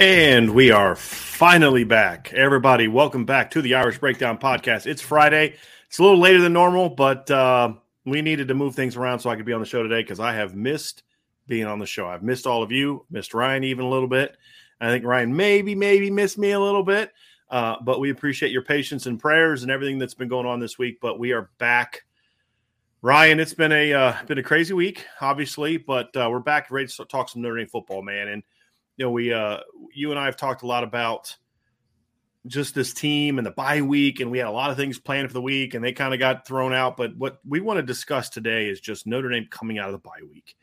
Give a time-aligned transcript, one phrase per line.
[0.00, 2.32] And we are finally back.
[2.32, 4.86] Everybody, welcome back to the Irish Breakdown Podcast.
[4.86, 5.56] It's Friday.
[5.88, 7.72] It's a little later than normal, but uh,
[8.04, 10.20] we needed to move things around so I could be on the show today because
[10.20, 11.02] I have missed
[11.48, 12.06] being on the show.
[12.06, 14.36] I've missed all of you, missed Ryan even a little bit.
[14.80, 17.10] I think Ryan maybe, maybe missed me a little bit,
[17.50, 20.78] uh, but we appreciate your patience and prayers and everything that's been going on this
[20.78, 21.00] week.
[21.00, 22.04] But we are back.
[23.02, 26.86] Ryan, it's been a uh, been a crazy week, obviously, but uh, we're back ready
[26.86, 28.28] to talk some Notre Dame football, man.
[28.28, 28.44] And
[28.98, 29.60] you know, we uh
[29.94, 31.34] you and I have talked a lot about
[32.46, 35.28] just this team and the bye week, and we had a lot of things planned
[35.28, 36.96] for the week, and they kind of got thrown out.
[36.96, 39.98] But what we want to discuss today is just Notre Dame coming out of the
[39.98, 40.56] bye week.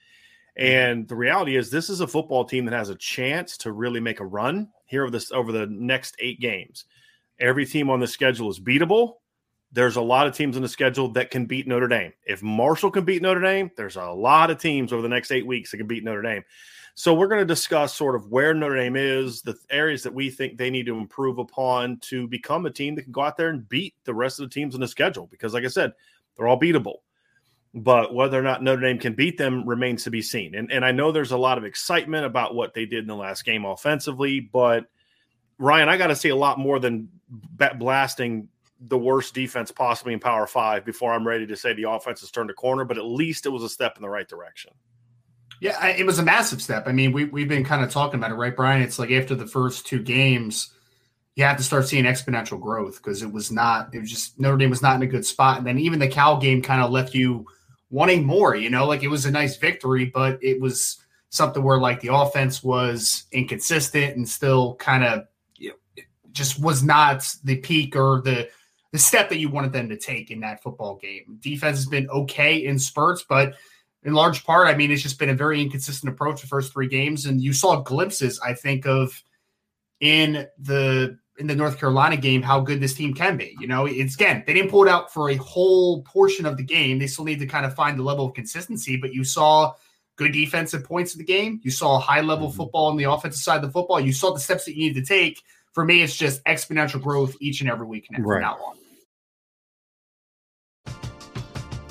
[0.58, 4.00] And the reality is, this is a football team that has a chance to really
[4.00, 6.86] make a run here over this over the next eight games.
[7.40, 9.16] Every team on the schedule is beatable.
[9.74, 12.14] There's a lot of teams on the schedule that can beat Notre Dame.
[12.26, 15.46] If Marshall can beat Notre Dame, there's a lot of teams over the next eight
[15.46, 16.46] weeks that can beat Notre Dame.
[16.98, 20.30] So we're going to discuss sort of where Notre Dame is, the areas that we
[20.30, 23.50] think they need to improve upon to become a team that can go out there
[23.50, 25.28] and beat the rest of the teams in the schedule.
[25.28, 25.92] Because, like I said,
[26.36, 27.00] they're all beatable.
[27.74, 30.56] But whether or not Notre Dame can beat them remains to be seen.
[30.56, 33.16] And, and I know there's a lot of excitement about what they did in the
[33.16, 34.86] last game offensively, but
[35.58, 37.10] Ryan, I got to see a lot more than
[37.78, 38.48] blasting
[38.80, 42.32] the worst defense possibly in Power Five before I'm ready to say the offense has
[42.32, 42.86] turned a corner.
[42.86, 44.72] But at least it was a step in the right direction.
[45.62, 46.88] Yeah, it was a massive step.
[46.88, 48.82] I mean, we, we've been kind of talking about it, right, Brian?
[48.82, 50.74] It's like after the first two games,
[51.36, 54.58] you have to start seeing exponential growth because it was not, it was just Notre
[54.58, 55.58] Dame was not in a good spot.
[55.58, 57.46] And then even the Cal game kind of left you
[57.90, 60.98] wanting more, you know, like it was a nice victory, but it was
[61.30, 66.84] something where like the offense was inconsistent and still kind of, you know, just was
[66.84, 68.50] not the peak or the,
[68.92, 71.38] the step that you wanted them to take in that football game.
[71.42, 73.56] Defense has been okay in spurts, but
[74.06, 76.88] in large part, I mean, it's just been a very inconsistent approach the first three
[76.88, 79.22] games, and you saw glimpses, I think, of
[80.00, 83.58] in the in the North Carolina game how good this team can be.
[83.60, 86.64] You know, it's again they didn't pull it out for a whole portion of the
[86.64, 87.00] game.
[87.00, 89.74] They still need to kind of find the level of consistency, but you saw
[90.18, 91.60] good defensive points of the game.
[91.64, 92.58] You saw high level mm-hmm.
[92.58, 94.00] football on the offensive side of the football.
[94.00, 95.42] You saw the steps that you need to take.
[95.74, 98.36] For me, it's just exponential growth each and every week now, right.
[98.36, 98.78] from now on.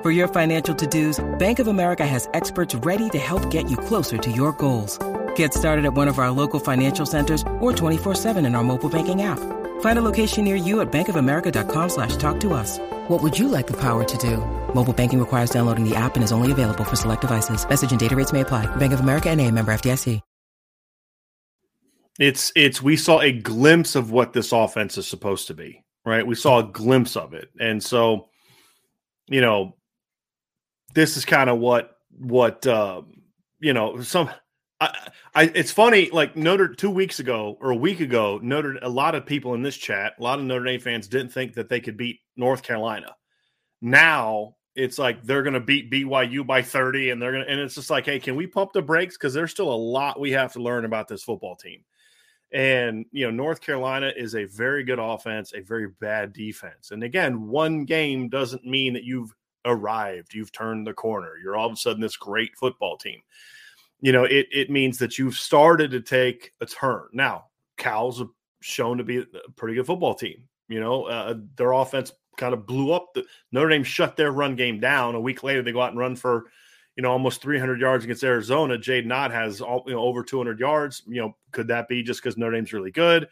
[0.00, 4.16] For your financial to-dos, Bank of America has experts ready to help get you closer
[4.16, 4.96] to your goals.
[5.34, 9.22] Get started at one of our local financial centers or 24-7 in our mobile banking
[9.22, 9.40] app.
[9.80, 12.78] Find a location near you at bankofamerica.com slash talk to us.
[13.08, 14.36] What would you like the power to do?
[14.72, 17.68] Mobile banking requires downloading the app and is only available for select devices.
[17.68, 18.66] Message and data rates may apply.
[18.76, 20.20] Bank of America and a member FDIC.
[22.20, 26.26] It's it's we saw a glimpse of what this offense is supposed to be, right?
[26.26, 27.48] We saw a glimpse of it.
[27.60, 28.28] And so,
[29.28, 29.76] you know,
[30.98, 33.02] this is kind of what what uh,
[33.60, 34.28] you know some
[34.80, 38.88] I, I, it's funny like Notre two weeks ago or a week ago Notre a
[38.88, 41.68] lot of people in this chat a lot of Notre Dame fans didn't think that
[41.68, 43.14] they could beat North Carolina.
[43.80, 47.60] Now it's like they're going to beat BYU by 30 and they're going to and
[47.60, 49.16] it's just like hey can we pump the brakes?
[49.16, 51.84] Cuz there's still a lot we have to learn about this football team.
[52.50, 56.90] And you know North Carolina is a very good offense a very bad defense.
[56.90, 59.32] And again one game doesn't mean that you've
[59.68, 60.34] arrived.
[60.34, 61.32] You've turned the corner.
[61.42, 63.20] You're all of a sudden this great football team.
[64.00, 67.08] You know, it, it means that you've started to take a turn.
[67.12, 68.22] Now, Cal's
[68.60, 70.44] shown to be a pretty good football team.
[70.68, 73.08] You know, uh, their offense kind of blew up.
[73.14, 75.14] The, Notre Dame shut their run game down.
[75.14, 76.44] A week later, they go out and run for,
[76.96, 78.78] you know, almost 300 yards against Arizona.
[78.78, 81.02] Jaydn Ott has all, you know, over 200 yards.
[81.06, 83.28] You know, could that be just because Notre Dame's really good?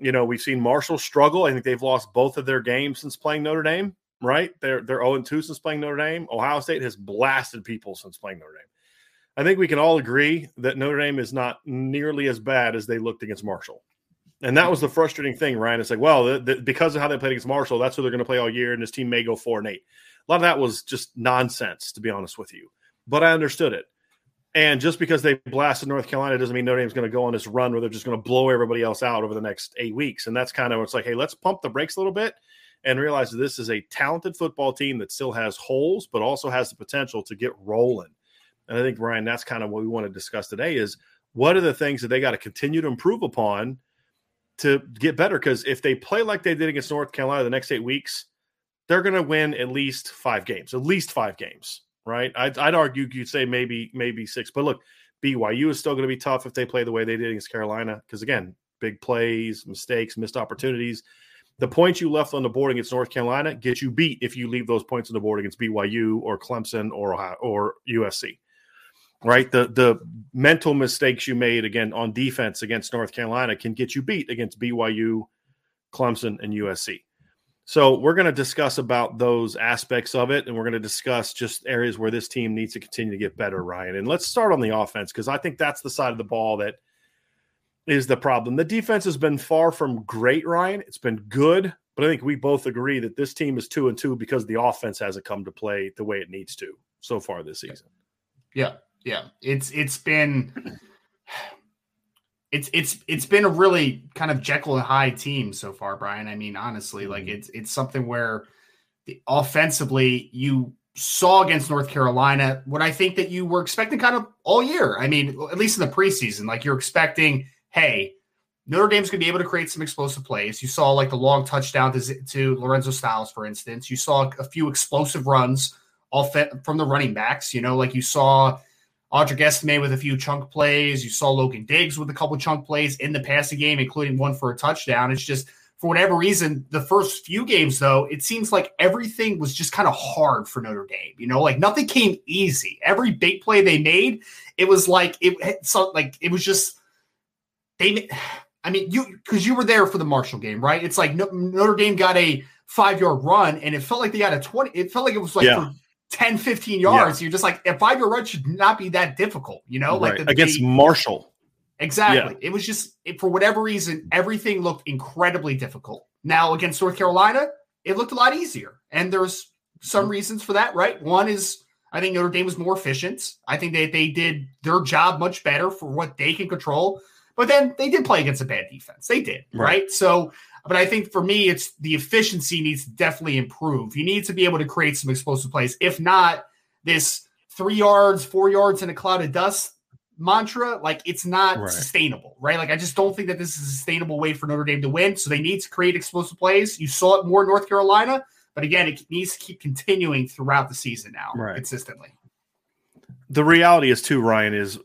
[0.00, 1.44] You know, we've seen Marshall struggle.
[1.44, 4.50] I think they've lost both of their games since playing Notre Dame right?
[4.60, 6.26] They're they're 0 2 since playing Notre Dame.
[6.30, 8.62] Ohio State has blasted people since playing Notre Dame.
[9.36, 12.86] I think we can all agree that Notre Dame is not nearly as bad as
[12.86, 13.82] they looked against Marshall.
[14.42, 15.80] And that was the frustrating thing, Ryan.
[15.80, 18.10] It's like, well, the, the, because of how they played against Marshall, that's who they're
[18.10, 19.82] going to play all year, and this team may go four and eight.
[20.28, 22.70] A lot of that was just nonsense, to be honest with you.
[23.06, 23.86] But I understood it.
[24.54, 27.32] And just because they blasted North Carolina doesn't mean Notre Dame's going to go on
[27.32, 29.94] this run where they're just going to blow everybody else out over the next eight
[29.94, 30.26] weeks.
[30.26, 32.34] And that's kind of it's like, hey, let's pump the brakes a little bit
[32.84, 36.48] and realize that this is a talented football team that still has holes, but also
[36.48, 38.14] has the potential to get rolling.
[38.68, 40.96] And I think, Ryan, that's kind of what we want to discuss today is
[41.32, 43.78] what are the things that they got to continue to improve upon
[44.58, 45.38] to get better?
[45.38, 48.26] Because if they play like they did against North Carolina the next eight weeks,
[48.88, 52.32] they're going to win at least five games, at least five games, right?
[52.36, 54.80] I'd, I'd argue you'd say maybe maybe six, but look,
[55.22, 57.52] BYU is still going to be tough if they play the way they did against
[57.52, 58.00] Carolina.
[58.06, 61.02] Because again, big plays, mistakes, missed opportunities
[61.58, 64.48] the points you left on the board against North Carolina get you beat if you
[64.48, 68.38] leave those points on the board against BYU or Clemson or Ohio, or USC.
[69.24, 69.98] Right, the the
[70.32, 74.60] mental mistakes you made again on defense against North Carolina can get you beat against
[74.60, 75.26] BYU,
[75.92, 77.00] Clemson, and USC.
[77.64, 81.32] So we're going to discuss about those aspects of it, and we're going to discuss
[81.32, 83.96] just areas where this team needs to continue to get better, Ryan.
[83.96, 86.56] And let's start on the offense because I think that's the side of the ball
[86.58, 86.76] that
[87.90, 88.56] is the problem.
[88.56, 90.82] The defense has been far from great, Ryan.
[90.82, 93.96] It's been good, but I think we both agree that this team is two and
[93.96, 97.42] two because the offense hasn't come to play the way it needs to so far
[97.42, 97.88] this season.
[98.54, 98.74] Yeah,
[99.04, 99.24] yeah.
[99.42, 100.78] It's it's been
[102.52, 106.28] it's it's it's been a really kind of Jekyll and Hyde team so far, Brian.
[106.28, 107.36] I mean, honestly, like mm-hmm.
[107.36, 108.44] it's it's something where
[109.06, 114.16] the, offensively you saw against North Carolina what I think that you were expecting kind
[114.16, 114.98] of all year.
[114.98, 118.14] I mean, at least in the preseason, like you're expecting hey,
[118.66, 120.60] Notre Dame's going to be able to create some explosive plays.
[120.60, 123.90] You saw like the long touchdown to, to Lorenzo Styles, for instance.
[123.90, 125.74] You saw a few explosive runs
[126.10, 127.54] off from the running backs.
[127.54, 128.58] You know, like you saw
[129.12, 131.02] Audric Estime with a few chunk plays.
[131.02, 134.34] You saw Logan Diggs with a couple chunk plays in the passing game, including one
[134.34, 135.10] for a touchdown.
[135.10, 135.48] It's just
[135.78, 139.86] for whatever reason, the first few games though, it seems like everything was just kind
[139.86, 141.14] of hard for Notre Dame.
[141.16, 142.80] You know, like nothing came easy.
[142.82, 144.24] Every big play they made,
[144.56, 146.77] it was like it so like it was just
[147.78, 148.08] they,
[148.64, 150.82] I mean, you because you were there for the Marshall game, right?
[150.82, 154.34] It's like Notre Dame got a five yard run, and it felt like they got
[154.34, 154.70] a twenty.
[154.74, 155.70] It felt like it was like yeah.
[155.70, 155.74] for
[156.10, 157.20] 10, 15 yards.
[157.20, 157.24] Yeah.
[157.24, 160.18] You're just like a five yard run should not be that difficult, you know, right.
[160.18, 161.32] like the, against they, Marshall.
[161.78, 162.36] Exactly.
[162.40, 162.48] Yeah.
[162.48, 166.06] It was just it, for whatever reason, everything looked incredibly difficult.
[166.24, 167.48] Now against North Carolina,
[167.84, 170.10] it looked a lot easier, and there's some mm-hmm.
[170.10, 171.00] reasons for that, right?
[171.00, 173.34] One is I think Notre Dame was more efficient.
[173.46, 177.00] I think that they did their job much better for what they can control.
[177.38, 179.06] But then they did play against a bad defense.
[179.06, 179.82] They did, right?
[179.82, 179.90] right?
[179.92, 180.32] So,
[180.66, 183.96] but I think for me, it's the efficiency needs to definitely improve.
[183.96, 185.76] You need to be able to create some explosive plays.
[185.80, 186.46] If not,
[186.82, 189.70] this three yards, four yards in a cloud of dust
[190.18, 191.70] mantra, like it's not right.
[191.70, 192.58] sustainable, right?
[192.58, 194.88] Like I just don't think that this is a sustainable way for Notre Dame to
[194.88, 195.16] win.
[195.16, 196.80] So they need to create explosive plays.
[196.80, 198.24] You saw it more in North Carolina,
[198.56, 201.54] But again, it needs to keep continuing throughout the season now, Right.
[201.54, 202.08] consistently.
[203.30, 204.80] The reality is too, Ryan, is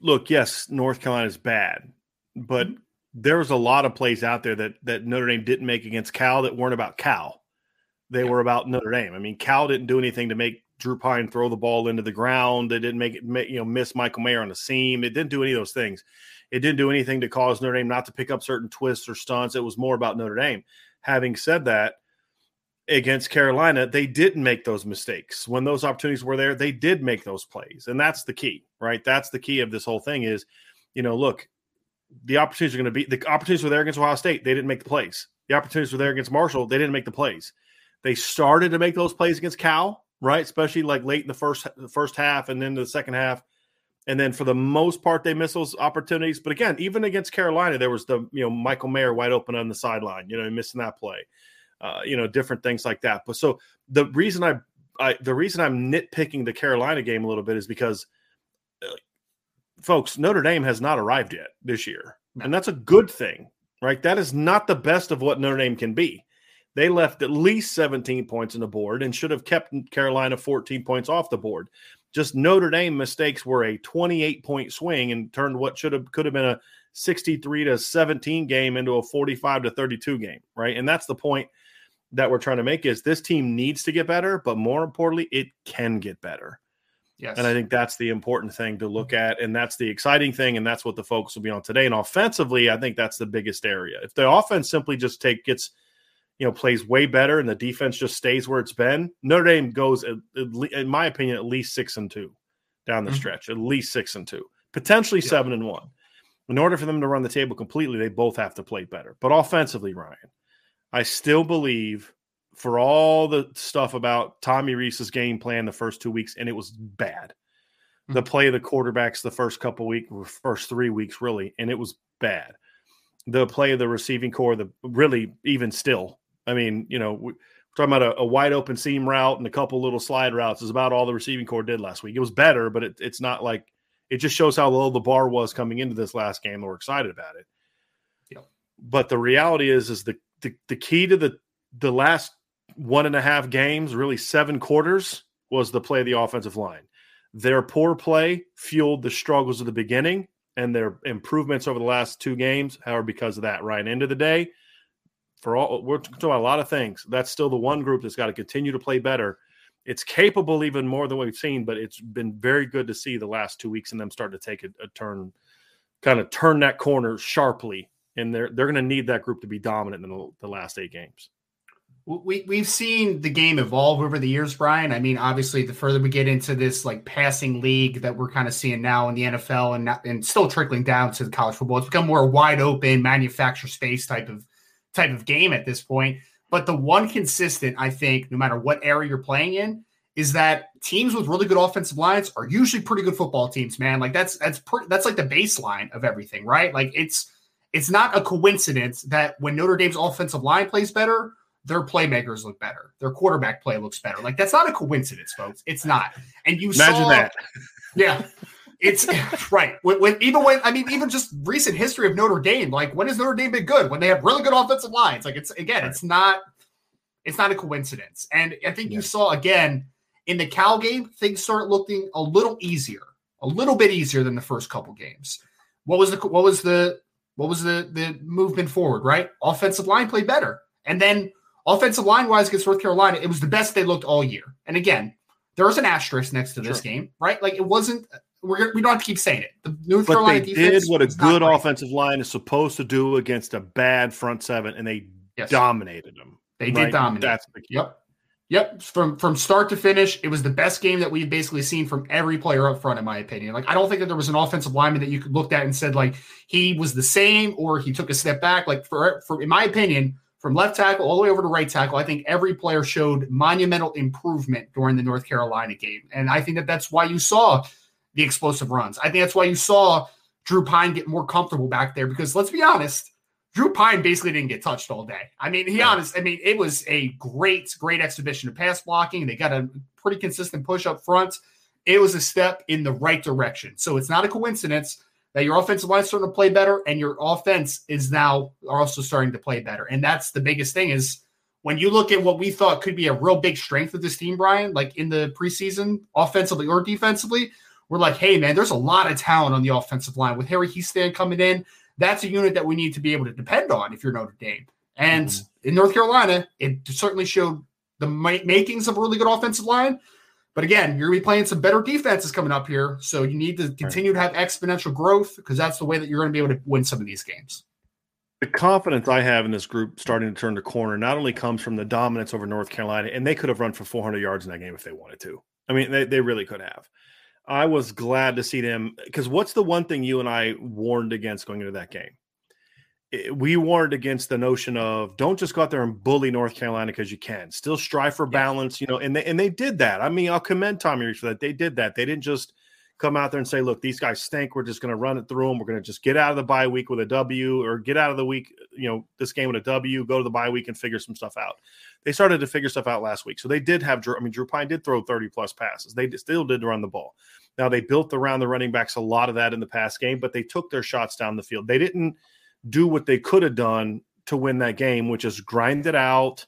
[0.00, 1.92] look, yes, North Carolina is bad,
[2.34, 2.76] but Mm-hmm.
[3.14, 6.12] there was a lot of plays out there that that Notre Dame didn't make against
[6.12, 7.42] Cal that weren't about Cal.
[8.10, 9.14] They were about Notre Dame.
[9.14, 12.12] I mean, Cal didn't do anything to make Drew Pyne throw the ball into the
[12.12, 12.70] ground.
[12.70, 15.02] They didn't make it, you know, miss Michael Mayer on the seam.
[15.02, 16.04] It didn't do any of those things.
[16.50, 19.14] It didn't do anything to cause Notre Dame not to pick up certain twists or
[19.14, 19.56] stunts.
[19.56, 20.62] It was more about Notre Dame.
[21.00, 21.94] Having said that,
[22.88, 25.48] against Carolina, they didn't make those mistakes.
[25.48, 27.86] When those opportunities were there, they did make those plays.
[27.88, 29.02] And that's the key, right?
[29.04, 30.44] That's the key of this whole thing is,
[30.94, 31.48] you know, look,
[32.24, 34.44] the opportunities are going to be the opportunities were there against Ohio State.
[34.44, 35.28] They didn't make the plays.
[35.48, 36.66] The opportunities were there against Marshall.
[36.66, 37.52] They didn't make the plays.
[38.02, 40.42] They started to make those plays against Cal, right?
[40.42, 43.42] Especially like late in the first the first half and then the second half.
[44.08, 46.38] And then for the most part, they missed those opportunities.
[46.38, 49.68] But again, even against Carolina, there was the you know Michael Mayer wide open on
[49.68, 51.26] the sideline, you know, missing that play,
[51.80, 53.22] uh, you know, different things like that.
[53.26, 54.60] But so the reason I,
[55.00, 58.06] I the reason I'm nitpicking the Carolina game a little bit is because,
[58.82, 58.94] Uh,
[59.80, 62.44] folks, Notre Dame has not arrived yet this year, No.
[62.44, 63.50] and that's a good thing,
[63.82, 64.02] right?
[64.02, 66.24] That is not the best of what Notre Dame can be.
[66.74, 70.84] They left at least 17 points on the board and should have kept Carolina 14
[70.84, 71.68] points off the board.
[72.12, 76.26] Just Notre Dame mistakes were a 28 point swing and turned what should have could
[76.26, 76.60] have been a
[76.92, 80.76] 63 to 17 game into a 45 to 32 game, right?
[80.76, 81.48] And that's the point
[82.12, 85.28] that we're trying to make is this team needs to get better, but more importantly,
[85.32, 86.60] it can get better.
[87.18, 87.38] Yes.
[87.38, 89.40] And I think that's the important thing to look at.
[89.40, 90.58] And that's the exciting thing.
[90.58, 91.86] And that's what the focus will be on today.
[91.86, 93.98] And offensively, I think that's the biggest area.
[94.02, 95.70] If the offense simply just take gets,
[96.38, 99.70] you know, plays way better and the defense just stays where it's been, Notre Dame
[99.70, 102.36] goes, at, at le- in my opinion, at least six and two
[102.86, 103.16] down the Mhm.
[103.16, 104.44] stretch, at least six and two,
[104.74, 105.30] potentially Yeah.
[105.30, 105.88] seven and one.
[106.50, 109.16] In order for them to run the table completely, they both have to play better.
[109.20, 110.30] But offensively, Ryan,
[110.92, 112.12] I still believe
[112.56, 116.56] for all the stuff about Tommy Rees's game plan the first two weeks, and it
[116.56, 117.34] was bad.
[118.08, 118.30] The mm-hmm.
[118.30, 120.10] play of the quarterbacks the first couple weeks,
[120.42, 122.52] first three weeks, really, and it was bad.
[123.26, 126.18] The play of the receiving corps, the really even still.
[126.46, 127.32] I mean, you know, we're
[127.76, 130.70] talking about a, a wide open seam route and a couple little slide routes is
[130.70, 132.16] about all the receiving corps did last week.
[132.16, 133.66] It was better, but it, it's not like
[134.08, 136.62] it just shows how low the bar was coming into this last game.
[136.62, 137.46] We're excited about it.
[138.30, 138.46] Yep.
[138.78, 141.38] But the reality is, is the, the the key to the
[141.78, 142.35] the last
[142.76, 146.82] one and a half games, really seven quarters, was the play of the offensive line.
[147.34, 152.20] Their poor play fueled the struggles of the beginning, and their improvements over the last
[152.20, 153.62] two games are because of that.
[153.62, 154.50] Right, end of the day,
[155.40, 157.04] for all we're talking about a lot of things.
[157.08, 159.38] That's still the one group that's got to continue to play better.
[159.84, 163.26] It's capable even more than we've seen, but it's been very good to see the
[163.26, 165.32] last two weeks and them start to take a, a turn,
[166.02, 167.88] kind of turn that corner sharply.
[168.16, 170.78] And they're they're going to need that group to be dominant in the, the last
[170.78, 171.30] eight games.
[172.06, 174.92] We we've seen the game evolve over the years, Brian.
[174.92, 178.46] I mean, obviously, the further we get into this like passing league that we're kind
[178.46, 181.56] of seeing now in the NFL and not, and still trickling down to the college
[181.56, 184.46] football, it's become more wide open, manufacture space type of
[184.94, 186.18] type of game at this point.
[186.48, 189.84] But the one consistent, I think, no matter what area you're playing in,
[190.14, 193.98] is that teams with really good offensive lines are usually pretty good football teams, man.
[193.98, 196.72] Like that's that's that's like the baseline of everything, right?
[196.72, 197.32] Like it's
[197.72, 201.32] it's not a coincidence that when Notre Dame's offensive line plays better,
[201.66, 202.94] their playmakers look better.
[203.00, 204.22] Their quarterback play looks better.
[204.22, 205.62] Like that's not a coincidence, folks.
[205.66, 206.14] It's not.
[206.44, 207.32] And you Imagine saw, that.
[207.96, 208.26] yeah,
[208.80, 209.06] it's
[209.52, 209.76] right.
[209.82, 213.08] When, when even when I mean even just recent history of Notre Dame, like when
[213.08, 213.90] has Notre Dame been good?
[213.90, 215.24] When they have really good offensive lines.
[215.24, 216.40] Like it's again, it's not
[217.24, 218.26] it's not a coincidence.
[218.32, 219.86] And I think you saw again
[220.26, 223.02] in the Cal game, things start looking a little easier,
[223.42, 225.40] a little bit easier than the first couple games.
[225.84, 227.00] What was the what was the
[227.36, 229.04] what was the the movement forward?
[229.04, 231.32] Right, offensive line played better, and then
[231.66, 234.44] offensive line wise against North Carolina, it was the best they looked all year.
[234.66, 235.14] And again,
[235.56, 236.82] there's an asterisk next to this Sure.
[236.82, 237.42] game, right?
[237.42, 238.06] Like it wasn't.
[238.42, 239.50] We're we don't have to keep saying it.
[239.64, 242.84] The North But Carolina they defense did what a good offensive line is supposed to
[242.84, 245.50] do against a bad front seven, and they Yes.
[245.50, 246.38] dominated them.
[246.58, 246.86] They right?
[246.86, 247.22] did dominate.
[247.22, 247.74] That's the key.
[247.74, 247.98] Yep.
[248.48, 248.82] Yep.
[248.82, 252.06] From from start to finish, it was the best game that we've basically seen from
[252.08, 253.52] every player up front, in my opinion.
[253.52, 255.64] Like I don't think that there was an offensive lineman that you could looked at
[255.64, 256.14] and said like
[256.46, 258.66] he was the same or he took a step back.
[258.68, 261.68] Like for for in my opinion, from left tackle all the way over to right
[261.68, 266.40] tackle, I think every player showed monumental improvement during the North Carolina game, and I
[266.40, 267.64] think that that's why you saw
[268.14, 268.96] the explosive runs.
[268.98, 270.06] I think that's why you saw
[270.44, 273.10] Drew Pyne get more comfortable back there because let's be honest,
[273.54, 275.22] Drew Pyne basically didn't get touched all day.
[275.40, 276.16] I mean, he honest.
[276.16, 279.26] I mean, it was a great, great exhibition of pass blocking.
[279.26, 281.34] They got a pretty consistent push up front.
[281.86, 283.72] It was a step in the right direction.
[283.78, 285.02] So it's not a coincidence
[285.36, 289.02] that your offensive line is starting to play better and your offense is now also
[289.02, 289.84] starting to play better.
[289.84, 291.18] And that's the biggest thing is
[291.60, 294.16] when you look at what we thought could be a real big strength of this
[294.16, 297.50] team, Brian, like in the preseason, offensively or defensively,
[297.90, 300.68] we're like, hey, man, there's a lot of talent on the offensive line with Harry
[300.68, 301.66] Hiestand coming in.
[301.98, 304.34] That's a unit that we need to be able to depend on if you're Notre
[304.40, 304.64] Dame.
[304.96, 305.68] And mm-hmm.
[305.68, 307.62] in North Carolina, it certainly showed
[307.98, 310.00] the makings of a really good offensive line.
[310.56, 312.96] But again, you're going to be playing some better defenses coming up here.
[313.00, 316.18] So you need to continue to have exponential growth because that's the way that you're
[316.18, 317.64] going to be able to win some of these games
[318.40, 321.62] the confidence I have in this group starting to turn the corner not only comes
[321.62, 324.52] from the dominance over North Carolina, and they could have run for 400 yards in
[324.52, 325.42] that game if they wanted to.
[325.68, 326.88] I mean, they, they really could have.
[327.48, 331.12] I was glad to see them because what's the one thing you and I warned
[331.12, 332.10] against going into that game?
[333.16, 336.54] Eh, we warned against the notion of don't just go out there and bully North
[336.54, 337.50] Carolina because you can.
[337.50, 340.00] Still strive for balance, you know, and they and they did that.
[340.00, 341.40] I mean, I'll commend Tommy Rees for that.
[341.40, 341.94] They did that.
[341.94, 342.52] They didn't just–
[342.98, 344.54] come out there and say, look, these guys stink.
[344.54, 345.58] We're just going to run it through them.
[345.58, 347.96] We're going to just get out of the bye week with a W or get
[347.96, 350.48] out of the week, you know, this game with a W, go to the bye
[350.48, 351.56] week and figure some stuff out.
[352.04, 353.38] They started to figure stuff out last week.
[353.38, 355.92] So they did have, I mean, Drew Pyne did throw 30 plus passes.
[355.92, 357.14] They still did run the ball.
[357.58, 360.18] Now they built around the running backs a lot of that in the past game,
[360.18, 361.66] but they took their shots down the field.
[361.68, 362.16] They didn't
[362.68, 366.46] do what they could have done to win that game, which is grind it out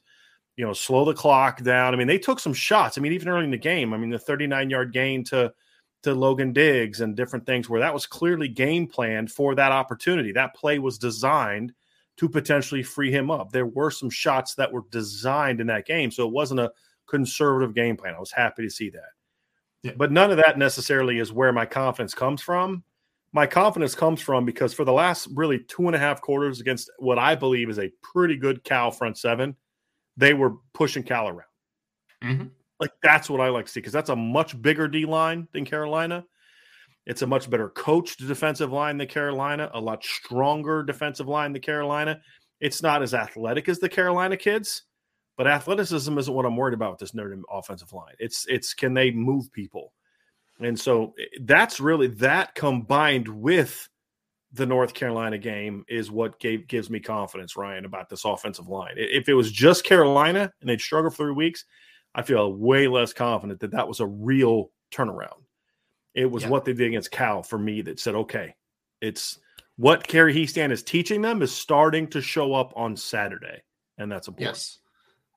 [0.58, 1.94] you know, slow the clock down.
[1.94, 2.98] I mean, they took some shots.
[2.98, 5.54] I mean, even early in the game, I mean, the 39 yard gain to
[6.02, 10.32] to Logan Diggs and different things where that was clearly game planned for that opportunity.
[10.32, 11.72] That play was designed
[12.18, 13.50] to potentially free him up.
[13.50, 16.72] There were some shots that were designed in that game, so it wasn't a
[17.08, 18.14] conservative game plan.
[18.14, 19.10] I was happy to see that.
[19.82, 19.92] Yeah.
[19.96, 22.82] But none of that necessarily is where my confidence comes from.
[23.32, 26.90] My confidence comes from because for the last really two and a half quarters against
[26.98, 29.54] what I believe is a pretty good Cal front seven,
[30.16, 31.42] they were pushing Cal around.
[32.24, 32.46] Mm-hmm.
[32.80, 35.64] Like that's what I like to see because that's a much bigger D line than
[35.64, 36.24] Carolina.
[37.06, 41.62] It's a much better coached defensive line than Carolina, a lot stronger defensive line than
[41.62, 42.20] Carolina.
[42.60, 44.82] It's not as athletic as the Carolina kids,
[45.36, 48.14] but athleticism isn't what I'm worried about with this Notre Dame offensive line.
[48.18, 49.92] It's it's can they move people?
[50.60, 53.88] And so eh, that's really that combined with
[54.52, 58.94] the North Carolina game is what gave, gives me confidence, Ryan, about this offensive line.
[58.96, 61.64] If it was just Carolina and they'd struggle for three weeks,
[62.14, 65.42] I feel way less confident that that was a real turnaround.
[66.14, 66.48] It was yeah.
[66.48, 68.54] what they did against Cal for me that said, okay,
[69.00, 69.38] it's
[69.76, 73.62] what Harry Hiestand is teaching them is starting to show up on Saturday,
[73.98, 74.56] and that's important.
[74.56, 74.78] Yes.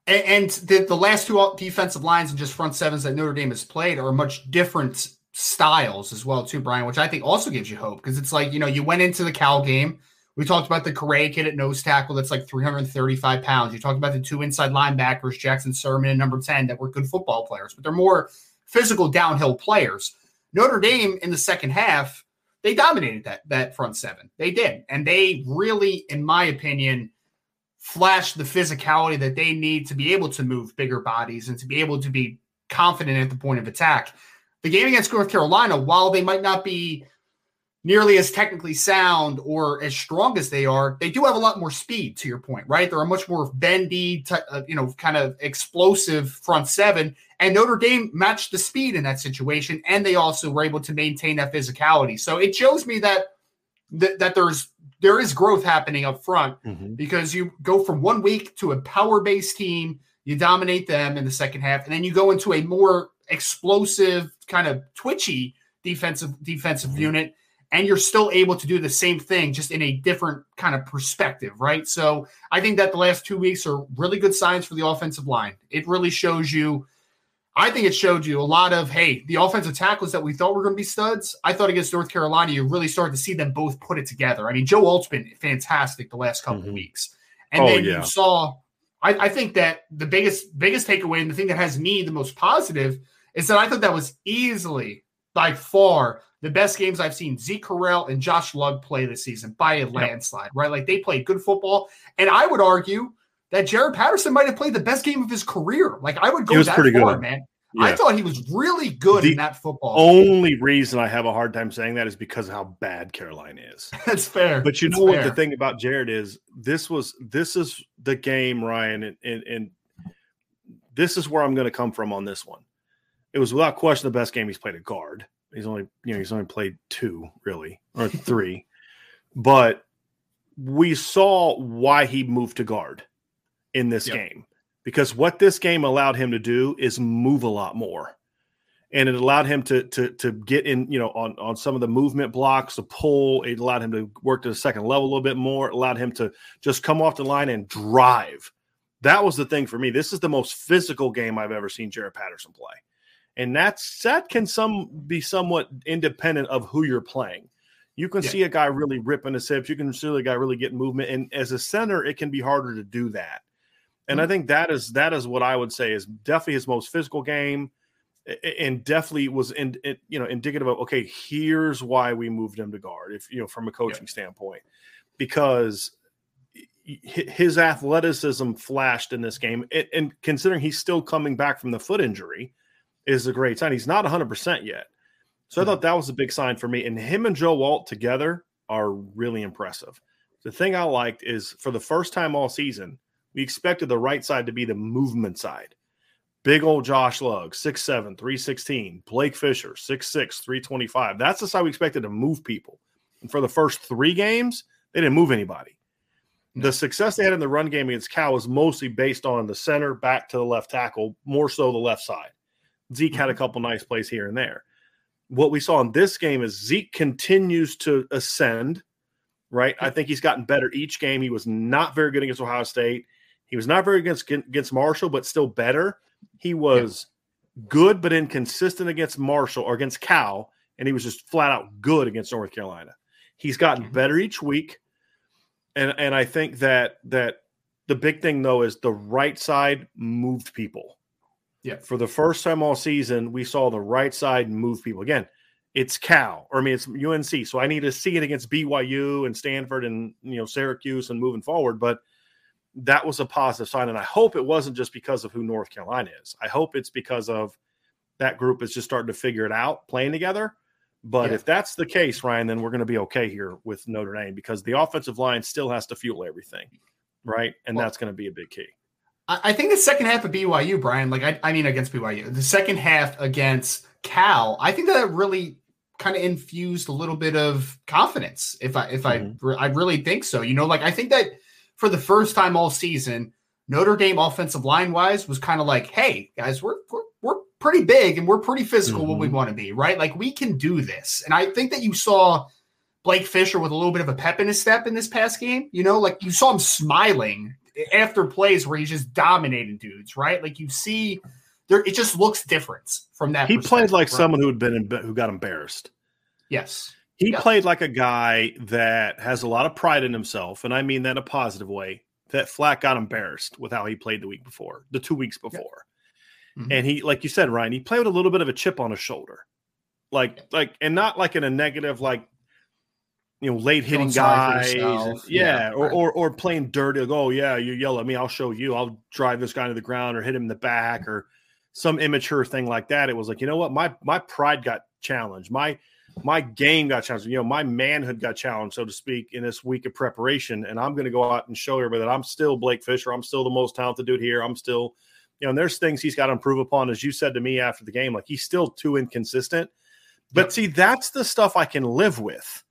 [0.07, 3.49] And, and the, the last two defensive lines and just front sevens that Notre Dame
[3.49, 7.69] has played are much different styles as well, too, Brian, which I think also gives
[7.69, 9.99] you hope because it's like, you know, you went into the Cal game–
[10.35, 13.73] we talked about the Correa kid at nose tackle that's like 335 pounds.
[13.73, 17.07] You talked about the two inside linebackers, Jackson Sirmon and number 10, that were good
[17.07, 18.29] football players, but they're more
[18.65, 20.15] physical downhill players.
[20.53, 22.23] Notre Dame in the second half,
[22.63, 24.29] they dominated that that front seven.
[24.37, 24.85] They did.
[24.89, 27.11] And they really, in my opinion,
[27.81, 31.65] flashed the physicality that they need to be able to move bigger bodies and to
[31.65, 32.37] be able to be
[32.69, 34.15] confident at the point of attack.
[34.61, 37.05] The game against North Carolina, while they might not be
[37.83, 41.59] nearly as technically sound or as strong as they are, they do have a lot
[41.59, 42.15] more speed.
[42.17, 42.87] To your point, right?
[42.87, 47.15] They're a much more bendy, uh, you know, kind of explosive front seven.
[47.39, 50.93] And Notre Dame matched the speed in that situation, and they also were able to
[50.93, 52.19] maintain that physicality.
[52.19, 53.25] So it shows me that,
[53.89, 54.70] that there's
[55.01, 56.93] there is growth happening up front mm-hmm.
[56.93, 61.25] because you go from one week to a power based team, you dominate them in
[61.25, 66.31] the second half, and then you go into a more explosive, kind of twitchy defensive
[66.43, 67.01] defensive mm-hmm.
[67.01, 67.35] unit
[67.71, 70.85] and you're still able to do the same thing just in a different kind of
[70.85, 71.87] perspective, right?
[71.87, 75.25] So I think that the last two weeks are really good signs for the offensive
[75.25, 75.55] line.
[75.69, 76.85] It really shows you,
[77.55, 80.55] I think it showed you a lot of, hey, the offensive tackles that we thought
[80.55, 81.35] were going to be studs.
[81.43, 84.49] I thought against North Carolina, you really started to see them both put it together.
[84.49, 86.69] I mean, Joe Alt's been fantastic the last couple mm-hmm.
[86.69, 87.15] of weeks.
[87.51, 87.99] And oh, then yeah.
[87.99, 88.55] you saw,
[89.01, 92.11] I, I think that the biggest, biggest takeaway and the thing that has me the
[92.11, 92.99] most positive
[93.35, 97.65] is that I thought that was easily by far the best games I've seen Zeke
[97.65, 100.51] Correll and Josh Lugg play this season by a landslide, yep.
[100.55, 100.71] right?
[100.71, 101.89] Like they played good football.
[102.17, 103.11] And I would argue
[103.51, 105.97] that Jarrett Patterson might have played the best game of his career.
[106.01, 107.19] Like I would go that far, good.
[107.21, 107.45] man.
[107.73, 107.85] Yeah.
[107.85, 109.95] I thought he was really good the in that football.
[109.95, 110.63] The only game.
[110.63, 113.89] reason I have a hard time saying that is because of how bad Carolina is.
[114.05, 114.61] That's fair.
[114.61, 115.17] But you That's know fair.
[115.17, 119.43] what the thing about Jared is this was this is the game, Ryan, and, and,
[119.43, 119.71] and
[120.95, 122.61] this is where I'm going to come from on this one.
[123.33, 125.25] It was without question the best game he's played at guard.
[125.53, 128.65] He's only you know he's only played two really or three,
[129.33, 129.85] but
[130.57, 133.03] we saw why he moved to guard
[133.73, 134.17] in this yep.
[134.17, 134.45] game
[134.83, 138.17] because what this game allowed him to do is move a lot more
[138.93, 141.81] and it allowed him to to to get in you know on on some of
[141.81, 145.07] the movement blocks the pull it allowed him to work to the second level a
[145.07, 146.31] little bit more it allowed him to
[146.61, 148.51] just come off the line and drive
[149.01, 149.89] That was the thing for me.
[149.89, 152.75] This is the most physical game I've ever seen jarrett Patterson play.
[153.35, 157.49] And that's that can some be somewhat independent of who you're playing.
[157.95, 158.29] You can yeah.
[158.29, 159.69] see a guy really ripping his hips.
[159.69, 161.09] You can see a guy really getting movement.
[161.09, 163.41] And as a center, it can be harder to do that.
[164.11, 164.21] And.
[164.21, 167.21] I think that is that is what I would say is definitely his most physical
[167.21, 167.71] game,
[168.59, 169.75] and definitely was in,
[170.07, 173.13] you know indicative of okay, here's why we moved him to guard.
[173.13, 174.11] If you know from a coaching yeah.
[174.11, 174.61] standpoint,
[175.17, 175.91] because
[176.83, 182.01] his athleticism flashed in this game, and considering he's still coming back from the foot
[182.01, 182.53] injury,
[183.05, 183.71] is a great sign.
[183.71, 184.87] He's not 100 percent yet,
[185.49, 185.69] so I hmm.
[185.69, 186.85] thought that was a big sign for me.
[186.85, 189.99] And him and Joe Alt together are really impressive.
[190.43, 192.97] The thing I liked is for the first time all season,
[193.33, 195.75] we expected the right side to be the movement side.
[196.43, 199.03] Big old Josh Lugg, 6'7, 316.
[199.05, 201.17] Blake Fisher, 6'6, 325.
[201.19, 202.79] That's the side we expected to move people.
[203.21, 204.63] And for the first three games,
[204.93, 205.77] they didn't move anybody.
[206.55, 209.55] The success they had in the run game against Cal was mostly based on the
[209.55, 212.31] center back to the left tackle, more so the left side.
[212.93, 213.37] Zeke had a mm-hmm.
[213.37, 214.63] couple nice plays here and there.
[215.29, 218.83] What we saw in this game is Zeke continues to ascend,
[219.49, 219.75] right?
[219.79, 221.21] I think he's gotten better each game.
[221.21, 223.05] He was not very good against Ohio State.
[223.51, 225.99] He was not very against, against Marshall, but still better.
[226.39, 227.05] He was
[227.55, 227.63] yeah.
[227.69, 232.07] good but inconsistent against Marshall or against Cal, and he was just flat out good
[232.07, 232.95] against North Carolina.
[233.37, 233.93] He's gotten mm-hmm.
[233.93, 234.79] better each week
[235.75, 237.37] and and I think that that
[237.87, 240.97] the big thing though is the right side moved people.
[241.63, 241.77] Yeah.
[241.77, 245.03] For the first time all season, we saw the right side move people.
[245.03, 245.27] Again,
[245.75, 247.45] it's Cal, or I mean it's UNC.
[247.45, 251.19] So I need to see it against BYU and Stanford and you know Syracuse and
[251.19, 251.79] moving forward.
[251.79, 251.99] But
[252.75, 253.89] that was a positive sign.
[253.89, 256.35] And I hope it wasn't just because of who North Carolina is.
[256.41, 257.57] I hope it's because of
[258.19, 260.55] that group is just starting to figure it out, playing together.
[261.03, 261.35] But yeah.
[261.35, 264.35] if that's the case, Ryan, then we're going to be okay here with Notre Dame
[264.35, 266.67] because the offensive line still has to fuel everything,
[267.25, 267.53] right?
[267.65, 268.67] And well, that's going to be a big key.
[269.27, 272.41] I think the second half of BYU, Brian, like I, I mean against BYU, the
[272.41, 275.57] second half against Cal, I think that really
[275.99, 278.57] kind of infused a little bit of confidence.
[278.59, 279.49] If I if mm-hmm.
[279.49, 280.41] I I really think so.
[280.41, 281.27] You know, like I think that
[281.81, 283.33] for the first time all season,
[283.67, 287.83] Notre Dame offensive line wise was kind of like, hey guys, we're we're we're pretty
[287.83, 289.17] big and we're pretty physical mm-hmm.
[289.17, 289.97] we want to be, right?
[289.97, 291.23] Like we can do this.
[291.25, 292.45] And I think that you saw
[293.03, 295.39] Blake Fisher with a little bit of a pep in his step in this past
[295.39, 295.69] game.
[295.71, 297.55] You know, like you saw him smiling
[297.91, 300.43] after plays where he's just dominating dudes, right?
[300.43, 301.19] Like you see
[301.67, 303.47] there it just looks different from that.
[303.47, 304.17] He played like right?
[304.17, 305.89] someone who had been who got embarrassed.
[306.47, 306.93] Yes.
[307.21, 310.81] He played like a guy that has a lot of pride in himself, and I
[310.81, 312.01] mean that in a positive way.
[312.29, 315.85] That Flack got embarrassed with how he played the week before, the two weeks before.
[316.57, 316.71] Mm-hmm.
[316.71, 318.79] And he, like you said, Ryan, he played with a little bit of a chip
[318.79, 319.39] on his shoulder.
[320.13, 322.25] Like, like, and not like in a negative, like,
[323.41, 324.73] you know, late hitting guys.
[324.73, 325.17] Yeah.
[325.27, 325.93] yeah or, right.
[325.93, 327.01] or, or playing dirty.
[327.01, 328.15] Like, oh, yeah, you yell at me.
[328.15, 328.75] I'll show you.
[328.75, 331.27] I'll drive this guy to the ground or hit him in the back or
[331.73, 333.09] some immature thing like that.
[333.09, 333.73] It was like, you know what?
[333.73, 335.51] My, my pride got challenged.
[335.51, 335.77] My,
[336.23, 337.27] my game got challenged.
[337.27, 340.65] You know, my manhood got challenged, so to speak, in this week of preparation.
[340.65, 343.11] And I'm going to go out and show everybody that I'm still Blake Fisher.
[343.11, 344.41] I'm still the most talented dude here.
[344.41, 344.95] I'm still
[345.41, 347.59] you know, and there's things he's got to improve upon, as you said to me
[347.59, 348.13] after the game.
[348.13, 349.69] Like he's still too inconsistent.
[350.33, 350.51] But yep.
[350.51, 352.63] see, that's the stuff I can live with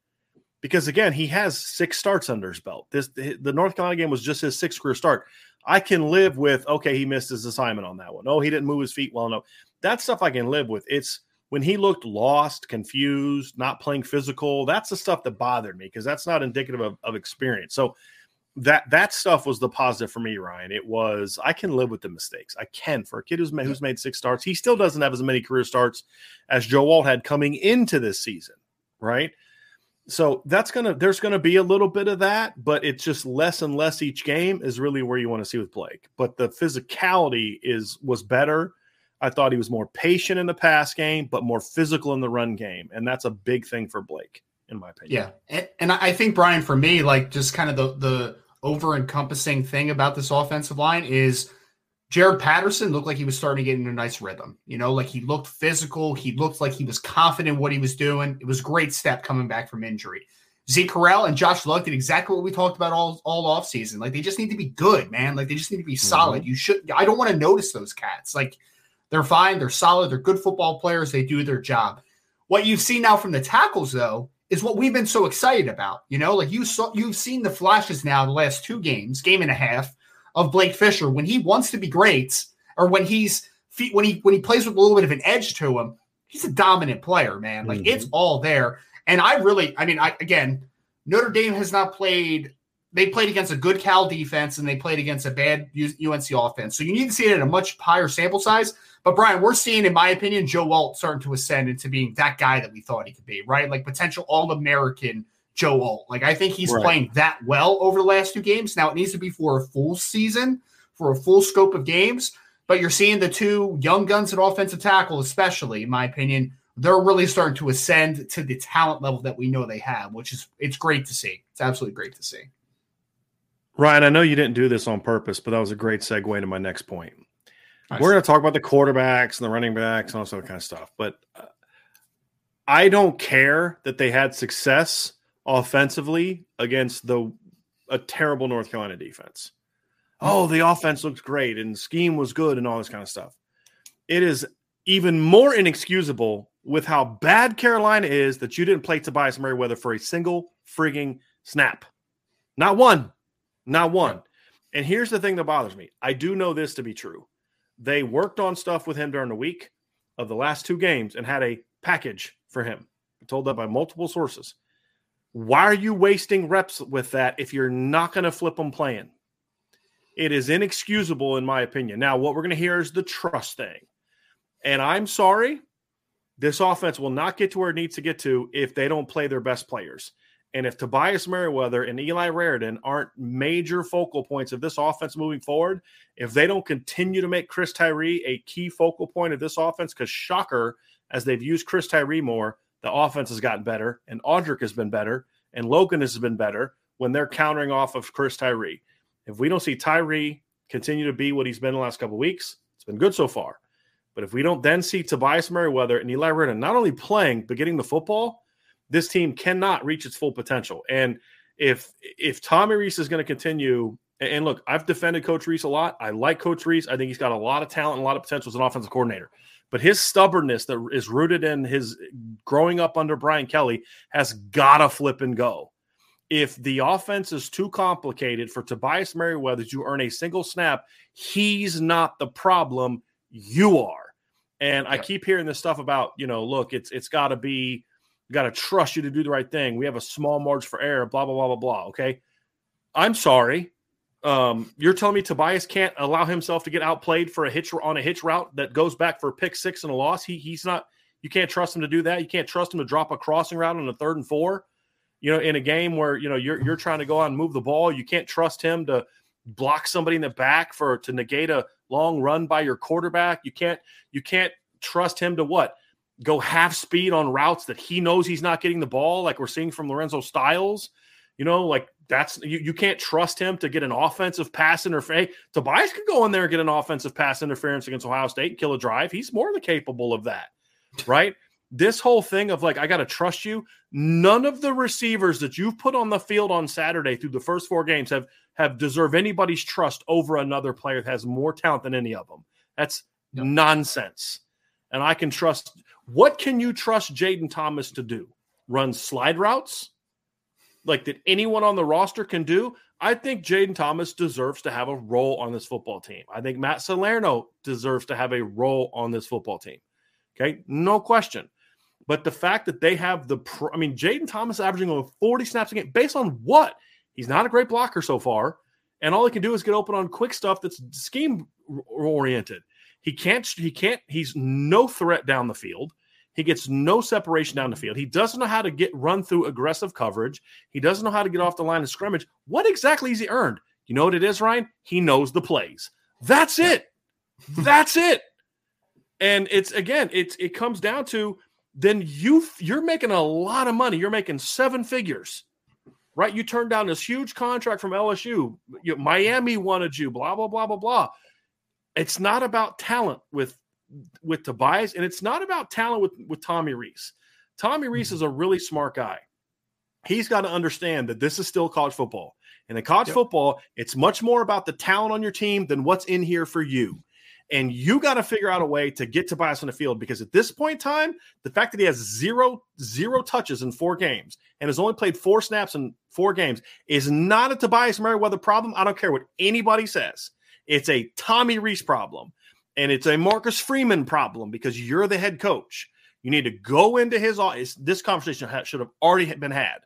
[0.60, 2.86] because again, he has six starts under his belt.
[2.90, 5.26] This the North Carolina game was just his sixth career start.
[5.66, 8.24] I can live with okay, he missed his assignment on that one.
[8.26, 9.28] Oh, he didn't move his feet well.
[9.28, 9.42] No,
[9.82, 10.84] that stuff I can live with.
[10.86, 14.64] It's when he looked lost, confused, not playing physical.
[14.64, 17.74] That's the stuff that bothered me because that's not indicative of, of experience.
[17.74, 17.96] So
[18.56, 20.72] that that stuff was the positive for me, Ryan.
[20.72, 22.56] It was I can live with the mistakes.
[22.58, 24.42] I can for a kid who's made, who's made six starts.
[24.42, 26.04] He still doesn't have as many career starts
[26.48, 28.56] as Joe Alt had coming into this season,
[29.00, 29.30] right?
[30.08, 33.62] So that's gonna there's gonna be a little bit of that, but it's just less
[33.62, 36.08] and less each game is really where you want to see with Blake.
[36.16, 38.74] But the physicality is was better.
[39.20, 42.28] I thought he was more patient in the pass game, but more physical in the
[42.28, 45.12] run game, and that's a big thing for Blake in my opinion.
[45.22, 48.96] Yeah, and, and I think Brian, for me, like just kind of the the over
[48.96, 51.50] encompassing thing about this offensive line is
[52.10, 54.58] Jarrett Patterson looked like he was starting to get in a nice rhythm.
[54.66, 56.14] You know, like he looked physical.
[56.14, 58.36] He looked like he was confident what he was doing.
[58.40, 60.26] It was a great step coming back from injury.
[60.70, 63.98] Zeke Correll and Josh Lugg did exactly what we talked about all all off season.
[63.98, 65.36] Like they just need to be good, man.
[65.36, 66.06] Like they just need to be mm-hmm.
[66.06, 66.44] solid.
[66.44, 66.90] You should.
[66.94, 68.34] I don't want to notice those cats.
[68.34, 68.56] Like
[69.10, 69.58] they're fine.
[69.58, 70.10] They're solid.
[70.10, 71.12] They're good football players.
[71.12, 72.00] They do their job.
[72.46, 76.04] What you've seen now from the tackles, though, is what we've been so excited about.
[76.08, 79.42] You know, like you saw, you've seen the flashes now the last two games, game
[79.42, 79.94] and a half
[80.34, 82.44] of Blake Fisher when he wants to be great,
[82.76, 83.48] or when he's
[83.92, 85.96] when he when he plays with a little bit of an edge to him.
[86.26, 87.66] He's a dominant player, man.
[87.66, 87.88] Like mm-hmm.
[87.88, 88.78] it's all there.
[89.06, 90.68] And I really, I mean, I again,
[91.06, 92.54] Notre Dame has not played
[92.92, 96.76] they played against a good Cal defense and they played against a bad UNC offense.
[96.76, 98.74] So you need to see it at a much higher sample size.
[99.04, 102.36] But Brian, we're seeing, in my opinion, Joe Alt starting to ascend into being that
[102.36, 103.70] guy that we thought he could be, right?
[103.70, 105.24] Like potential All American
[105.54, 106.06] Joe Alt.
[106.08, 106.82] Like I think he's right.
[106.82, 108.76] playing that well over the last two games.
[108.76, 110.60] Now it needs to be for a full season,
[110.94, 112.32] for a full scope of games.
[112.66, 117.00] But you're seeing the two young guns at offensive tackle, especially in my opinion, they're
[117.00, 120.46] really starting to ascend to the talent level that we know they have, which is
[120.58, 121.42] it's great to see.
[121.52, 122.42] It's absolutely great to see.
[123.76, 126.40] Ryan, I know you didn't do this on purpose, but that was a great segue
[126.40, 127.14] to my next point.
[127.90, 128.00] Nice.
[128.00, 130.56] We're going to talk about the quarterbacks and the running backs and all that kind
[130.56, 131.46] of stuff, but uh,
[132.68, 135.14] I don't care that they had success
[135.46, 137.32] offensively against the
[137.88, 139.50] a terrible North Carolina defense.
[140.20, 143.34] Oh, the offense looks great and scheme was good and all this kind of stuff.
[144.06, 144.46] It is
[144.86, 149.94] even more inexcusable with how bad Carolina is that you didn't play Tobias Merriweather for
[149.94, 151.84] a single frigging snap.
[152.56, 153.12] Not one.
[153.70, 154.20] Not one.
[154.72, 155.90] And here's the thing that bothers me.
[156.02, 157.28] I do know this to be true.
[157.78, 159.70] They worked on stuff with him during the week
[160.18, 162.88] of the last two games and had a package for him.
[163.20, 164.56] I'm told that by multiple sources.
[165.32, 169.10] Why are you wasting reps with that if you're not going to flip them playing?
[170.16, 172.00] It is inexcusable, in my opinion.
[172.00, 173.78] Now, what we're going to hear is the trust thing.
[174.64, 175.60] And I'm sorry,
[176.38, 179.08] this offense will not get to where it needs to get to if they don't
[179.08, 180.10] play their best players.
[180.52, 185.40] And if Tobias Merriweather and Eli Raridon aren't major focal points of this offense moving
[185.40, 185.80] forward,
[186.16, 189.94] if they don't continue to make Chris Tyree a key focal point of this offense,
[189.94, 190.76] because shocker,
[191.12, 194.90] as they've used Chris Tyree more, the offense has gotten better, and Audric has been
[194.90, 198.82] better, and Logan has been better when they're countering off of Chris Tyree.
[199.26, 202.56] If we don't see Tyree continue to be what he's been the last couple weeks,
[202.76, 203.60] it's been good so far.
[204.14, 207.56] But if we don't then see Tobias Merriweather and Eli Raridon not only playing but
[207.56, 208.42] getting the football,
[208.90, 210.82] this team cannot reach its full potential.
[210.90, 211.18] And
[211.56, 215.68] if if Tommy Rees is going to continue, and look, I've defended Coach Rees a
[215.68, 215.96] lot.
[216.00, 216.88] I like Coach Rees.
[216.88, 218.62] I think he's got a lot of talent and a lot of potential as an
[218.62, 219.30] offensive coordinator.
[219.70, 221.96] But his stubbornness that is rooted in his
[222.44, 225.70] growing up under Brian Kelly has got to flip and go.
[226.28, 231.80] If the offense is too complicated for Tobias Merriweather to earn a single snap, he's
[231.80, 233.02] not the problem.
[233.30, 234.06] You are.
[234.60, 237.36] And I keep hearing this stuff about, you know, look, it's it's got to
[238.30, 239.76] be, got to trust you to do the right thing.
[239.76, 241.86] We have a small margin for error, blah, blah, blah, blah, blah.
[241.88, 242.20] Okay.
[242.94, 243.72] I'm sorry.
[244.22, 247.96] Um, you're telling me Tobias can't allow himself to get outplayed for a hitch on
[247.96, 250.24] a hitch route that goes back for a pick six and a loss.
[250.24, 250.86] He he's not.
[251.22, 252.20] You can't trust him to do that.
[252.20, 254.64] You can't trust him to drop a crossing route on a third and four.
[255.20, 257.36] You know, in a game where you know you're you're trying to go out and
[257.36, 259.06] move the ball, you can't trust him to
[259.46, 263.40] block somebody in the back for to negate a long run by your quarterback.
[263.44, 263.80] You can't
[264.12, 265.76] you can't trust him to what
[266.22, 269.46] go half speed on routes that he knows he's not getting the ball, like we're
[269.46, 270.90] seeing from Lorenzo Styles.
[271.38, 275.30] You know, like that's you, you can't trust him to get an offensive pass interference.
[275.30, 278.52] Hey, Tobias could go in there and get an offensive pass interference against Ohio State
[278.52, 279.10] and kill a drive.
[279.10, 280.48] He's more than capable of that,
[281.06, 281.34] right?
[281.70, 283.64] this whole thing of like, I got to trust you.
[283.92, 287.68] None of the receivers that you've put on the field on Saturday through the first
[287.68, 291.94] four games have have deserve anybody's trust over another player that has more talent than
[291.94, 292.44] any of them.
[292.76, 294.40] That's nonsense.
[294.92, 295.72] And I can trust.
[296.12, 298.28] What can you trust Jayden Thomas to do?
[298.68, 299.90] Run slide routes?
[300.84, 304.88] like that anyone on the roster can do, I think Jayden Thomas deserves to have
[304.88, 306.24] a role on this football team.
[306.34, 309.78] I think Matt Salerno deserves to have a role on this football team.
[310.38, 311.48] Okay, no question.
[312.06, 315.44] But the fact that they have the, pro- I mean, Jayden Thomas averaging over 40
[315.44, 316.74] snaps a game, based on what?
[317.14, 318.56] He's not a great blocker so far.
[319.02, 321.46] And all he can do is get open on quick stuff that's scheme
[321.86, 322.62] oriented.
[323.02, 325.92] He can't, he can't, he's no threat down the field.
[326.34, 327.96] He gets no separation down the field.
[327.96, 330.40] He doesn't know how to get run through aggressive coverage.
[330.70, 332.26] He doesn't know how to get off the line of scrimmage.
[332.46, 333.60] What exactly has he earned?
[333.86, 334.68] You know what it is, Ryan?
[334.84, 335.90] He knows the plays.
[336.22, 336.86] That's it.
[337.58, 338.22] That's it.
[339.18, 341.38] And it's again, it's it comes down to
[341.74, 343.96] then you you're making a lot of money.
[343.96, 345.44] You're making seven figures,
[346.14, 346.34] right?
[346.34, 348.56] You turned down this huge contract from LSU.
[348.82, 350.10] You, Miami wanted you.
[350.10, 351.08] Blah blah blah blah blah.
[351.96, 353.58] It's not about talent with
[354.22, 357.12] with Tobias, and it's not about talent with, with Tommy Rees.
[357.58, 358.16] Tommy Rees mm-hmm.
[358.16, 359.18] is a really smart guy.
[360.06, 362.36] He's got to understand that this is still college football.
[362.68, 363.14] And in college yep.
[363.14, 366.62] football, it's much more about the talent on your team than what's in here for
[366.62, 367.02] you.
[367.52, 370.20] And you got to figure out a way to get Tobias on the field because
[370.20, 373.96] at this point in time, the fact that he has zero zero touches in four
[373.96, 378.38] games and has only played four snaps in four games is not a Tobias Merriweather
[378.38, 378.72] problem.
[378.76, 380.30] I don't care what anybody says.
[380.68, 382.32] It's a Tommy Rees problem.
[382.76, 385.88] And it's a Marcus Freeman problem because you're the head coach.
[386.22, 387.74] You need to go into his office.
[387.74, 389.78] This conversation should have already been had.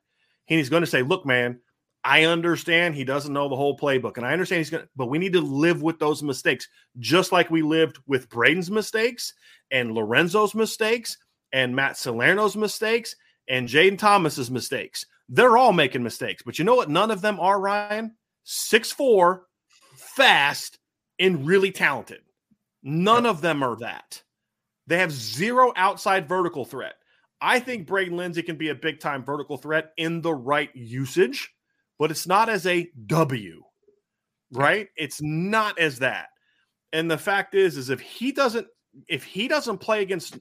[0.49, 1.61] And he's going to say, Look, man,
[2.05, 5.07] I understand he doesn't know the whole playbook, and I understand he's going to, but
[5.07, 6.69] we need to live with those mistakes,
[6.99, 9.33] just like we lived with Braden's mistakes
[9.71, 11.17] and Lorenzo's mistakes
[11.53, 13.17] and Matt Salerno's mistakes
[13.49, 15.07] and Jayden Thomas's mistakes.
[15.31, 16.91] They're all making mistakes, but you know what?
[16.91, 19.47] None of them are Ryan six four,
[19.97, 20.79] fast,
[21.19, 22.21] and really talented.
[22.85, 24.23] None of them are that.
[24.87, 26.95] They have zero outside vertical threat.
[27.41, 31.55] I think Braden Lenzy can be a big time vertical threat in the right usage
[31.99, 33.63] but it's not as a W,
[34.53, 34.89] right?
[34.97, 36.29] It's not as that.
[36.93, 38.67] And the fact is, is if he doesn't,
[39.09, 40.39] if he doesn't play against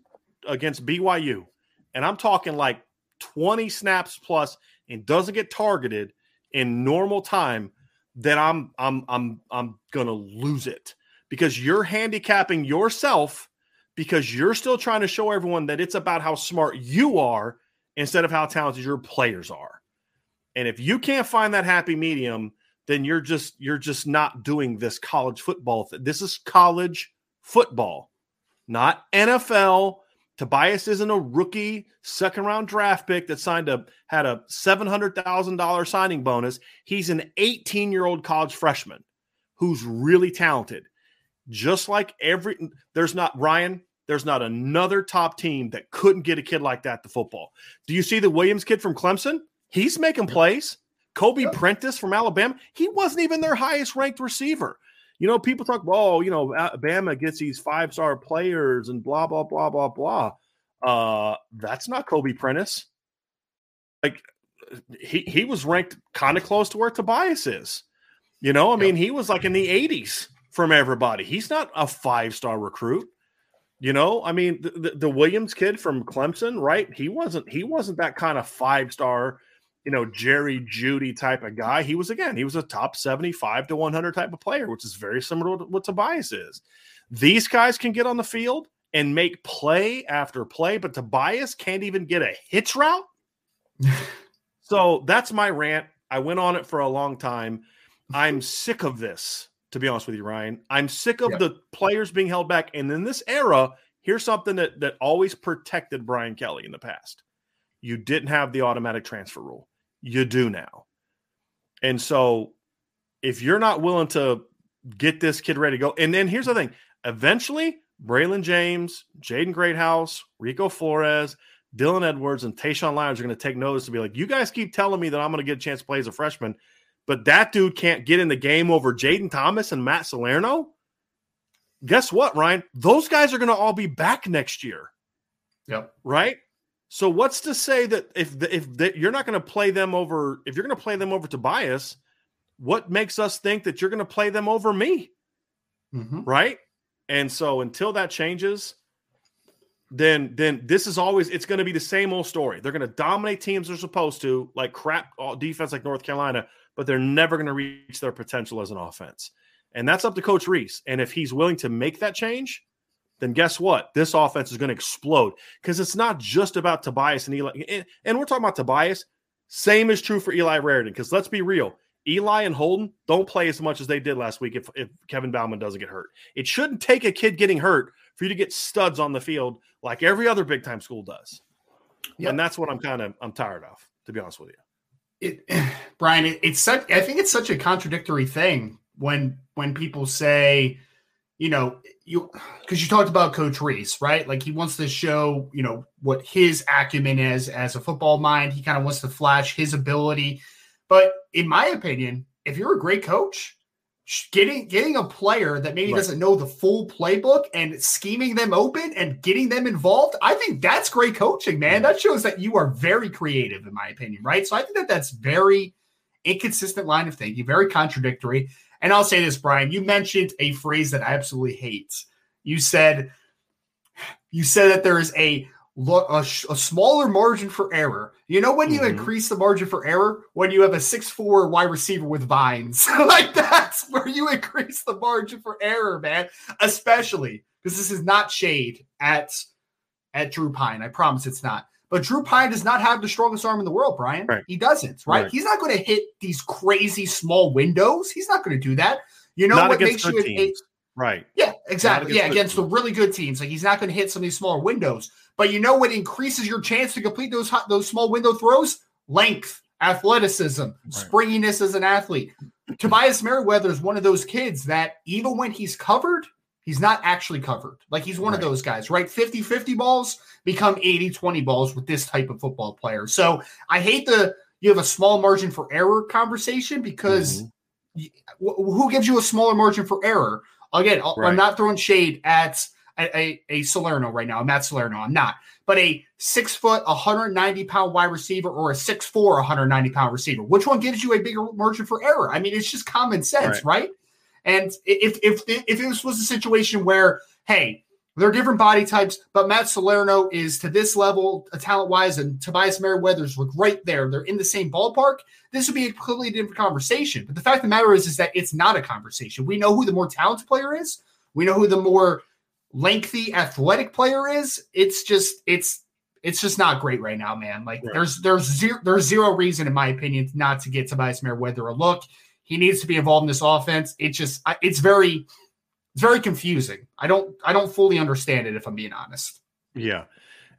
[0.47, 1.45] against BYU,
[1.93, 2.81] and I'm talking like
[3.19, 4.57] 20 snaps plus
[4.89, 6.13] and doesn't get targeted
[6.51, 7.71] in normal time,
[8.15, 10.95] then I'm I'm I'm I'm gonna lose it
[11.33, 13.49] because you're handicapping yourself
[13.95, 17.57] because you're still trying to show everyone that it's about how smart you are
[17.97, 19.81] instead of how talented your players are.
[20.55, 22.51] And if you can't find that happy medium,
[22.85, 25.87] then you're just you're just not doing this college football.
[25.87, 28.11] Th- this is college football,
[28.67, 30.01] not NFL.
[30.37, 35.15] Tobias isn't a rookie second round draft pick that signed a had a seven hundred
[35.15, 36.59] thousand dollar signing bonus.
[36.85, 39.03] He's an eighteen year old college freshman
[39.55, 40.83] who's really talented.
[41.49, 42.57] Just like every
[42.93, 43.81] there's not Ryan.
[44.07, 47.53] There's not another top team that couldn't get a kid like that to football.
[47.87, 49.39] Do you see the Williams kid from Clemson?
[49.69, 50.77] He's making plays.
[51.15, 51.53] Kobe yep.
[51.53, 54.79] Prentice from Alabama, he wasn't even their highest ranked receiver.
[55.19, 59.27] You know, people talk, oh, you know, Alabama gets these five star players and blah,
[59.27, 60.31] blah, blah, blah, blah.
[60.81, 62.85] Uh, that's not Kobe Prentice.
[64.01, 64.21] Like,
[64.99, 67.83] he, he was ranked kind of close to where Tobias is.
[68.41, 71.23] You know, I mean, he was like in the 80s from everybody.
[71.23, 73.07] He's not a five star recruit.
[73.79, 76.91] You know, I mean, the, the, the Williams kid from Clemson, right?
[76.93, 79.39] He wasn't he wasn't that kind of five star
[79.85, 81.83] you know, Jerry Jeudy type of guy.
[81.83, 84.95] He was again, he was a top 75 to 100 type of player, which is
[84.95, 86.61] very similar to what Tobias is.
[87.11, 91.83] These guys can get on the field and make play after play, but Tobias can't
[91.83, 93.03] even get a hitch route.
[94.61, 95.87] so that's my rant.
[96.09, 97.63] I went on it for a long time.
[98.13, 100.61] I'm sick of this, to be honest with you, Ryan.
[100.69, 102.71] I'm sick of the players being held back.
[102.73, 107.23] And in this era, here's something that that always protected Brian Kelly in the past.
[107.81, 109.67] You didn't have the automatic transfer rule
[110.01, 110.85] you do now.
[111.81, 112.53] And so
[113.21, 114.43] if you're not willing to
[114.97, 116.71] get this kid ready to go, and then here's the thing
[117.03, 121.35] eventually, Braylon James, Jaden Greathouse, Rico Flores,
[121.75, 124.51] Dylan Edwards, and Tayshawn Lyons are going to take notice to be like, you guys
[124.51, 126.55] keep telling me that I'm going to get a chance to play as a freshman,
[127.05, 130.69] but that dude can't get in the game over Jayden Thomas and Matt Salerno.
[131.85, 132.63] Guess what, Ryan?
[132.73, 134.89] Those guys are going to all be back next year.
[135.67, 135.93] Yep.
[136.03, 136.37] Right?
[136.87, 139.95] So what's to say that if the, if the, you're not going to play them
[139.95, 141.97] over, if you're going to play them over Tobias,
[142.59, 145.09] what makes us think that you're going to play them over me?
[145.93, 146.21] Mm-hmm.
[146.23, 146.59] Right?
[147.09, 148.75] And so until that changes,
[149.91, 152.59] then then this is always it's going to be the same old story.
[152.59, 156.87] They're going to dominate teams they're supposed to, like crap defense like North Carolina, but
[156.87, 159.31] they're never going to reach their potential as an offense.
[159.75, 160.81] And that's up to Coach Rees.
[160.87, 162.63] And if he's willing to make that change,
[163.19, 163.89] then guess what?
[163.95, 167.83] This offense is going to explode because it's not just about Tobias and Eli.
[168.05, 169.05] And we're talking about Tobias.
[169.47, 171.75] Same is true for Eli Raridon because let's be real.
[172.07, 175.31] Eli and Holden don't play as much as they did last week if, if Kevin
[175.31, 176.07] Bauman doesn't get hurt.
[176.35, 179.59] It shouldn't take a kid getting hurt for you to get studs on the field
[179.81, 181.41] like every other big time school does.
[182.17, 182.31] Yep.
[182.31, 184.55] And that's what I'm kind of I'm tired of, to be honest with you.
[185.23, 185.49] It,
[185.97, 190.79] Brian, it, it's such I think it's such a contradictory thing when when people say–
[191.43, 192.29] you know, you
[192.61, 194.25] because you talked about Coach Rees, right?
[194.25, 198.53] Like he wants to show, you know, what his acumen is as a football mind.
[198.53, 200.41] He kind of wants to flash his ability.
[200.87, 203.57] But in my opinion, if you're a great coach,
[204.31, 205.99] getting getting a player that maybe right.
[205.99, 210.61] doesn't know the full playbook and scheming them open and getting them involved, I think
[210.61, 211.81] that's great coaching, man.
[211.83, 214.45] That shows that you are very creative, in my opinion, right?
[214.45, 215.73] So I think that that's very
[216.25, 218.49] inconsistent line of thinking, very contradictory.
[218.81, 221.93] And I'll say this, Brian, you mentioned a phrase that I absolutely hate.
[222.43, 223.11] You said,
[224.31, 225.47] you said that there is a
[225.77, 228.13] a, a, smaller margin for error.
[228.27, 228.97] You know when you mm-hmm.
[228.97, 232.87] increase the margin for error when you have a six four wide receiver with vines,
[233.07, 236.29] like that's where you increase the margin for error, man.
[236.59, 239.31] Especially because this is not shade at
[240.13, 240.81] at Drew Pyne.
[240.81, 241.67] I promise it's not.
[241.89, 244.25] But Drew Pyne does not have the strongest arm in the world, Brian.
[244.25, 244.43] Right.
[244.47, 245.23] He doesn't, right?
[245.23, 245.31] right?
[245.31, 248.09] He's not going to hit these crazy small windows.
[248.09, 249.01] He's not going to do that.
[249.35, 250.53] You know not what makes you a,
[250.95, 251.25] right?
[251.35, 252.15] Yeah, exactly.
[252.15, 252.67] Yeah, against teams.
[252.67, 255.11] the really good teams, like he's not going to hit some of these smaller windows.
[255.37, 258.79] But you know what increases your chance to complete those those small window throws?
[259.07, 260.73] Length athleticism, right.
[260.89, 262.33] springiness as an athlete.
[262.79, 266.25] Tobias Merriweather is one of those kids that even when he's covered,
[266.63, 267.77] he's not actually covered.
[267.89, 268.41] Like he's one right.
[268.41, 269.09] of those guys, right?
[269.09, 273.07] 50 50 balls become 80 20 balls with this type of football player.
[273.07, 277.43] So I hate the you have a small margin for error conversation because
[277.97, 278.47] mm-hmm.
[278.47, 280.41] who gives you a smaller margin for error?
[280.73, 281.27] Again, right.
[281.27, 282.65] I'm not throwing shade at
[282.97, 284.39] a, a, a Salerno right now.
[284.39, 284.97] I'm not Salerno.
[284.97, 285.35] I'm not.
[285.65, 290.43] But a six foot, 190 pound wide receiver or a six four, 190 pound receiver.
[290.43, 292.31] Which one gives you a bigger margin for error?
[292.31, 293.83] I mean, it's just common sense, right?
[293.83, 293.89] right?
[294.45, 297.83] And if if if this was a situation where, hey,
[298.15, 302.39] they're different body types, but Matt Salerno is to this level, uh, talent wise, and
[302.39, 304.09] Tobias Merriweather's look right there.
[304.09, 305.19] They're in the same ballpark.
[305.51, 307.25] This would be a completely different conversation.
[307.25, 309.45] But the fact of the matter is, is that it's not a conversation.
[309.45, 310.99] We know who the more talented player is.
[311.33, 312.21] We know who the more
[312.73, 314.63] lengthy athletic player is.
[314.73, 315.83] It's just it's
[316.23, 317.63] it's just not great right now, man.
[317.65, 317.93] Like right.
[317.93, 321.73] there's there's zero there's zero reason, in my opinion, not to get Tobias Merriweather a
[321.73, 322.03] look.
[322.43, 323.95] He needs to be involved in this offense.
[323.99, 325.25] It just it's very
[325.93, 326.87] it's very confusing.
[326.97, 329.39] I don't I don't fully understand it if I'm being honest.
[329.75, 330.05] Yeah.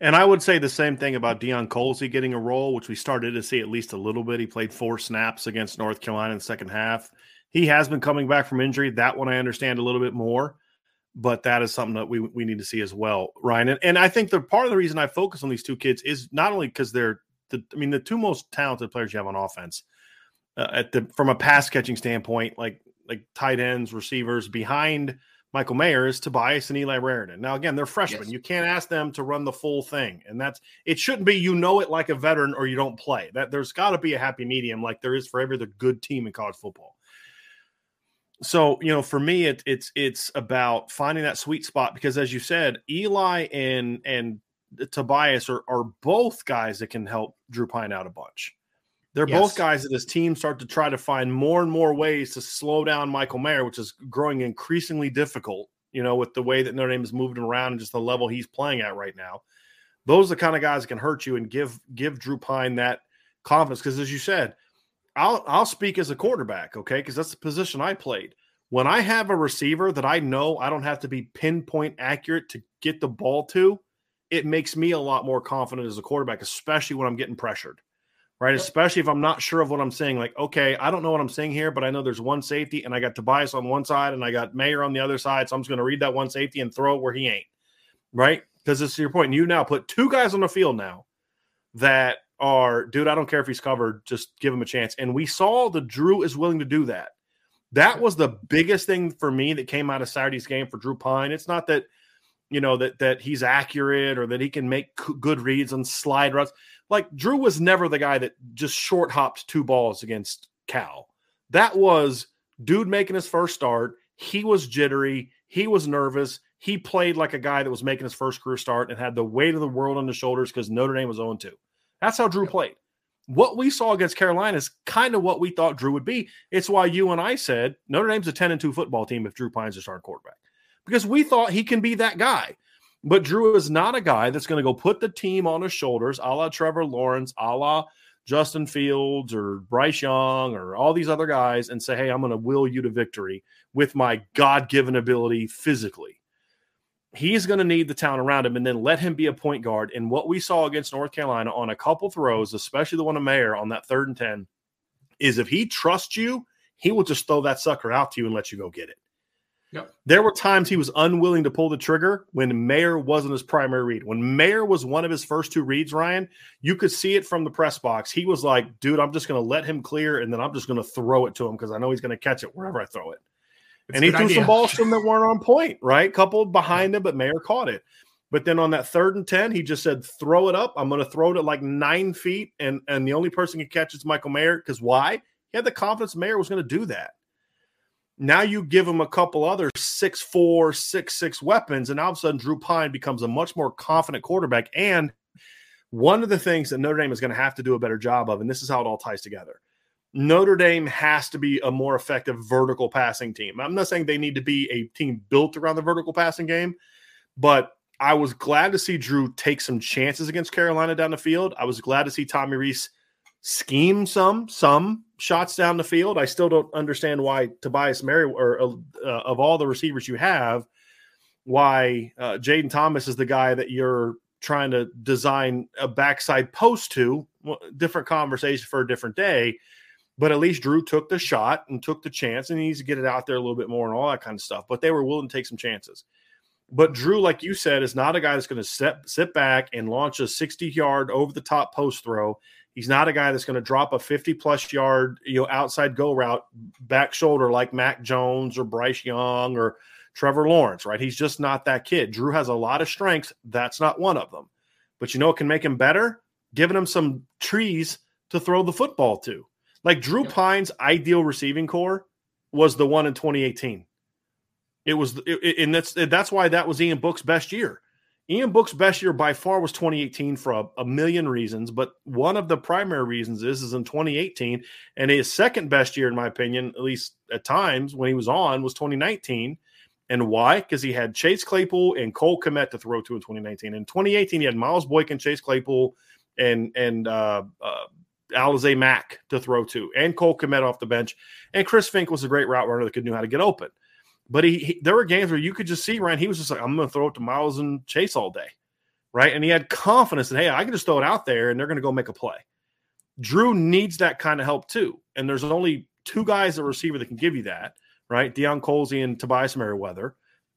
[0.00, 2.94] And I would say the same thing about Deion Colzie getting a role, which we
[2.94, 4.40] started to see at least a little bit.
[4.40, 7.10] He played four snaps against North Carolina in the second half.
[7.50, 8.90] He has been coming back from injury.
[8.90, 10.56] That one I understand a little bit more
[11.14, 13.68] but that is something that we we need to see as well, Ryan.
[13.68, 16.02] And, and I think the part of the reason I focus on these two kids
[16.02, 19.26] is not only because they're the I mean the two most talented players you have
[19.26, 19.84] on offense
[20.56, 25.16] uh, at the from a pass catching standpoint, like like tight ends, receivers behind
[25.52, 27.38] Michael Mayer is Tobias and Eli Raridon.
[27.38, 28.22] Now again, they're freshmen.
[28.24, 28.32] Yes.
[28.32, 30.98] You can't ask them to run the full thing, and that's it.
[30.98, 33.30] Shouldn't be you know it like a veteran or you don't play.
[33.34, 36.02] That there's got to be a happy medium, like there is for every other good
[36.02, 36.93] team in college football
[38.44, 42.32] so you know for me it, it's it's about finding that sweet spot because as
[42.32, 44.40] you said eli and and
[44.80, 48.54] uh, tobias are, are both guys that can help drew pyne out a bunch
[49.14, 49.40] they're yes.
[49.40, 52.40] both guys that his team start to try to find more and more ways to
[52.40, 56.74] slow down michael mayer which is growing increasingly difficult you know with the way that
[56.74, 59.40] notre dame is moving around and just the level he's playing at right now
[60.06, 62.74] those are the kind of guys that can hurt you and give give drew pyne
[62.74, 63.00] that
[63.42, 64.54] confidence because as you said
[65.16, 66.96] I'll I'll speak as a quarterback, okay?
[66.96, 68.34] Because that's the position I played.
[68.70, 72.48] When I have a receiver that I know I don't have to be pinpoint accurate
[72.50, 73.78] to get the ball to,
[74.30, 77.80] it makes me a lot more confident as a quarterback, especially when I'm getting pressured.
[78.40, 80.18] Right, especially if I'm not sure of what I'm saying.
[80.18, 82.82] Like, okay, I don't know what I'm saying here, but I know there's one safety,
[82.84, 85.48] and I got Tobias on one side, and I got Mayer on the other side.
[85.48, 87.46] So I'm just going to read that one safety and throw it where he ain't.
[88.12, 89.32] Right, because it's your point.
[89.32, 91.06] You now put two guys on the field now
[91.74, 94.94] that are, dude, I don't care if he's covered, just give him a chance.
[94.98, 97.10] And we saw the Drew is willing to do that.
[97.72, 100.96] That was the biggest thing for me that came out of Saturday's game for Drew
[100.96, 101.32] Pyne.
[101.32, 101.84] It's not that
[102.50, 106.34] you know that that he's accurate or that he can make good reads on slide
[106.34, 106.52] runs.
[106.88, 111.08] Like Drew was never the guy that just short hopped two balls against Cal.
[111.50, 112.28] That was
[112.62, 113.96] dude making his first start.
[114.16, 115.32] He was jittery.
[115.48, 116.38] He was nervous.
[116.58, 119.24] He played like a guy that was making his first career start and had the
[119.24, 121.50] weight of the world on his shoulders because Notre Dame was 0 2.
[122.00, 122.76] That's how Drew played.
[123.26, 126.28] What we saw against Carolina is kind of what we thought Drew would be.
[126.50, 129.34] It's why you and I said Notre Dame's a 10 and 2 football team if
[129.34, 130.36] Drew Pyne's a starting quarterback
[130.84, 132.56] because we thought he can be that guy.
[133.02, 135.72] But Drew is not a guy that's going to go put the team on his
[135.72, 137.84] shoulders, a la Trevor Lawrence, a la
[138.26, 142.30] Justin Fields or Bryce Young or all these other guys and say, hey, I'm going
[142.30, 146.20] to will you to victory with my God given ability physically
[147.14, 149.62] he's going to need the talent around him and then let him be a point
[149.62, 149.92] guard.
[149.94, 153.22] And what we saw against North Carolina on a couple throws, especially the one of
[153.22, 154.46] Mayer on that third and 10,
[155.18, 156.46] is if he trusts you,
[156.76, 158.98] he will just throw that sucker out to you and let you go get it.
[159.74, 159.92] Yep.
[160.06, 163.82] There were times he was unwilling to pull the trigger when Mayer wasn't his primary
[163.82, 164.04] read.
[164.04, 166.28] When Mayer was one of his first two reads, Ryan,
[166.60, 168.12] you could see it from the press box.
[168.12, 170.68] He was like, dude, I'm just going to let him clear and then I'm just
[170.68, 172.80] going to throw it to him because I know he's going to catch it wherever
[172.80, 173.18] I throw it.
[173.88, 174.36] It's and he threw idea.
[174.36, 176.12] some balls to him that weren't on point, right?
[176.12, 177.82] Couple behind him, but Mayer caught it.
[178.30, 180.74] But then on that third and 10, he just said, throw it up.
[180.76, 182.52] I'm going to throw it at like nine feet.
[182.58, 184.56] And, and the only person who catch is Michael Mayer.
[184.56, 185.22] Because why?
[185.52, 187.12] He had the confidence Mayer was going to do that.
[188.18, 192.16] Now you give him a couple other six four, six six weapons, and all of
[192.16, 194.68] a sudden Drew Pyne becomes a much more confident quarterback.
[194.74, 195.12] And
[195.90, 197.98] one of the things that Notre Dame is going to have to do a better
[197.98, 199.60] job of, and this is how it all ties together,
[200.14, 203.60] Notre Dame has to be a more effective vertical passing team.
[203.60, 206.76] I'm not saying they need to be a team built around the vertical passing game,
[207.36, 211.54] but I was glad to see Drew take some chances against Carolina down the field.
[211.58, 212.90] I was glad to see Tommy Rees
[213.40, 216.16] scheme some some shots down the field.
[216.16, 220.66] I still don't understand why Tobias Mary or uh, of all the receivers you have,
[221.44, 226.92] why uh, Jayden Thomas is the guy that you're trying to design a backside post
[226.92, 227.26] to.
[227.76, 229.58] Different conversation for a different day.
[230.16, 232.84] But at least Drew took the shot and took the chance, and he needs to
[232.84, 234.64] get it out there a little bit more and all that kind of stuff.
[234.68, 236.04] But they were willing to take some chances.
[236.70, 237.02] But mm-hmm.
[237.02, 239.88] Drew, like you said, is not a guy that's going to sit sit back and
[239.88, 242.38] launch a 60 yard over the top post throw.
[242.74, 245.94] He's not a guy that's going to drop a 50 plus yard, you know, outside
[245.94, 246.44] go route
[246.80, 249.76] back shoulder like Mac Jones or Bryce Young or
[250.14, 251.00] Trevor Lawrence, right?
[251.00, 252.10] He's just not that kid.
[252.10, 253.32] Drew has a lot of strengths.
[253.44, 254.48] That's not one of them.
[254.98, 256.22] But you know what can make him better?
[256.54, 257.98] Giving him some trees
[258.30, 259.46] to throw the football to.
[259.84, 260.32] Like Drew yep.
[260.32, 262.06] Pyne's ideal receiving corps
[262.52, 263.84] was the one in 2018.
[264.86, 267.80] It was, it, and that's that's why that was Ian Book's best year.
[268.28, 272.38] Ian Book's best year by far was 2018 for a, a, million reasons, but one
[272.38, 274.64] of the primary reasons is is in 2018,
[274.96, 278.28] and his second best year, in my opinion, at least at times when he was
[278.28, 279.58] on, was 2019.
[280.10, 280.60] And why?
[280.60, 283.74] Because he had Chase Claypool and Cole Kmet to throw to in 2019.
[283.74, 285.94] In 2018, he had Miles Boykin, Chase Claypool,
[286.38, 287.84] and and uh, uh,
[288.34, 291.16] Alize Mack to throw to, and Cole Kmet off the bench.
[291.52, 293.68] And Chris Finke was a great route runner that could know how to get open.
[294.28, 296.18] But he, he, there were games where you could just see Ryan.
[296.18, 298.48] He was just like, I'm going to throw it to Miles and Chase all day,
[299.12, 299.34] right?
[299.34, 301.66] And he had confidence that hey, I can just throw it out there and they're
[301.66, 302.36] going to go make a play.
[303.20, 307.06] Drew needs that kind of help too, and there's only two guys at receiver that
[307.06, 307.74] can give you that,
[308.10, 308.34] right?
[308.34, 310.16] Deion Colzie and Tobias Merriweather.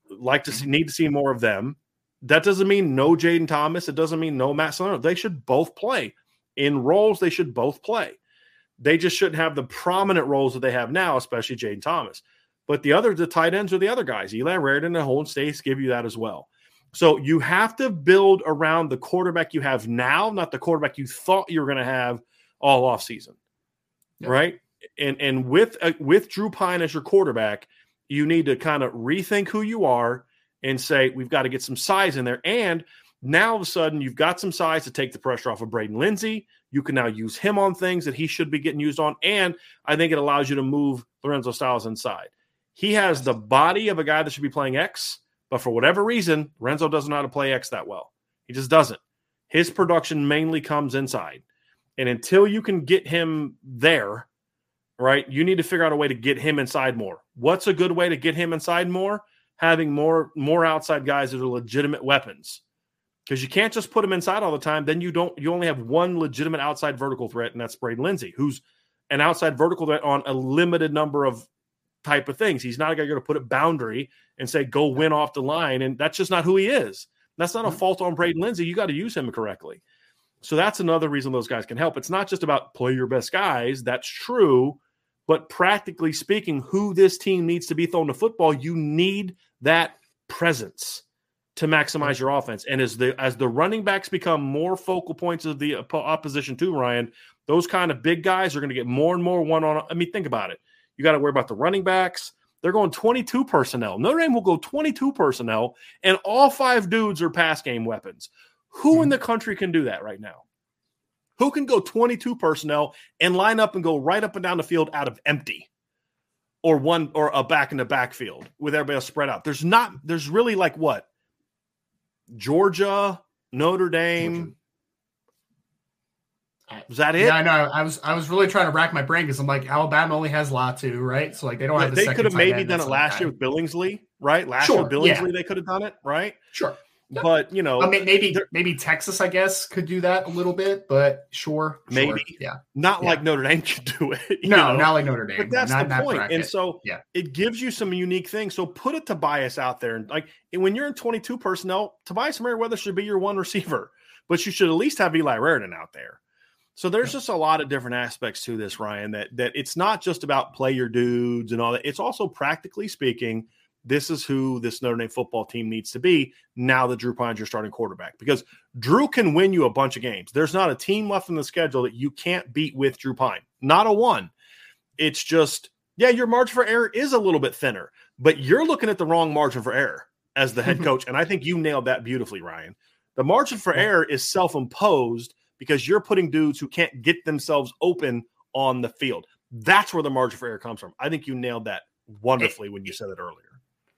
[0.10, 0.64] Like to mm-hmm.
[0.64, 1.76] see, need to see more of them.
[2.24, 3.90] That doesn't mean no Jayden Thomas.
[3.90, 4.98] It doesn't mean no Matt Salerno.
[4.98, 6.16] They should both play
[6.58, 7.20] in roles.
[7.20, 8.12] They should both play.
[8.80, 12.22] They just shouldn't have the prominent roles that they have now, especially Jayden Thomas.
[12.68, 14.36] But the other, the tight ends are the other guys.
[14.36, 16.50] Eli Raridon and Holden Staes give you that as well.
[16.94, 21.08] So you have to build around the quarterback you have now, not the quarterback you
[21.08, 22.22] thought you were going to have
[22.60, 23.36] all off season,
[24.20, 24.30] yep.
[24.30, 24.60] right?
[24.98, 27.68] And and with uh, with Drew Pyne as your quarterback,
[28.10, 30.26] you need to kind of rethink who you are
[30.64, 32.42] and say we've got to get some size in there.
[32.44, 32.84] And
[33.22, 35.70] now all of a sudden you've got some size to take the pressure off of
[35.70, 36.48] Braden Lenzy.
[36.72, 39.56] You can now use him on things that he should be getting used on, and
[39.86, 42.28] I think it allows you to move Lorenzo Styles inside.
[42.74, 46.04] He has the body of a guy that should be playing X, but for whatever
[46.04, 48.14] reason, Renzo doesn't know how to play X that well.
[48.48, 49.00] He just doesn't.
[49.48, 51.42] His production mainly comes inside.
[51.98, 54.28] And until you can get him there,
[55.00, 57.22] right, you need to figure out a way to get him inside more.
[57.36, 59.24] What's a good way to get him inside more?
[59.56, 62.62] Having more more outside guys that are legitimate weapons.
[63.28, 64.86] Because you can't just put him inside all the time.
[64.86, 68.34] Then you don't you only have one legitimate outside vertical threat, and that's Braden Lenzy,
[68.38, 68.62] who's
[69.10, 71.46] an outside vertical threat on a limited number of
[72.04, 72.64] type of things.
[72.64, 75.42] He's not a guy going to put a boundary and say, go win off the
[75.42, 75.82] line.
[75.82, 77.08] And that's just not who he is.
[77.38, 77.78] That's not a mm-hmm.
[77.78, 78.66] fault on Braden Lenzy.
[78.66, 79.82] You got to use him correctly.
[80.42, 81.98] So that's another reason those guys can help.
[81.98, 83.84] It's not just about play your best guys.
[83.84, 84.80] That's true.
[85.28, 89.98] But practically speaking, who this team needs to be throwing the football, you need that
[90.30, 91.04] presence
[91.58, 92.66] to maximize your offense.
[92.70, 96.74] And as the as the running backs become more focal points of the opposition too,
[96.74, 97.12] Ryan,
[97.48, 99.84] those kind of big guys are going to get more and more one on.
[99.90, 100.60] I mean, think about it.
[100.96, 102.34] You got to worry about the running backs.
[102.62, 104.00] They're going 22 personnel.
[104.00, 108.30] Notre Dame will go 22 personnel, and all five dudes are pass game weapons.
[108.70, 109.04] Who mm-hmm.
[109.04, 110.44] in the country can do that right now?
[111.40, 114.64] Who can go 22 personnel and line up and go right up and down the
[114.64, 115.70] field out of empty?
[116.64, 119.44] Or one or a back in the backfield with everybody else spread out.
[119.44, 121.08] There's not, there's really like what?
[122.36, 123.22] Georgia,
[123.52, 124.52] Notre Dame, Georgia.
[126.90, 127.28] Was that it?
[127.28, 127.70] Yeah, I know.
[127.72, 130.30] I was I was really trying to rack my brain because I'm like Alabama only
[130.30, 131.34] has Latu, right?
[131.34, 131.96] So like they don't have.
[131.96, 134.46] The they could have maybe done it last year with Billingsley, right?
[134.46, 135.32] Last sure, year Billingsley, yeah.
[135.34, 136.36] they could have done it, right?
[136.52, 136.78] Sure.
[137.10, 140.52] But you know, I mean, maybe maybe Texas, I guess, could do that a little
[140.52, 142.38] bit, but sure, maybe, sure.
[142.42, 143.10] yeah, not yeah.
[143.10, 144.40] like Notre Dame could do it.
[144.44, 144.76] No, know?
[144.76, 145.38] not like Notre Dame.
[145.38, 148.56] But that's not, the point, and so yeah, it gives you some unique things.
[148.56, 152.76] So put a Tobias out there, and like when you're in 22 personnel, Tobias Merriweather
[152.76, 153.92] should be your one receiver,
[154.28, 156.20] but you should at least have Eli Raridon out there.
[156.76, 159.12] So there's just a lot of different aspects to this, Ryan.
[159.12, 161.86] That that it's not just about play your dudes and all that.
[161.86, 163.48] It's also practically speaking,
[163.88, 167.40] this is who this Notre Dame football team needs to be now that Drew Pyne's
[167.40, 168.18] your starting quarterback.
[168.18, 168.44] Because
[168.80, 170.32] Drew can win you a bunch of games.
[170.32, 173.42] There's not a team left in the schedule that you can't beat with Drew Pyne.
[173.62, 174.30] Not a one.
[174.98, 178.90] It's just, yeah, your margin for error is a little bit thinner, but you're looking
[178.90, 181.06] at the wrong margin for error as the head coach.
[181.08, 182.76] and I think you nailed that beautifully, Ryan.
[183.16, 188.24] The margin for error is self-imposed because you're putting dudes who can't get themselves open
[188.54, 189.26] on the field.
[189.52, 190.94] That's where the margin for error comes from.
[191.00, 191.84] I think you nailed that
[192.22, 193.47] wonderfully when you said it earlier.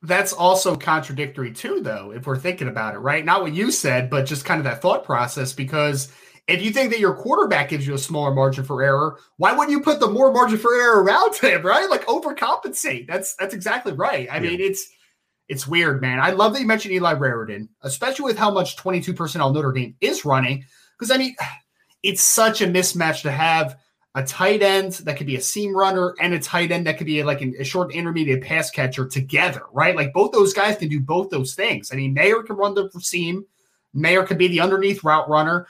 [0.01, 3.25] That's also contradictory too, though, if we're thinking about it, right?
[3.25, 5.51] Not what you said, but just kind of that thought process.
[5.51, 6.09] Because
[6.47, 9.71] if you think that your quarterback gives you a smaller margin for error, why wouldn't
[9.71, 11.89] you put the more margin for error around him, right?
[11.89, 13.07] Like overcompensate.
[13.07, 14.29] That's that's exactly right.
[14.31, 14.41] I yeah.
[14.41, 14.87] mean, it's
[15.49, 16.19] it's weird, man.
[16.19, 19.95] I love that you mentioned Eli Raridon, especially with how much 22 personnel Notre Dame
[19.99, 20.63] is running.
[20.97, 21.35] Because I mean,
[22.03, 23.77] it's such a mismatch to have
[24.15, 27.05] a tight end that could be a seam runner and a tight end that could
[27.05, 29.95] be like a short intermediate pass catcher together, right?
[29.95, 31.91] Like both those guys can do both those things.
[31.93, 33.45] I mean, Mayer can run the seam,
[33.93, 35.67] Mayer can be the underneath route runner.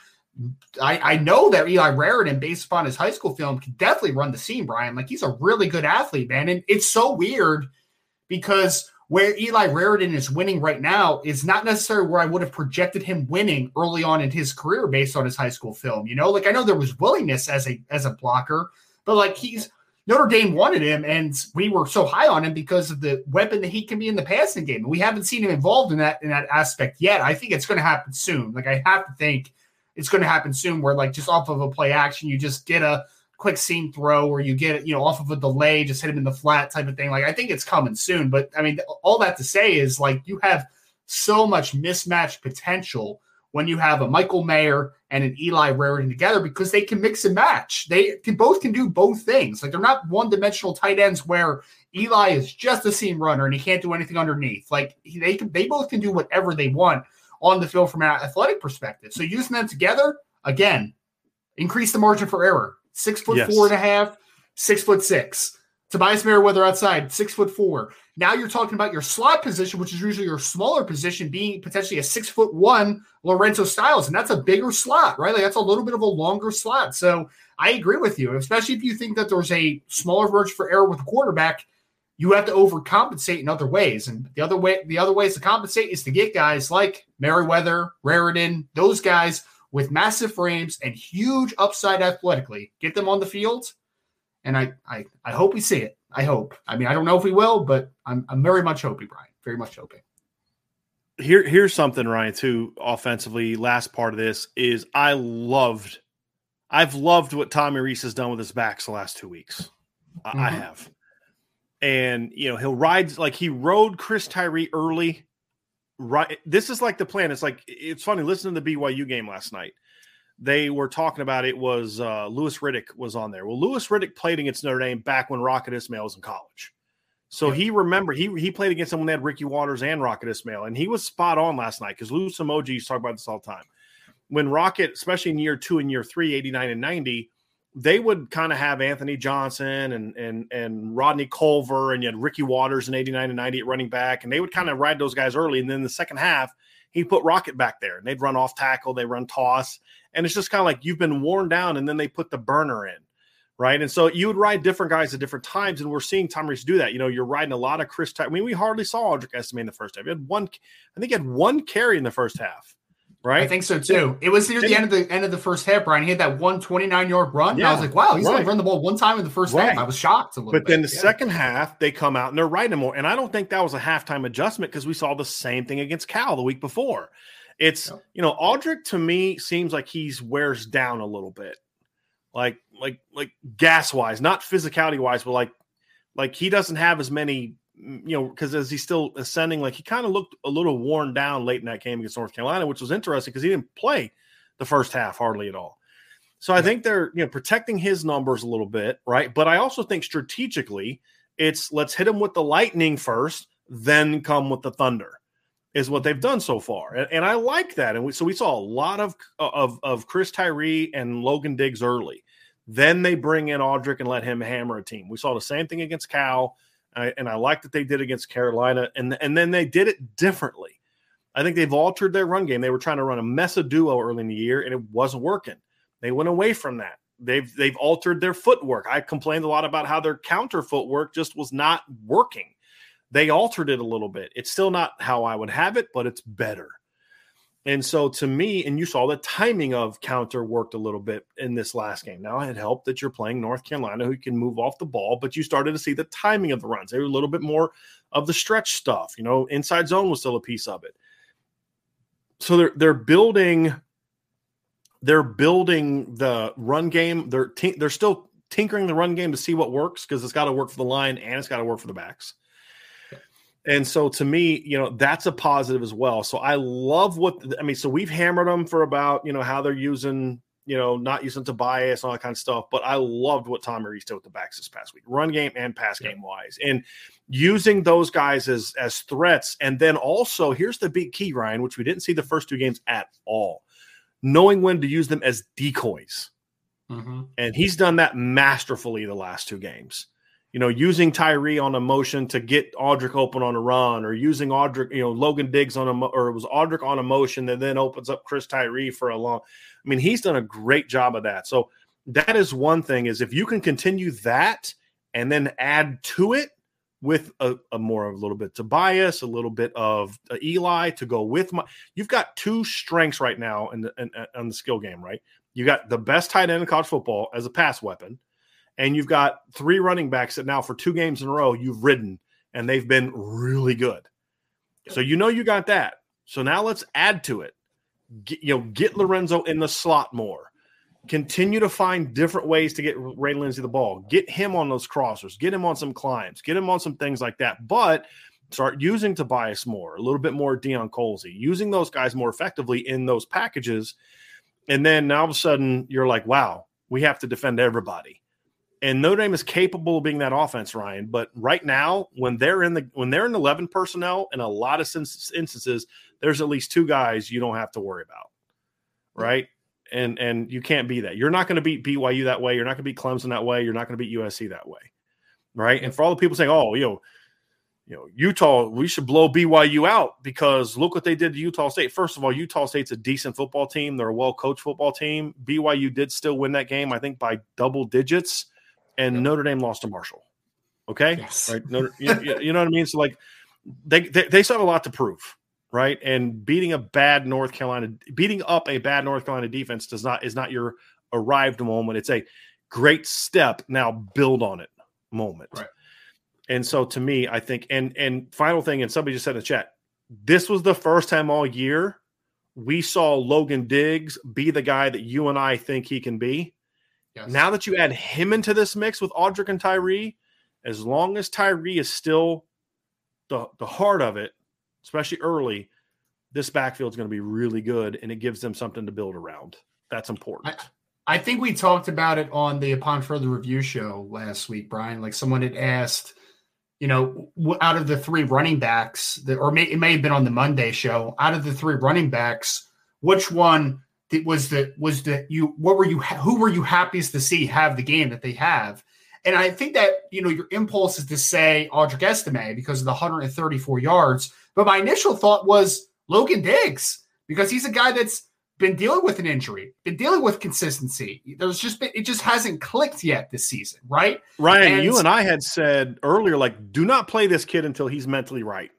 [0.80, 4.32] I, I know that Eli Raridon, based upon his high school film, can definitely run
[4.32, 4.94] the seam, Brian.
[4.94, 6.48] Like he's a really good athlete, man.
[6.48, 7.66] And it's so weird
[8.28, 12.52] because where Eli Raridon is winning right now is not necessarily where I would have
[12.52, 16.06] projected him winning early on in his career based on his high school film.
[16.06, 18.70] You know, like I know there was willingness as a as a blocker,
[19.04, 19.68] but like he's
[20.06, 23.60] Notre Dame wanted him, and we were so high on him because of the weapon
[23.62, 24.88] that he can be in the passing game.
[24.88, 27.20] We haven't seen him involved in that in that aspect yet.
[27.20, 28.52] I think it's going to happen soon.
[28.52, 29.52] Like I have to think
[29.96, 32.64] it's going to happen soon, where like just off of a play action, you just
[32.64, 33.06] get a
[33.40, 36.10] quick seam throw where you get it, you know, off of a delay, just hit
[36.10, 37.10] him in the flat type of thing.
[37.10, 38.28] Like I think it's coming soon.
[38.28, 40.66] But I mean, all that to say is like you have
[41.06, 43.22] so much mismatched potential
[43.52, 47.24] when you have a Michael Mayer and an Eli Raridon together because they can mix
[47.24, 47.88] and match.
[47.88, 49.62] They can both can do both things.
[49.62, 51.62] Like they're not one dimensional tight ends where
[51.96, 54.70] Eli is just a seam runner and he can't do anything underneath.
[54.70, 57.04] Like they can, they both can do whatever they want
[57.40, 59.14] on the field from an athletic perspective.
[59.14, 60.92] So using them together again,
[61.56, 62.76] increase the margin for error.
[63.00, 63.54] Six foot yes.
[63.54, 64.16] four and a half,
[64.56, 65.56] six foot six.
[65.90, 67.92] Tobias Merriweather outside, six foot four.
[68.16, 71.98] Now you're talking about your slot position, which is usually your smaller position, being potentially
[71.98, 75.32] a six foot one Lorenzo Styles, and that's a bigger slot, right?
[75.32, 76.94] Like that's a little bit of a longer slot.
[76.94, 80.70] So I agree with you, especially if you think that there's a smaller verge for
[80.70, 81.66] error with the quarterback.
[82.18, 85.40] You have to overcompensate in other ways, and the other way, the other ways to
[85.40, 89.42] compensate is to get guys like Merriweather, Raridon, those guys
[89.72, 92.72] with massive frames and huge upside athletically.
[92.80, 93.72] Get them on the field,
[94.44, 95.96] and I I, I hope we see it.
[96.12, 96.54] I hope.
[96.66, 99.28] I mean, I don't know if we will, but I'm I'm very much hoping, Brian.
[99.44, 100.00] Very much hoping.
[101.18, 102.32] Here, here's something, Ryan.
[102.32, 106.00] Too offensively, last part of this is I loved,
[106.70, 109.70] I've loved what Tommy Rees has done with his backs the last two weeks.
[110.24, 110.38] Mm-hmm.
[110.38, 110.90] I have,
[111.80, 115.26] and you know he'll ride like he rode Chris Tyree early
[116.02, 119.28] right this is like the plan it's like it's funny listening to the byu game
[119.28, 119.74] last night
[120.40, 123.46] they were talking about it was uh louis riddick was on there.
[123.46, 126.72] Well louis riddick played against notre dame back when rocket ismail was in college.
[127.28, 130.64] So he remembered he he played against someone that had ricky watters and rocket ismail
[130.64, 133.28] and he was spot on last night because lewis emoji used to talk about this
[133.28, 133.64] all the time.
[134.28, 137.30] When rocket especially in year two and year three 89 and 90
[137.74, 142.20] they would kind of have Anthony Johnson and and and Rodney Culver and you had
[142.20, 144.98] Ricky Watters in 89 and 90 at running back, and they would kind of ride
[144.98, 145.60] those guys early.
[145.60, 146.52] And then the second half,
[146.90, 149.78] he put Rocket back there and they'd run off tackle, they run toss.
[150.12, 152.38] And it's just kind of like you've been worn down, and then they put the
[152.38, 152.96] burner in.
[153.56, 153.80] Right.
[153.80, 155.82] And so you would ride different guys at different times.
[155.82, 156.94] And we're seeing Tom Rees do that.
[156.94, 158.14] You know, you're riding a lot of Chris.
[158.18, 160.06] I mean, we hardly saw Audric Estime in the first half.
[160.06, 160.48] He had one,
[160.96, 162.74] I think he had one carry in the first half
[163.22, 163.42] right?
[163.42, 164.16] I think so too.
[164.20, 166.02] It was near the end of the end of the first half, Brian.
[166.02, 167.58] He had that one 29 yard run.
[167.58, 168.40] Yeah, I was like, wow, he's right.
[168.40, 169.70] to run the ball one time in the first right.
[169.70, 169.78] half.
[169.78, 170.60] I was shocked a little bit.
[170.60, 170.72] but bit.
[170.72, 171.00] then the yeah.
[171.00, 172.96] second half, they come out and they're riding more.
[172.96, 175.80] And I don't think that was a halftime adjustment because we saw the same thing
[175.80, 177.10] against Cal the week before.
[177.58, 181.56] It's, you know, Audric to me seems like he's wears down a little bit.
[182.32, 185.50] Like, like, like gas wise, not physicality wise, but like,
[186.16, 189.82] like he doesn't have as many you know, because as he's still ascending, like he
[189.82, 192.80] kind of looked a little worn down late in that game against North Carolina, which
[192.80, 194.12] was interesting because he didn't play
[194.58, 195.78] the first half hardly at all.
[196.38, 199.32] So I think they're you know protecting his numbers a little bit, right?
[199.32, 201.00] But I also think strategically,
[201.36, 205.20] it's let's hit him with the lightning first, then come with the thunder,
[205.74, 207.94] is what they've done so far, and, and I like that.
[207.94, 211.56] And we, so we saw a lot of uh, of of Chris Tyree and Logan
[211.56, 212.24] Diggs early.
[212.66, 215.08] Then they bring in Audric and let him hammer a team.
[215.08, 216.56] We saw the same thing against Cal
[216.96, 220.16] I, and I like that they did against Carolina, and and then they did it
[220.16, 220.80] differently.
[221.34, 222.60] I think they've altered their run game.
[222.60, 225.22] They were trying to run a Mesa duo early in the year, and it wasn't
[225.22, 225.56] working.
[226.00, 226.98] They went away from that.
[227.20, 228.86] They've they've altered their footwork.
[228.90, 232.54] I complained a lot about how their counter footwork just was not working.
[233.12, 234.32] They altered it a little bit.
[234.34, 236.68] It's still not how I would have it, but it's better.
[237.66, 241.26] And so to me, and you saw the timing of counter worked a little bit
[241.36, 242.22] in this last game.
[242.22, 245.36] Now it helped that you're playing North Carolina who can move off the ball, but
[245.36, 246.90] you started to see the timing of the runs.
[246.90, 247.72] They were a little bit more
[248.12, 249.12] of the stretch stuff.
[249.18, 250.96] You know, inside zone was still a piece of it.
[252.38, 253.74] So they're they're building
[255.02, 257.28] they're building the run game.
[257.28, 260.52] They're they're still tinkering the run game to see what works because it's got to
[260.52, 262.34] work for the line and it's got to work for the backs.
[263.66, 266.22] And so to me, you know, that's a positive as well.
[266.22, 267.76] So I love what I mean.
[267.76, 270.40] So we've hammered them for about, you know, how they're using
[270.70, 272.66] you know, not using Tobias and all that kind of stuff.
[272.70, 275.50] But I loved what Tommy Rees did with the backs this past week, run game
[275.56, 276.84] and pass game wise, and
[277.28, 279.56] using those guys as as threats.
[279.60, 282.56] And then also, here's the big key, Ryan, which we didn't see the first two
[282.56, 283.62] games at all,
[284.22, 286.30] knowing when to use them as decoys.
[286.88, 287.22] Mm-hmm.
[287.36, 290.06] And he's done that masterfully the last two games
[290.52, 294.12] you know, using Tyree on a motion to get Audric open on a run, or
[294.12, 297.46] using Audric, you know, Logan Diggs on a, or it was Audric on a motion
[297.46, 299.40] that then opens up Chris Tyree for a long.
[299.40, 301.46] I mean, he's done a great job of that.
[301.46, 301.70] So
[302.06, 304.74] that is one thing is if you can continue that
[305.14, 306.50] and then add to it
[307.02, 310.90] with a, a more a little bit of Tobias, a little bit of uh, Eli
[310.90, 311.64] to go with my.
[311.94, 315.22] You've got two strengths right now in the in, in the skill game, right?
[315.54, 318.18] You got the best tight end in college football as a pass weapon
[318.80, 321.84] and you've got three running backs that now for two games in a row you've
[321.84, 322.18] ridden
[322.54, 324.00] and they've been really good.
[324.88, 325.96] So you know you got that.
[326.24, 327.52] So now let's add to it.
[328.24, 330.50] Get, you know, get Lorenzo in the slot more.
[331.08, 334.06] Continue to find different ways to get Ray Lenzy the ball.
[334.08, 335.38] Get him on those crossers.
[335.38, 336.40] Get him on some climbs.
[336.40, 337.68] Get him on some things like that.
[337.68, 338.06] But
[338.50, 342.88] start using Tobias more, a little bit more Deion Colzie, using those guys more effectively
[342.88, 343.94] in those packages.
[344.68, 348.19] And then now all of a sudden you're like, wow, we have to defend everybody
[348.82, 351.06] and Notre Dame is capable of being that offense, Ryan.
[351.06, 354.80] But right now, when they're in the when they're in eleven personnel, in a lot
[354.80, 355.86] of instances,
[356.20, 358.30] there's at least two guys you don't have to worry about,
[359.14, 359.48] right?
[359.92, 361.16] And and you can't be that.
[361.16, 362.54] You're not going to beat BYU that way.
[362.54, 363.62] You're not going to beat Clemson that way.
[363.62, 364.80] You're not going to beat USC that way,
[365.54, 365.82] right?
[365.82, 367.02] And for all the people saying, "Oh, you know."
[367.86, 371.68] You know, Utah, we should blow BYU out because look what they did to Utah
[371.68, 371.90] State.
[371.90, 373.96] First of all, Utah State's a decent football team.
[373.96, 375.34] They're a well coached football team.
[375.42, 378.46] BYU did still win that game, I think, by double digits
[379.00, 379.22] and yep.
[379.22, 380.22] Notre Dame lost to Marshall.
[380.88, 381.50] Okay, yes.
[381.52, 381.68] right.
[381.70, 382.86] Notre, you, you, know what I mean?
[382.86, 383.16] So like,
[383.86, 385.20] they, they they still have a lot to prove,
[385.72, 385.98] right?
[386.02, 390.24] And beating a bad North Carolina, beating up a bad North Carolina defense does not
[390.24, 390.74] is not your
[391.12, 391.98] arrived moment.
[391.98, 392.24] It's a
[392.70, 393.62] great step.
[393.68, 394.70] Now build on it
[395.12, 395.50] moment.
[395.54, 395.66] Right.
[396.48, 399.40] And so to me, I think, and and final thing, and somebody just said in
[399.40, 399.72] the chat,
[400.24, 402.00] this was the first time all year
[402.54, 406.54] we saw Logan Diggs be the guy that you and I think he can be.
[407.20, 407.28] Yes.
[407.28, 410.16] Now that you add him into this mix with Audric and Tyree,
[410.64, 412.44] as long as Tyree is still
[413.28, 414.32] the, the heart of it,
[414.84, 415.68] especially early,
[416.32, 419.14] this backfield is going to be really good and it gives them something to build
[419.14, 419.56] around.
[419.90, 420.54] That's important.
[421.06, 424.70] I, I think we talked about it on the Upon Further Review show last week,
[424.70, 425.02] Brian.
[425.02, 426.14] Like someone had asked,
[426.78, 430.12] you know, out of the three running backs, that, or may, it may have been
[430.12, 432.68] on the Monday show, out of the three running backs,
[433.00, 433.82] which one
[434.24, 437.76] was the was the you what were you who were you happiest to see have
[437.76, 438.84] the game that they have?
[439.24, 442.86] And i think that you know your impulse is to say audric estime because of
[442.86, 448.22] the 134 yards but my initial thought was logan diggs because he's a guy that's
[448.58, 451.22] been dealing with an injury been dealing with consistency.
[451.38, 454.20] There's just been it just hasn't clicked yet this season right?
[454.38, 457.88] Ryan and, you and i had said earlier like do not play this kid until
[457.88, 458.70] he's mentally right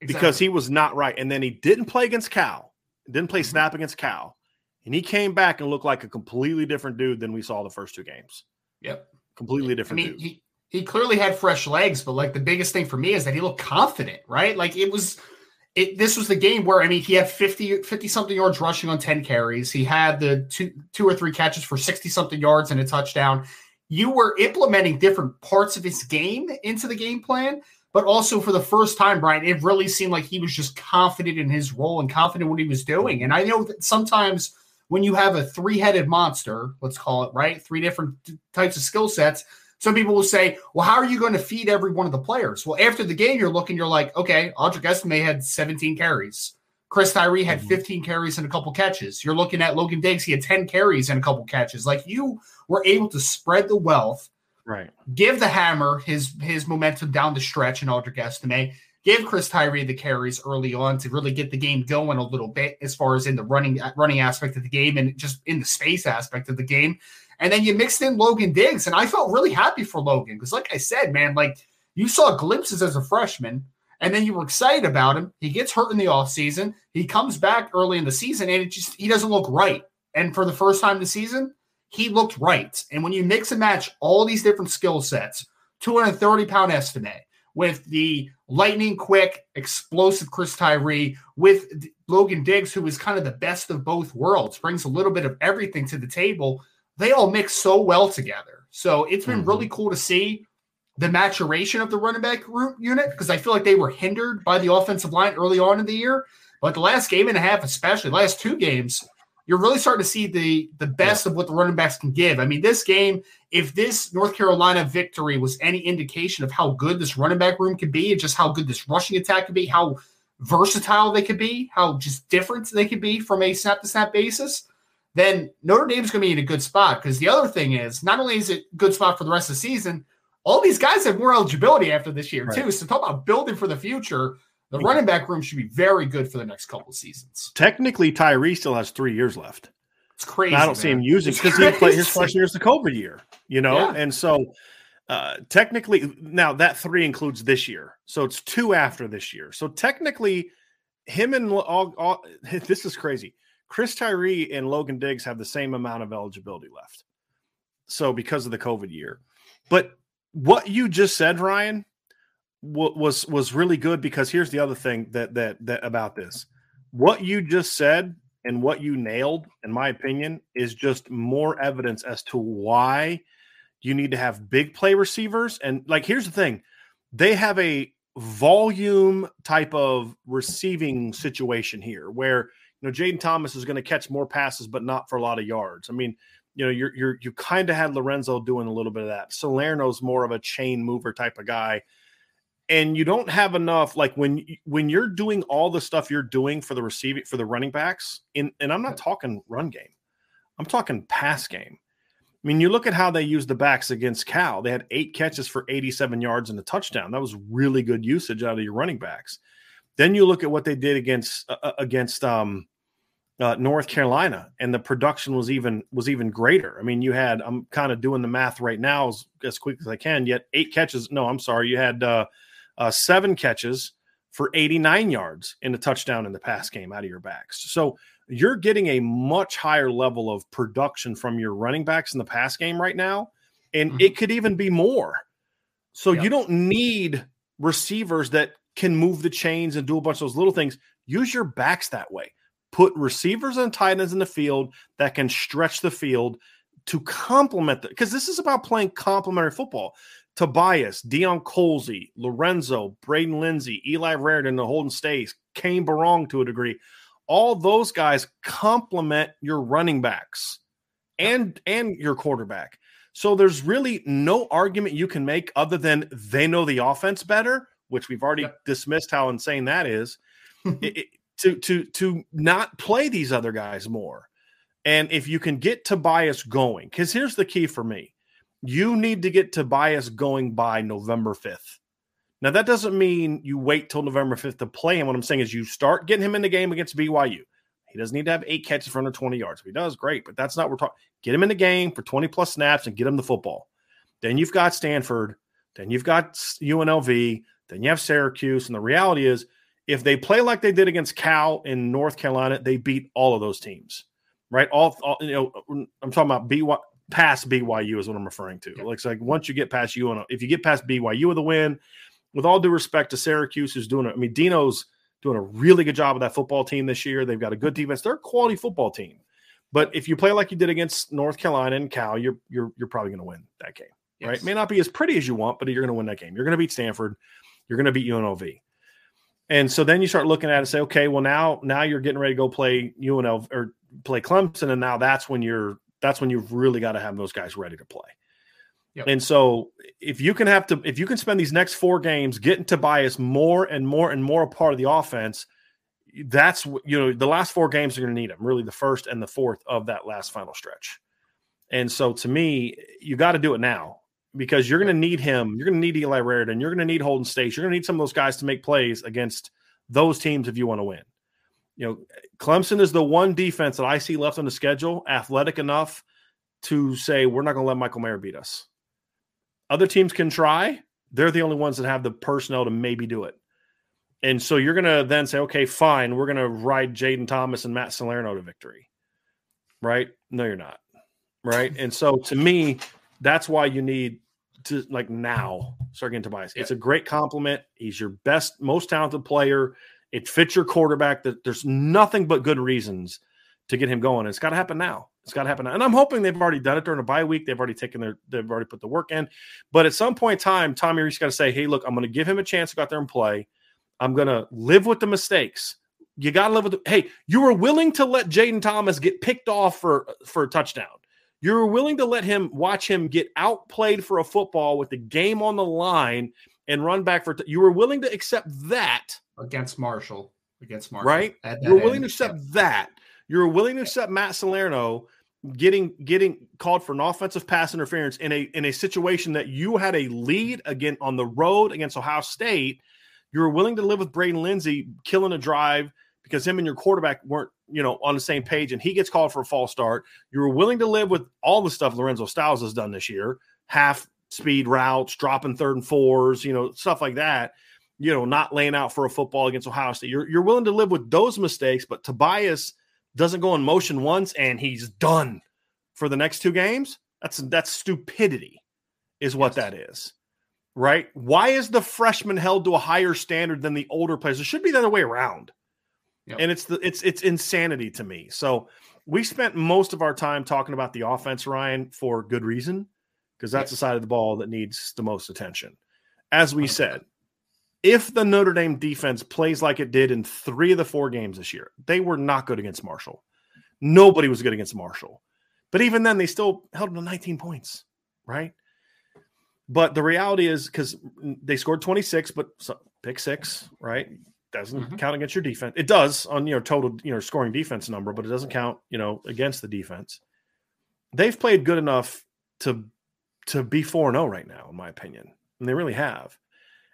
[0.00, 0.14] exactly.
[0.14, 1.14] because he was not right.
[1.16, 2.72] And then he didn't play against cal
[3.10, 3.50] didn't play mm-hmm.
[3.50, 4.36] snap against cal
[4.84, 7.70] and he came back and looked like a completely different dude than we saw the
[7.70, 8.44] first two games.
[8.80, 9.06] Yep.
[9.36, 10.20] Completely different I mean, dude.
[10.20, 13.34] He, he clearly had fresh legs, but like the biggest thing for me is that
[13.34, 14.56] he looked confident, right?
[14.56, 15.18] Like it was
[15.74, 18.90] it this was the game where I mean he had 50 50 something yards rushing
[18.90, 19.70] on 10 carries.
[19.70, 23.44] He had the two two or three catches for 60 something yards and a touchdown.
[23.88, 27.60] You were implementing different parts of his game into the game plan,
[27.92, 31.38] but also for the first time, Brian, it really seemed like he was just confident
[31.38, 33.22] in his role and confident in what he was doing.
[33.22, 34.54] And I know that sometimes
[34.92, 37.62] when you have a three headed monster, let's call it, right?
[37.62, 38.14] Three different
[38.52, 39.42] types of skill sets.
[39.78, 42.18] Some people will say, well, how are you going to feed every one of the
[42.18, 42.66] players?
[42.66, 46.56] Well, after the game, you're looking, you're like, okay, Audric Estime had 17 carries.
[46.90, 47.68] Chris Tyree had mm-hmm.
[47.68, 49.24] 15 carries and a couple catches.
[49.24, 51.86] You're looking at Logan Diggs, he had 10 carries and a couple catches.
[51.86, 52.38] Like you
[52.68, 54.28] were able to spread the wealth,
[54.66, 54.90] right?
[55.14, 58.72] Give the hammer his his momentum down the stretch in Audric Estime
[59.04, 62.48] give Chris Tyree the carries early on to really get the game going a little
[62.48, 65.40] bit as far as in the running uh, running aspect of the game and just
[65.46, 66.98] in the space aspect of the game.
[67.38, 70.52] And then you mixed in Logan Diggs, and I felt really happy for Logan because,
[70.52, 71.58] like I said, man, like
[71.94, 73.64] you saw glimpses as a freshman,
[74.00, 75.32] and then you were excited about him.
[75.40, 76.74] He gets hurt in the offseason.
[76.92, 79.82] He comes back early in the season, and it just he doesn't look right.
[80.14, 81.54] And for the first time this season,
[81.88, 82.82] he looked right.
[82.92, 85.46] And when you mix and match all these different skill sets,
[85.80, 87.12] 230 pound Estime,
[87.54, 91.66] with the lightning quick, explosive Chris Tyree, with
[92.08, 95.26] Logan Diggs, who is kind of the best of both worlds, brings a little bit
[95.26, 96.62] of everything to the table.
[96.96, 98.66] They all mix so well together.
[98.70, 99.48] So it's been mm-hmm.
[99.48, 100.46] really cool to see
[100.98, 102.44] the maturation of the running back
[102.78, 105.86] unit because I feel like they were hindered by the offensive line early on in
[105.86, 106.24] the year.
[106.60, 109.02] But the last game and a half, especially last two games,
[109.46, 111.32] you're really starting to see the the best yeah.
[111.32, 112.38] of what the running backs can give.
[112.38, 116.98] I mean, this game, if this North Carolina victory was any indication of how good
[116.98, 119.66] this running back room could be, and just how good this rushing attack could be,
[119.66, 119.96] how
[120.40, 124.12] versatile they could be, how just different they could be from a snap to snap
[124.12, 124.64] basis,
[125.14, 127.02] then Notre Dame's going to be in a good spot.
[127.02, 129.50] Because the other thing is, not only is it a good spot for the rest
[129.50, 130.04] of the season,
[130.44, 132.56] all these guys have more eligibility after this year right.
[132.56, 132.70] too.
[132.70, 134.36] So talk about building for the future.
[134.72, 137.52] The running back room should be very good for the next couple seasons.
[137.54, 139.70] Technically, Tyree still has three years left.
[140.14, 140.56] It's crazy.
[140.56, 140.74] I don't man.
[140.76, 143.76] see him using because he played his freshman year is the COVID year, you know,
[143.76, 143.92] yeah.
[143.94, 144.54] and so
[145.10, 149.52] uh, technically now that three includes this year, so it's two after this year.
[149.52, 150.50] So technically,
[151.04, 152.24] him and all, all
[152.66, 153.34] this is crazy.
[153.68, 157.04] Chris Tyree and Logan Diggs have the same amount of eligibility left.
[157.88, 159.20] So because of the COVID year,
[159.68, 159.98] but
[160.32, 161.84] what you just said, Ryan,
[162.62, 166.46] was was really good because here's the other thing that that that about this.
[166.92, 172.02] What you just said and what you nailed, in my opinion, is just more evidence
[172.04, 173.20] as to why
[173.80, 175.58] you need to have big play receivers.
[175.58, 176.62] And like, here's the thing:
[177.12, 182.50] they have a volume type of receiving situation here, where
[182.80, 185.40] you know Jayden Thomas is going to catch more passes, but not for a lot
[185.40, 185.90] of yards.
[185.90, 186.16] I mean,
[186.54, 189.32] you know, you're you're you kind of had Lorenzo doing a little bit of that.
[189.32, 191.82] Salerno's more of a chain mover type of guy
[192.72, 196.62] and you don't have enough like when when you're doing all the stuff you're doing
[196.62, 199.92] for the receiving for the running backs in and I'm not talking run game.
[200.58, 201.78] I'm talking pass game.
[201.78, 204.62] I mean, you look at how they used the backs against Cal.
[204.62, 207.12] They had eight catches for 87 yards and a touchdown.
[207.12, 209.38] That was really good usage out of your running backs.
[209.96, 212.66] Then you look at what they did against uh, uh against um,
[213.38, 216.78] uh, North Carolina, and the production was even was even greater.
[216.80, 219.76] I mean, you had I'm kind of doing the math right now as, as quick
[219.82, 220.24] as I can.
[220.26, 221.10] Yet eight catches.
[221.10, 221.68] No, I'm sorry.
[221.68, 222.24] You had uh,
[222.78, 223.92] uh, seven catches
[224.30, 227.70] for 89 yards in a touchdown in the pass game out of your backs.
[227.70, 227.98] So
[228.28, 232.56] you're getting a much higher level of production from your running backs in the pass
[232.56, 233.30] game right now.
[233.74, 234.00] And mm-hmm.
[234.00, 235.16] it could even be more.
[235.92, 236.24] So yep.
[236.24, 237.26] you don't need
[237.58, 240.78] receivers that can move the chains and do a bunch of those little things.
[241.06, 242.32] Use your backs that way.
[242.70, 246.38] Put receivers and tight ends in the field that can stretch the field
[246.86, 249.94] to complement the because this is about playing complementary football.
[250.36, 256.44] Tobias, Deion Colzie, Lorenzo, Braden Lenzy, Eli Raridon, the Holden Staes, Kane Berrong to a
[256.44, 256.78] degree.
[257.26, 260.58] All those guys complement your running backs
[261.18, 262.78] and and your quarterback.
[263.12, 267.68] So there's really no argument you can make other than they know the offense better,
[267.88, 268.56] which we've already yep.
[268.64, 270.18] dismissed how insane that is.
[270.64, 271.06] it, it,
[271.38, 274.28] to to to not play these other guys more.
[274.84, 278.14] And if you can get Tobias going, because here's the key for me
[278.62, 281.78] you need to get Tobias going by November 5th.
[282.40, 285.06] Now, that doesn't mean you wait till November 5th to play him.
[285.06, 287.40] What I'm saying is you start getting him in the game against BYU.
[287.88, 289.60] He doesn't need to have eight catches for under 20 yards.
[289.60, 290.24] If he does, great.
[290.24, 290.96] But that's not what we're talking.
[291.22, 293.68] Get him in the game for 20 plus snaps and get him the football.
[294.22, 295.36] Then you've got Stanford.
[295.76, 297.42] Then you've got UNLV.
[297.68, 298.66] Then you have Syracuse.
[298.66, 299.46] And the reality is,
[299.86, 303.40] if they play like they did against Cal in North Carolina, they beat all of
[303.40, 304.04] those teams,
[304.50, 304.68] right?
[304.70, 305.52] All, all you know,
[306.02, 306.78] I'm talking about BYU
[307.12, 308.74] past BYU is what I'm referring to.
[308.76, 308.86] Yep.
[308.86, 311.42] Like, like once you get past you, and if you get past BYU with a
[311.42, 311.78] win,
[312.34, 314.14] with all due respect to Syracuse, who's doing it.
[314.14, 314.86] I mean, Dino's
[315.20, 317.24] doing a really good job with that football team this year.
[317.24, 318.00] They've got a good defense.
[318.00, 319.18] They're a quality football team.
[319.70, 322.88] But if you play like you did against North Carolina and Cal, you're you're you're
[322.88, 323.86] probably going to win that game.
[324.18, 324.28] Yes.
[324.28, 324.38] Right?
[324.38, 326.18] It may not be as pretty as you want, but you're going to win that
[326.18, 326.34] game.
[326.34, 327.16] You're going to beat Stanford.
[327.68, 328.60] You're going to beat UNLV.
[329.48, 332.00] And so then you start looking at it and say, okay, well now now you're
[332.00, 336.20] getting ready to go play UNLV or play Clemson, and now that's when you're that's
[336.20, 338.08] when you've really got to have those guys ready to play.
[338.94, 339.06] Yep.
[339.08, 342.38] And so if you can have to if you can spend these next four games
[342.38, 345.46] getting Tobias more and more and more a part of the offense,
[346.26, 349.06] that's you know the last four games are going to need him really the first
[349.06, 350.98] and the fourth of that last final stretch.
[351.70, 354.00] And so to me, you got to do it now
[354.36, 355.54] because you're going to need him.
[355.56, 356.60] You're going to need Eli Raridon.
[356.60, 357.56] You're going to need Holden Staes.
[357.56, 359.50] You're going to need some of those guys to make plays against
[359.88, 361.02] those teams if you want to win
[361.76, 361.98] you know,
[362.38, 366.04] Clemson is the one defense that I see left on the schedule, athletic enough
[366.62, 368.66] to say we're not going to let Michael Mayer beat us.
[369.70, 370.80] Other teams can try.
[371.12, 373.36] They're the only ones that have the personnel to maybe do it.
[374.22, 377.64] And so you're going to then say, okay, fine, we're going to ride Jayden Thomas
[377.64, 378.88] and Matt Salerno to victory.
[379.80, 380.08] Right?
[380.30, 380.78] No, you're not.
[381.42, 381.74] Right.
[381.78, 382.78] and so to me,
[383.20, 384.20] that's why you need
[384.64, 386.52] to like now start getting Tobias.
[386.54, 386.62] Yeah.
[386.62, 387.62] It's a great compliment.
[387.74, 389.74] He's your best, most talented player.
[390.12, 391.22] It fits your quarterback.
[391.24, 393.18] That there's nothing but good reasons
[393.68, 394.26] to get him going.
[394.26, 395.08] It's got to happen now.
[395.24, 395.74] It's got to happen now.
[395.74, 397.46] And I'm hoping they've already done it during a bye week.
[397.46, 399.28] They've already taken their, they've already put the work in.
[399.70, 402.02] But at some point in time, Tommy Rees got to say, hey, look, I'm going
[402.02, 403.46] to give him a chance to go out there and play.
[404.00, 405.76] I'm going to live with the mistakes.
[406.16, 406.72] you got to live with.
[406.72, 410.48] The, hey, you were willing to let Jayden Thomas get picked off for for a
[410.48, 410.86] touchdown.
[411.40, 414.96] You were willing to let him watch him get outplayed for a football with the
[414.96, 416.32] game on the line
[416.68, 417.34] and run back for.
[417.34, 420.32] T- you were willing to accept that against Marshall.
[420.62, 421.34] Against Marshall, right?
[421.60, 422.90] You're willing to accept that.
[423.28, 425.08] You're willing to accept Matt Salerno
[425.56, 429.76] getting getting called for an offensive pass interference in a in a situation that you
[429.76, 432.80] had a lead again on the road against Ohio State.
[433.32, 435.90] You were willing to live with Braden Lenzy killing a drive
[436.22, 439.10] because him and your quarterback weren't, you know, on the same page and he gets
[439.10, 440.04] called for a false start.
[440.30, 443.38] You were willing to live with all the stuff Lorenzo Styles has done this year,
[443.66, 447.52] half speed routes, dropping third and fours, you know, stuff like that.
[447.98, 450.10] You know, not laying out for a football against Ohio State.
[450.10, 452.74] You're you're willing to live with those mistakes, but Tobias
[453.14, 455.40] doesn't go in motion once and he's done
[455.94, 456.98] for the next two games.
[457.20, 458.62] That's that's stupidity,
[459.20, 459.64] is what yes.
[459.64, 460.12] that is
[460.74, 461.08] right?
[461.14, 464.40] Why is the freshman held to a higher standard than the older players?
[464.40, 465.52] It should be the other way around.
[466.26, 466.38] Yep.
[466.40, 468.28] And it's the it's it's insanity to me.
[468.30, 468.68] So
[469.06, 472.86] we spent most of our time talking about the offense, Ryan, for good reason,
[473.36, 475.76] because that's the side of the ball that needs the most attention.
[476.30, 477.02] As we said,
[477.82, 481.38] if the Notre Dame defense plays like it did in three of the four games
[481.38, 483.22] this year, they were not good against Marshall.
[483.80, 485.22] Nobody was good against Marshall.
[485.72, 487.84] But even then, they still held them to 19 points,
[488.26, 488.52] right?
[489.68, 490.96] But the reality is because
[491.42, 492.48] they scored 26, but
[493.02, 494.08] pick six, right?
[494.52, 494.96] Doesn't mm-hmm.
[494.96, 495.72] count against your defense.
[495.76, 498.98] It does on your total, you know, scoring defense number, but it doesn't count, you
[498.98, 500.20] know, against the defense.
[501.14, 502.22] They've played good enough
[502.60, 502.84] to
[503.46, 505.32] to be 4 0 right now, in my opinion.
[505.58, 506.36] And they really have.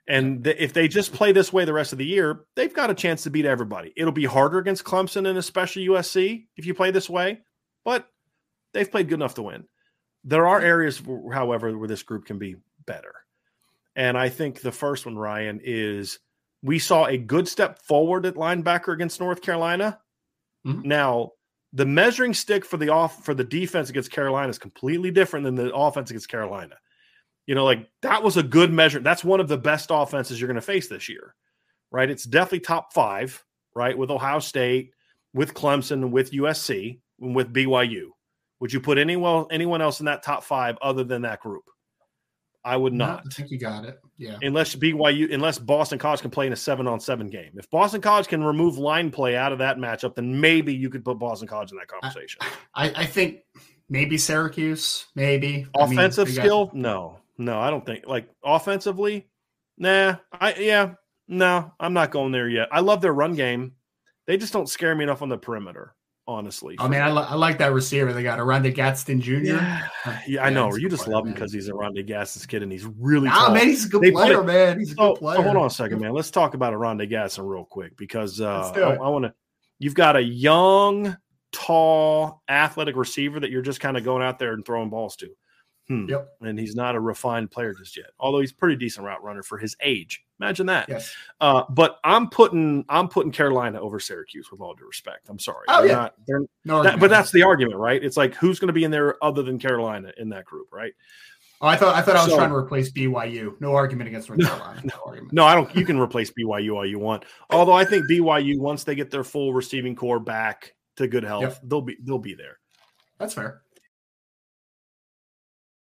[0.09, 2.91] And th- if they just play this way the rest of the year, they've got
[2.91, 3.93] a chance to beat everybody.
[3.95, 7.41] It'll be harder against Clemson and especially USC if you play this way,
[7.85, 8.09] but
[8.73, 9.65] they've played good enough to win.
[10.25, 11.01] There are areas,
[11.33, 12.57] however, where this group can be
[12.87, 13.15] better.
[13.95, 16.19] And I think the first one, Ryan, is
[16.63, 19.99] we saw a good step forward at linebacker against North Carolina.
[20.67, 20.89] Mm-hmm.
[20.89, 21.33] Now,
[21.73, 25.55] the measuring stick for the off for the defense against Carolina is completely different than
[25.55, 26.77] the offense against Carolina.
[27.49, 29.01] You know, like that was a good measure.
[29.01, 31.35] That's one of the best offenses you're going to face this year,
[31.91, 32.11] right?
[32.11, 33.43] It's definitely top five,
[33.75, 33.97] right?
[33.97, 34.93] With Ohio State,
[35.33, 38.09] with Clemson, with USC, and with BYU.
[38.61, 41.65] Would you put anyone anyone else in that top five other than that group?
[42.67, 43.23] I would not.
[43.25, 43.99] I think you got it.
[44.19, 44.37] Yeah.
[44.43, 47.53] Unless BYU, unless Boston College can play in a seven on seven game.
[47.55, 51.03] If Boston College can remove line play out of that matchup, then maybe you could
[51.03, 52.43] put Boston College in that conversation.
[52.75, 53.39] I, I think
[53.89, 56.71] maybe Syracuse, maybe offensive I mean, skill.
[56.75, 59.29] No, no, I don't think like offensively.
[59.77, 60.95] Nah, I yeah,
[61.29, 62.69] no, I'm not going there yet.
[62.73, 63.73] I love their run game.
[64.27, 65.95] They just don't scare me enough on the perimeter
[66.29, 66.77] honestly.
[66.79, 69.33] I mean, I, li- I, like that receiver they got, Oronde Gadsden Jr.
[69.33, 69.89] Yeah,
[70.29, 70.73] yeah I know.
[70.77, 73.55] You just love him because he's a Oronde Gadsden kid and he's really nah, tall.
[73.55, 74.79] man, he's a good they player, man.
[74.79, 75.39] He's a good player.
[75.39, 76.13] Oh, hold on a second, man.
[76.13, 79.35] Let's talk about Oronde Gadsden real quick because uh, I, I want to.
[79.79, 81.17] You've got a young,
[81.51, 85.31] tall, athletic receiver that you're just kind of going out there and throwing balls to.
[85.89, 86.07] Hmm.
[86.09, 86.29] Yep.
[86.43, 89.57] And he's not a refined player just yet, although he's pretty decent route runner for
[89.57, 90.23] his age.
[90.39, 90.89] Imagine that.
[90.89, 91.15] Yes.
[91.41, 95.29] Uh, but I'm putting I'm putting Carolina over Syracuse with all due respect.
[95.31, 95.65] I'm sorry.
[95.69, 95.97] Oh they're yeah.
[95.97, 98.03] Not, they're, no, that, but that's the argument, right?
[98.05, 100.93] It's like who's going to be in there other than Carolina in that group, right?
[101.61, 103.61] Oh, I thought I thought I was so, trying to replace BYU.
[103.61, 104.83] No argument against North Carolina.
[104.85, 105.75] No, no, no, I don't.
[105.75, 107.25] You can replace BYU all you want.
[107.51, 111.43] Although I think BYU once they get their full receiving corps back to good health,
[111.43, 111.61] yep.
[111.65, 112.59] they'll be they'll be there.
[113.19, 113.63] That's fair.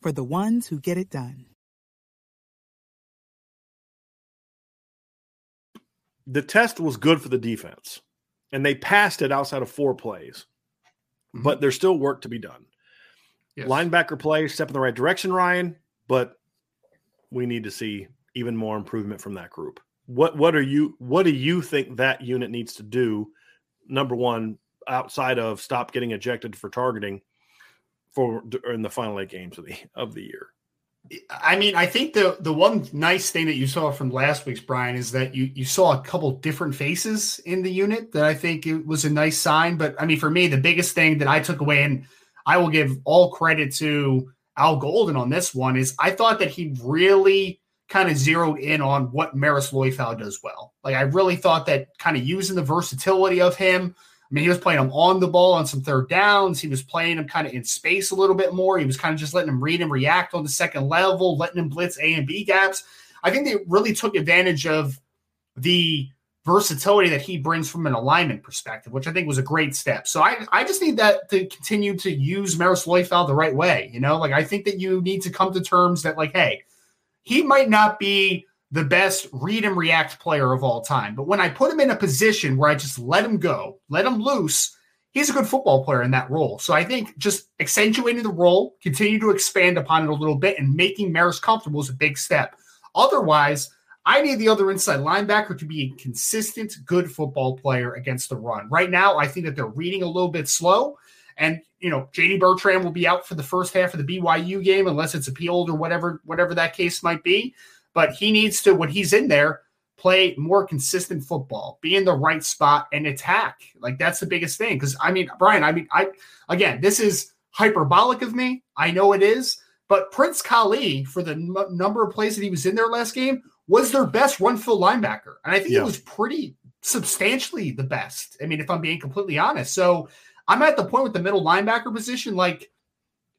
[0.00, 1.46] for the ones who get it done.
[6.28, 8.00] the test was good for the defense,
[8.52, 10.46] and they passed it outside of four plays,
[11.34, 11.42] mm-hmm.
[11.42, 12.66] but there's still work to be done.
[13.56, 13.66] Yes.
[13.66, 15.74] Linebacker play, step in the right direction, Ryan,
[16.06, 16.34] but
[17.30, 19.80] we need to see even more improvement from that group.
[20.06, 23.30] What what are you what do you think that unit needs to do?
[23.88, 27.20] Number one, outside of stop getting ejected for targeting
[28.18, 28.42] for
[28.74, 30.48] in the final eight games of the of the year.
[31.30, 34.58] I mean, I think the the one nice thing that you saw from last week's
[34.60, 38.34] Brian is that you you saw a couple different faces in the unit that I
[38.34, 39.76] think it was a nice sign.
[39.76, 42.06] But I mean, for me, the biggest thing that I took away, and
[42.44, 46.50] I will give all credit to Al Golden on this one, is I thought that
[46.50, 50.74] he really kind of zeroed in on what Marist Liufau does well.
[50.82, 53.94] Like I really thought that kind of using the versatility of him,
[54.30, 56.60] I mean, he was playing him on the ball on some third downs.
[56.60, 58.78] He was playing him kind of in space a little bit more.
[58.78, 61.58] He was kind of just letting him read and react on the second level, letting
[61.58, 62.84] him blitz A and B gaps.
[63.24, 65.00] I think they really took advantage of
[65.56, 66.08] the
[66.44, 70.06] versatility that he brings from an alignment perspective, which I think was a great step.
[70.06, 73.90] So I, I just need that to continue to use Marist Liufau the right way.
[73.92, 76.64] You know, like I think that you need to come to terms that, like, hey,
[77.22, 81.14] he might not be the best read and react player of all time.
[81.14, 84.04] But when I put him in a position where I just let him go, let
[84.04, 84.76] him loose,
[85.10, 86.58] he's a good football player in that role.
[86.58, 90.58] So I think just accentuating the role, continue to expand upon it a little bit,
[90.58, 92.56] and making Maris comfortable is a big step.
[92.94, 93.70] Otherwise,
[94.04, 98.36] I need the other inside linebacker to be a consistent, good football player against the
[98.36, 98.68] run.
[98.70, 100.98] Right now, I think that they're reading a little bit slow.
[101.36, 104.62] And you know, JD Bertrand will be out for the first half of the BYU
[104.62, 107.54] game unless it's appealed or whatever, whatever that case might be
[107.94, 109.62] but he needs to, when he's in there,
[109.98, 113.60] play more consistent football, be in the right spot and attack.
[113.80, 114.76] Like that's the biggest thing.
[114.76, 116.08] Because I mean, Brian, I mean, I
[116.48, 118.62] again, this is hyperbolic of me.
[118.76, 119.58] I know it is,
[119.88, 123.14] but Prince Kollie, for the m- number of plays that he was in there last
[123.14, 125.80] game, was their best run fill linebacker, and I think yeah.
[125.80, 128.38] it was pretty substantially the best.
[128.42, 130.08] I mean, if I'm being completely honest, so
[130.46, 132.70] I'm at the point with the middle linebacker position, like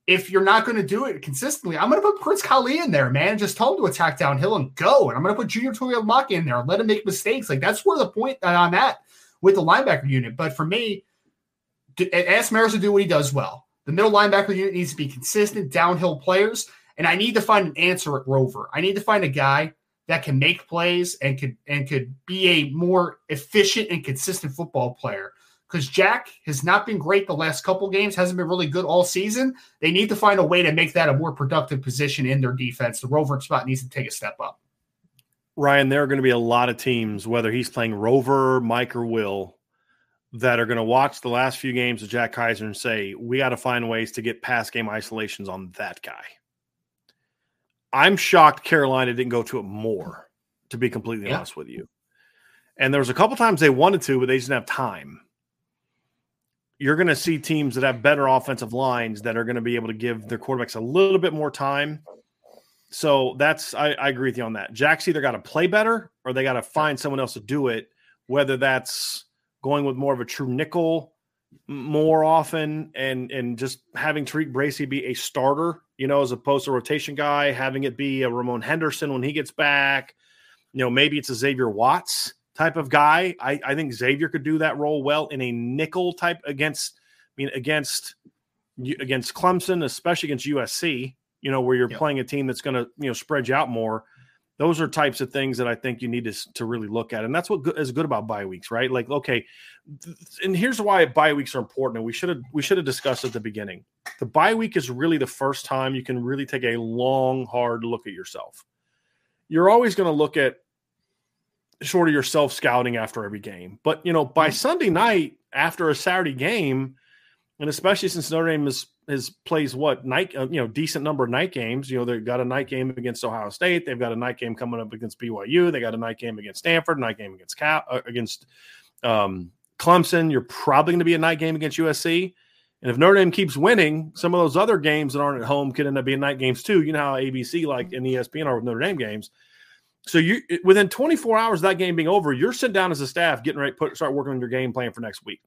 [0.10, 2.89] if you're not going to do it consistently, I'm going to put Prince Kollie in
[2.89, 3.38] there, man.
[3.38, 5.07] Just tell him to attack downhill and go.
[5.07, 7.47] And I'm going to put Junior Tuihalamaka in there and let him make mistakes.
[7.47, 9.01] Like that's where the point uh, on that
[9.41, 10.36] with the linebacker unit.
[10.36, 11.05] But for me,
[12.12, 13.68] ask Maris to do what he does well.
[13.86, 17.68] The middle linebacker unit needs to be consistent downhill players, and I need to find
[17.68, 18.68] an answer at Rover.
[18.74, 19.74] I need to find a guy
[20.07, 24.95] that can make plays and could and could be a more efficient and consistent football
[24.95, 25.34] player
[25.70, 29.03] because Jack has not been great the last couple games, hasn't been really good all
[29.03, 29.53] season.
[29.82, 32.53] They need to find a way to make that a more productive position in their
[32.53, 33.01] defense.
[33.01, 34.59] The rover spot needs to take a step up.
[35.55, 38.95] Ryan, there are going to be a lot of teams, whether he's playing Rover, Mike,
[38.95, 39.57] or Will,
[40.34, 43.38] that are going to watch the last few games of Jack Kaiser and say, we
[43.38, 46.24] got to find ways to get pass game isolations on that guy.
[47.91, 50.30] I'm shocked Carolina didn't go to it more,
[50.70, 51.38] to be completely yeah.
[51.38, 51.88] honest with you.
[52.78, 55.20] And there was a couple times they wanted to, but they just didn't have time
[56.80, 59.75] you're going to see teams that have better offensive lines that are going to be
[59.75, 62.01] able to give their quarterbacks a little bit more time.
[62.89, 64.73] So that's I, I agree with you on that.
[64.73, 67.67] Jack's either got to play better or they got to find someone else to do
[67.67, 67.89] it.
[68.27, 69.25] Whether that's
[69.61, 71.13] going with more of a true nickel
[71.67, 76.65] more often and and just having Tariq Bracy be a starter, you know, as opposed
[76.65, 80.15] to rotation guy, having it be a Ramon Henderson when he gets back.
[80.73, 83.34] You know, maybe it's a Xavier Watts type of guy.
[83.39, 87.34] I, I think Xavier could do that role well in a nickel type against, I
[87.38, 88.16] mean, against
[88.99, 91.16] against Clemson, especially against USC.
[91.41, 91.97] You know, where you're yep.
[91.97, 94.03] playing a team that's going to you know spread you out more.
[94.57, 97.24] Those are types of things that I think you need to, to really look at,
[97.24, 98.91] and that's what is good about bye weeks, right?
[98.91, 99.45] Like, okay,
[100.43, 101.99] and here's why bye weeks are important.
[101.99, 103.86] And we should have we should have discussed at the beginning.
[104.20, 107.86] The bye week is really the first time you can really take a long, hard
[107.86, 108.66] look at yourself.
[109.47, 110.57] You're always going to look at
[111.84, 113.80] sort of yourself scouting after every game.
[113.84, 114.55] But you know, by mm-hmm.
[114.55, 116.95] Sunday night after a Saturday game,
[117.59, 121.23] and especially since Notre Dame is has plays what night uh, you know decent number
[121.23, 121.89] of night games.
[121.89, 123.86] You know they've got a night game against Ohio State.
[123.86, 125.71] They've got a night game coming up against BYU.
[125.71, 126.99] They got a night game against Stanford.
[126.99, 128.45] Night game against Cal uh, against
[129.04, 130.32] um, Clemson.
[130.32, 132.33] You're probably going to be a night game against USC.
[132.82, 135.74] And if Notre Dame keeps winning, some of those other games that aren't at home
[135.74, 136.82] could end up being night games too.
[136.83, 139.32] You know how ABC like in ESPN are with Notre Dame games.
[140.08, 143.08] So you within 24 hours of that game being over, you're sitting down as a
[143.08, 145.42] staff getting ready to put start working on your game plan for next week.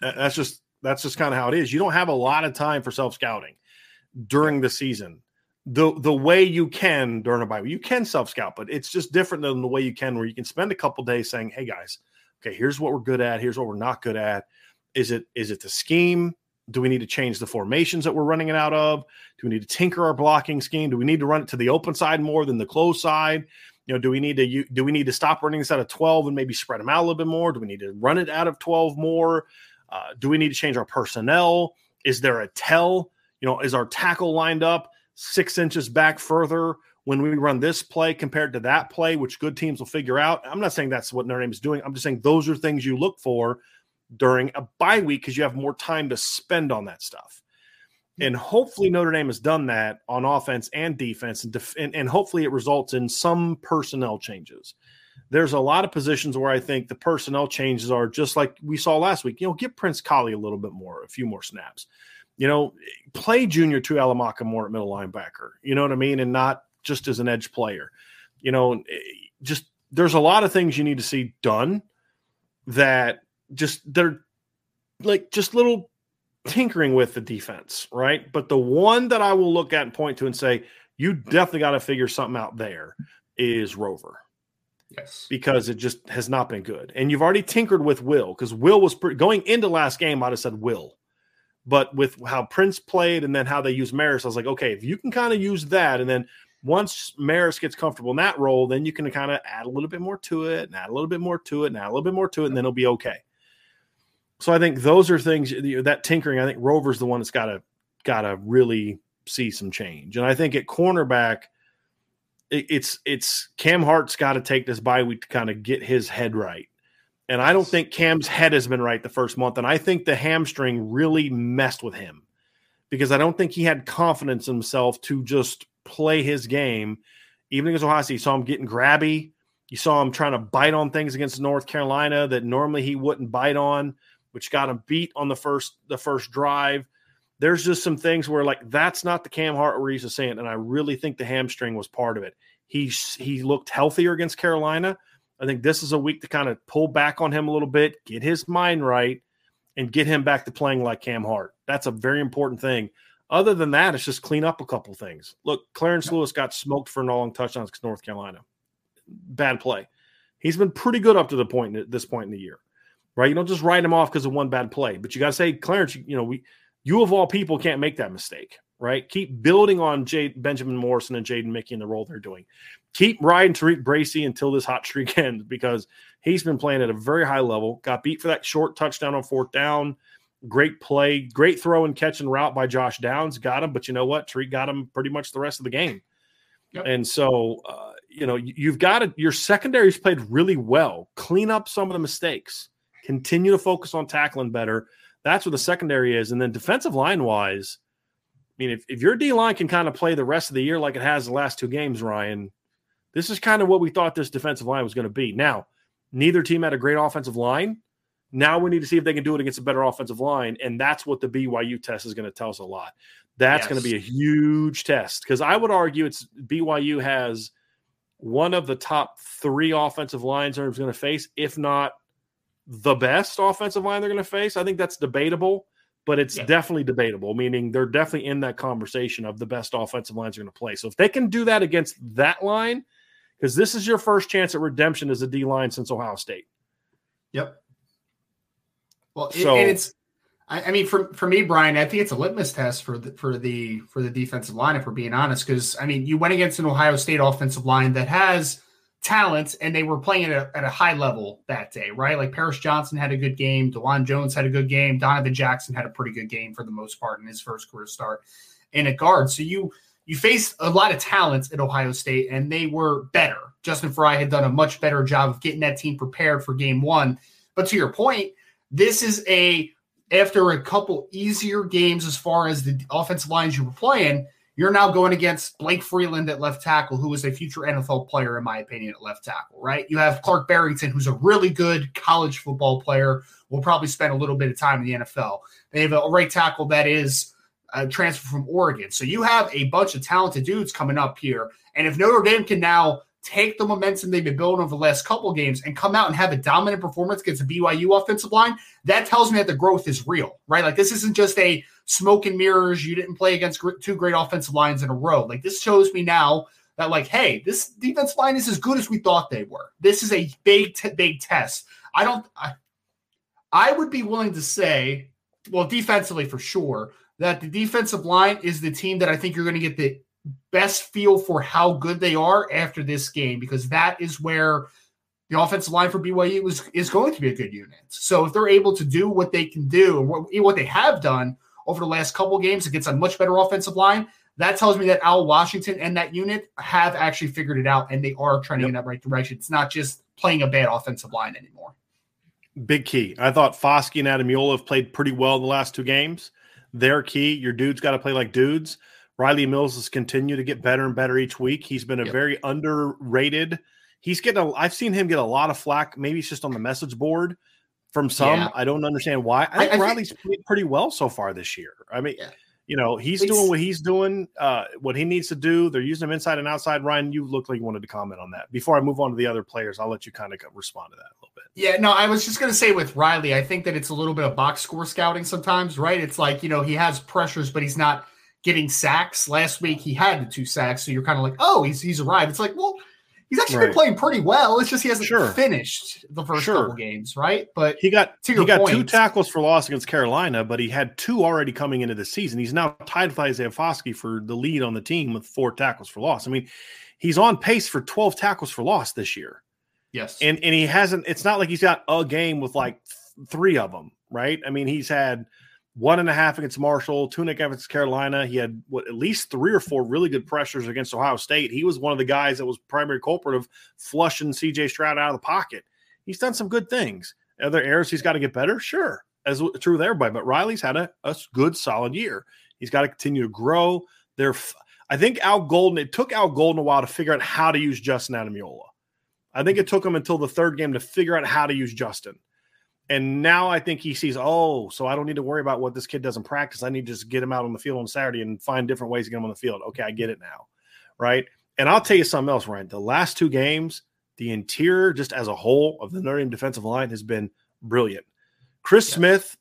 [0.00, 1.72] That's just that's just kind of how it is.
[1.72, 3.54] You don't have a lot of time for self scouting
[4.26, 5.20] during the season.
[5.66, 9.12] The the way you can during a bye, you can self scout, but it's just
[9.12, 11.64] different than the way you can where you can spend a couple days saying, "Hey
[11.64, 11.98] guys,
[12.44, 13.40] okay, here's what we're good at.
[13.40, 14.44] Here's what we're not good at.
[14.94, 16.34] Is it is it the scheme?
[16.70, 19.04] Do we need to change the formations that we're running it out of?
[19.38, 20.90] Do we need to tinker our blocking scheme?
[20.90, 23.44] Do we need to run it to the open side more than the closed side?
[23.86, 25.88] You know, do we need to do we need to stop running this out of
[25.88, 27.52] 12 and maybe spread them out a little bit more?
[27.52, 29.44] Do we need to run it out of 12 more?
[29.90, 31.74] Uh, do we need to change our personnel?
[32.04, 33.10] Is there a tell?
[33.40, 37.82] You know, is our tackle lined up six inches back further when we run this
[37.82, 40.40] play compared to that play, which good teams will figure out?
[40.46, 41.82] I'm not saying that's what Notre Dame is doing.
[41.84, 43.58] I'm just saying those are things you look for
[44.16, 47.42] during a bye week because you have more time to spend on that stuff.
[48.18, 48.24] Hmm.
[48.24, 52.08] And hopefully Notre Dame has done that on offense and defense, and, def- and, and
[52.08, 54.74] hopefully it results in some personnel changes.
[55.30, 58.76] There's a lot of positions where I think the personnel changes are just like we
[58.76, 59.40] saw last week.
[59.40, 61.86] You know, give Prince Kollie a little bit more, a few more snaps.
[62.36, 62.74] You know,
[63.12, 65.50] play Junior Tuihalamaka more at middle linebacker.
[65.62, 67.90] You know what I mean, and not just as an edge player.
[68.40, 68.98] You know, eh,
[69.42, 71.82] just there's a lot of things you need to see done
[72.66, 73.20] that
[73.52, 74.20] just they're
[75.02, 75.90] like just little
[76.46, 78.30] tinkering with the defense, right?
[78.32, 80.64] But the one that I will look at and point to and say,
[80.96, 82.96] you definitely got to figure something out there
[83.36, 84.20] is Rover.
[84.90, 85.26] Yes.
[85.28, 86.92] Because it just has not been good.
[86.94, 90.30] And you've already tinkered with Will because Will was pre- going into last game, I'd
[90.30, 90.96] have said Will.
[91.66, 94.72] But with how Prince played and then how they use Maris, I was like, okay,
[94.72, 96.28] if you can kind of use that, and then
[96.62, 99.88] once Maris gets comfortable in that role, then you can kind of add a little
[99.88, 101.88] bit more to it, and add a little bit more to it, and add a
[101.88, 103.16] little bit more to it, and then it'll be okay.
[104.44, 105.54] So I think those are things
[105.84, 106.38] that tinkering.
[106.38, 107.62] I think Rover's the one that's got to
[108.04, 111.44] got to really see some change, and I think at cornerback,
[112.50, 115.82] it, it's it's Cam Hart's got to take this bye week to kind of get
[115.82, 116.68] his head right.
[117.26, 120.04] And I don't think Cam's head has been right the first month, and I think
[120.04, 122.24] the hamstring really messed with him
[122.90, 126.98] because I don't think he had confidence in himself to just play his game.
[127.50, 129.32] Even against Ohio State, you saw him getting grabby.
[129.70, 133.30] You saw him trying to bite on things against North Carolina that normally he wouldn't
[133.30, 133.94] bite on
[134.34, 136.84] which got him beat on the first the first drive.
[137.38, 140.38] There's just some things where like that's not the Cam Hart we're used to seeing,
[140.38, 142.34] and I really think the hamstring was part of it.
[142.66, 144.98] He he looked healthier against Carolina.
[145.40, 147.68] I think this is a week to kind of pull back on him a little
[147.68, 149.22] bit, get his mind right,
[149.76, 151.54] and get him back to playing like Cam Hart.
[151.66, 152.90] That's a very important thing.
[153.30, 155.34] Other than that, it's just clean up a couple things.
[155.44, 158.40] Look, Clarence Lewis got smoked for no long touchdowns against North Carolina.
[159.06, 159.88] Bad play.
[160.38, 162.58] He's been pretty good up to the point at this point in the year
[163.16, 163.28] right?
[163.28, 165.32] You don't just write him off because of one bad play, but you got to
[165.32, 166.42] say, Clarence, you, you, know, we,
[166.82, 169.08] you of all people can't make that mistake, right?
[169.08, 172.44] Keep building on Jade, Benjamin Morrison and Jaden Mickey and the role they're doing.
[172.94, 175.86] Keep riding TaRiq Bracy until this hot streak ends because
[176.20, 177.80] he's been playing at a very high level.
[177.82, 179.96] Got beat for that short touchdown on fourth down.
[180.46, 183.38] Great play, great throw and catch and route by Josh Downs.
[183.38, 184.28] Got him, but you know what?
[184.28, 186.02] TaRiq got him pretty much the rest of the game.
[186.72, 186.84] Yep.
[186.86, 191.08] And so, uh, you know, you've got to, your secondary's played really well.
[191.14, 192.68] Clean up some of the mistakes
[193.04, 194.86] continue to focus on tackling better.
[195.22, 196.32] That's where the secondary is.
[196.32, 197.78] And then defensive line wise,
[198.58, 200.62] I mean, if, if your D line can kind of play the rest of the
[200.62, 202.50] year like it has the last two games, Ryan,
[203.12, 205.32] this is kind of what we thought this defensive line was going to be.
[205.32, 205.66] Now,
[206.12, 207.78] neither team had a great offensive line.
[208.32, 210.56] Now we need to see if they can do it against a better offensive line.
[210.62, 212.92] And that's what the BYU test is going to tell us a lot.
[213.36, 213.68] That's yes.
[213.68, 217.50] going to be a huge test because I would argue it's BYU has
[218.18, 221.92] one of the top three offensive lines they're going to face, if not
[222.66, 224.56] the best offensive line they're going to face.
[224.56, 225.66] I think that's debatable,
[226.06, 226.46] but it's yeah.
[226.46, 230.52] definitely debatable, meaning they're definitely in that conversation of the best offensive lines are going
[230.52, 230.74] to play.
[230.74, 232.84] So if they can do that against that line,
[233.38, 236.46] because this is your first chance at redemption as a D line since Ohio State.
[237.32, 237.56] Yep.
[239.14, 239.92] Well, so, and it's,
[240.48, 243.38] I, mean, for for me, Brian, I think it's a litmus test for the for
[243.38, 245.46] the for the defensive line, if we're being honest.
[245.46, 248.60] Because I mean, you went against an Ohio State offensive line that has
[249.04, 252.16] talent and they were playing at a, at a high level that day, right?
[252.16, 255.74] Like Paris Johnson had a good game, Dawand Jones had a good game, Donovan Jackson
[255.74, 258.22] had a pretty good game for the most part in his first career start
[258.72, 259.30] in a guard.
[259.30, 259.72] So you
[260.06, 263.38] you face a lot of talents at Ohio State and they were better.
[263.62, 266.82] Justin Frye had done a much better job of getting that team prepared for game
[266.82, 267.18] one.
[267.54, 268.32] But to your point,
[268.70, 269.70] this is a
[270.10, 274.26] after a couple easier games as far as the offensive lines you were playing,
[274.56, 278.38] you're now going against Blake Freeland at left tackle, who is a future NFL player,
[278.38, 279.86] in my opinion, at left tackle, right?
[279.88, 284.16] You have Clark Barrington, who's a really good college football player, will probably spend a
[284.16, 285.40] little bit of time in the NFL.
[285.72, 287.34] They have a right tackle that is
[287.72, 288.90] a transfer from Oregon.
[288.90, 291.50] So you have a bunch of talented dudes coming up here.
[291.74, 295.06] And if Notre Dame can now take the momentum they've been building over the last
[295.06, 298.56] couple games and come out and have a dominant performance against a BYU offensive line,
[298.84, 300.62] that tells me that the growth is real, right?
[300.62, 302.84] Like this isn't just a smoke and mirrors.
[302.84, 305.24] You didn't play against two great offensive lines in a row.
[305.24, 306.46] Like this shows me now
[306.76, 309.70] that like, hey, this defense line is as good as we thought they were.
[309.80, 311.66] This is a big, t- big test.
[311.94, 312.26] I don't.
[312.36, 312.52] I,
[313.52, 315.10] I would be willing to say,
[315.50, 316.90] well, defensively for sure,
[317.20, 320.00] that the defensive line is the team that I think you're going to get the
[320.50, 324.66] best feel for how good they are after this game because that is where
[325.30, 327.78] the offensive line for BYU is, is going to be a good unit.
[327.88, 331.00] So if they're able to do what they can do and what, what they have
[331.00, 334.86] done over the last couple games against a much better offensive line, that tells me
[334.86, 338.64] that Al Washington and that unit have actually figured it out and they are trending
[338.64, 338.70] yep.
[338.70, 339.36] in that right direction.
[339.36, 341.74] It's not just playing a bad offensive line anymore.
[342.66, 343.14] Big key.
[343.18, 346.30] I thought Foskey and Ademilola have played pretty well in the last two games.
[346.72, 347.34] They're key.
[347.34, 348.78] Your dudes got to play like dudes.
[349.16, 351.64] Riley Mills has continued to get better and better each week.
[351.64, 352.12] He's been a yep.
[352.12, 353.60] very underrated.
[354.00, 354.52] He's getting a.
[354.52, 355.96] I've seen him get a lot of flack.
[355.96, 357.36] Maybe it's just on the message board
[357.94, 358.40] from some.
[358.40, 358.48] Yeah.
[358.54, 359.48] I don't understand why.
[359.50, 361.72] I think I, I Riley's think, played pretty well so far this year.
[361.90, 362.30] I mean, yeah.
[362.66, 365.70] you know, he's it's, doing what he's doing, uh, what he needs to do.
[365.70, 366.84] They're using him inside and outside.
[366.84, 368.52] Ryan, you look like you wanted to comment on that.
[368.52, 370.96] Before I move on to the other players, I'll let you kind of respond to
[370.96, 371.44] that a little bit.
[371.54, 373.94] Yeah, no, I was just going to say with Riley, I think that it's a
[373.94, 376.00] little bit of box score scouting sometimes, right?
[376.00, 378.08] It's like, you know, he has pressures, but he's not
[378.42, 379.28] getting sacks.
[379.28, 382.00] Last week he had the two sacks, so you're kind of like, oh, he's he's
[382.00, 382.30] arrived.
[382.30, 382.74] It's like, well,
[383.30, 383.66] he's actually right.
[383.66, 384.58] been playing pretty well.
[384.60, 385.28] It's just he hasn't sure.
[385.28, 386.54] finished the first sure.
[386.54, 387.48] couple games, right?
[387.54, 390.96] But he got he got point, two tackles for loss against Carolina, but he had
[390.96, 392.38] two already coming into the season.
[392.38, 395.88] He's now tied with Isaiah Foskey for the lead on the team with four tackles
[395.88, 396.26] for loss.
[396.26, 396.48] I mean,
[396.98, 399.42] he's on pace for 12 tackles for loss this year.
[399.92, 400.18] Yes.
[400.20, 402.80] And and he hasn't it's not like he's got a game with like
[403.28, 404.40] three of them, right?
[404.46, 405.26] I mean, he's had
[405.76, 408.26] one and a half against Marshall, Tunic against Carolina.
[408.26, 411.50] He had what at least three or four really good pressures against Ohio State.
[411.50, 415.10] He was one of the guys that was primary culprit of flushing CJ Stroud out
[415.10, 415.64] of the pocket.
[416.06, 417.14] He's done some good things.
[417.42, 418.60] Are there errors he's got to get better?
[418.60, 420.12] Sure, as true with everybody.
[420.12, 422.24] But Riley's had a, a good, solid year.
[422.58, 423.82] He's got to continue to grow.
[424.16, 424.34] There,
[424.88, 425.78] I think Al Golden.
[425.78, 428.66] It took Al Golden a while to figure out how to use Justin Ademilola.
[429.32, 431.74] I think it took him until the third game to figure out how to use
[431.74, 432.16] Justin.
[432.90, 435.74] And now I think he sees, oh, so I don't need to worry about what
[435.74, 436.62] this kid does in practice.
[436.62, 438.90] I need to just get him out on the field on Saturday and find different
[438.90, 439.62] ways to get him on the field.
[439.68, 440.48] Okay, I get it now.
[440.98, 441.24] Right.
[441.56, 442.68] And I'll tell you something else, Ryan.
[442.68, 443.82] The last two games,
[444.18, 447.30] the interior, just as a whole, of the Notre Dame defensive line has been
[447.62, 448.04] brilliant.
[448.62, 448.88] Chris.
[448.88, 449.36] Smith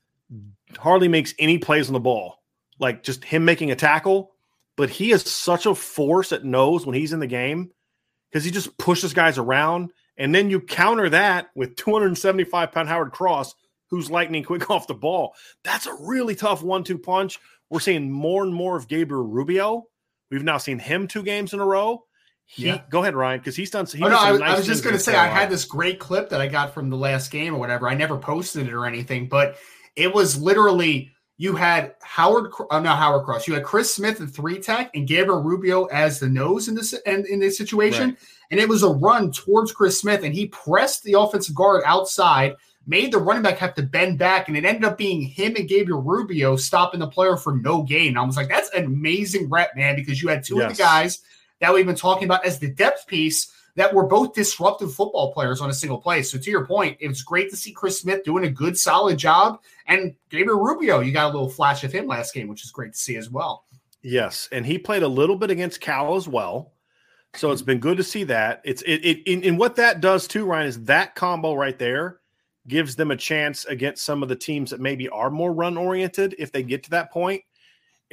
[0.77, 2.41] hardly makes any plays on the ball,
[2.79, 4.31] like just him making a tackle,
[4.75, 7.71] but he is such a force that knows when he's in the game
[8.29, 13.11] because he just pushes guys around and then you counter that with 275 pound Howard
[13.11, 13.55] Cross,
[13.89, 15.35] who's lightning quick off the ball.
[15.63, 17.39] That's a really tough one two punch.
[17.69, 19.87] We're seeing more and more of Gabriel Rubio.
[20.29, 22.03] We've now seen him two games in a row.
[22.45, 22.81] He, yeah.
[22.89, 23.85] Go ahead, Ryan, because he's done.
[23.85, 25.99] He oh, no, I, nice I was just going to say I had this great
[25.99, 27.87] clip that I got from the last game or whatever.
[27.87, 29.57] I never posted it or anything, but
[29.95, 33.47] it was literally you had Howard, oh, uh, no, Howard Cross.
[33.47, 36.93] You had Chris Smith and three tech and Gabriel Rubio as the nose in this
[37.05, 38.09] in, in this situation.
[38.09, 38.17] Right
[38.53, 42.55] and it was a run towards Chris Smith, and he pressed the offensive guard outside,
[42.85, 45.67] made the running back have to bend back, and it ended up being him and
[45.67, 48.15] Gabriel Rubio stopping the player for no gain.
[48.15, 50.69] I was like, that's an amazing rep, man, because you had two yes.
[50.69, 51.23] of the guys
[51.61, 55.61] that we've been talking about as the depth piece that were both disruptive football players
[55.61, 56.21] on a single play.
[56.21, 59.61] So to your point, it's great to see Chris Smith doing a good, solid job,
[59.87, 62.93] and Gabriel Rubio, you got a little flash of him last game, which is great
[62.93, 63.65] to see as well.
[64.01, 66.73] Yes, and he played a little bit against Cal as well.
[67.35, 68.61] So it's been good to see that.
[68.63, 72.19] It's it, it and what that does too, Ryan, is that combo right there
[72.67, 76.35] gives them a chance against some of the teams that maybe are more run oriented
[76.37, 77.41] if they get to that point.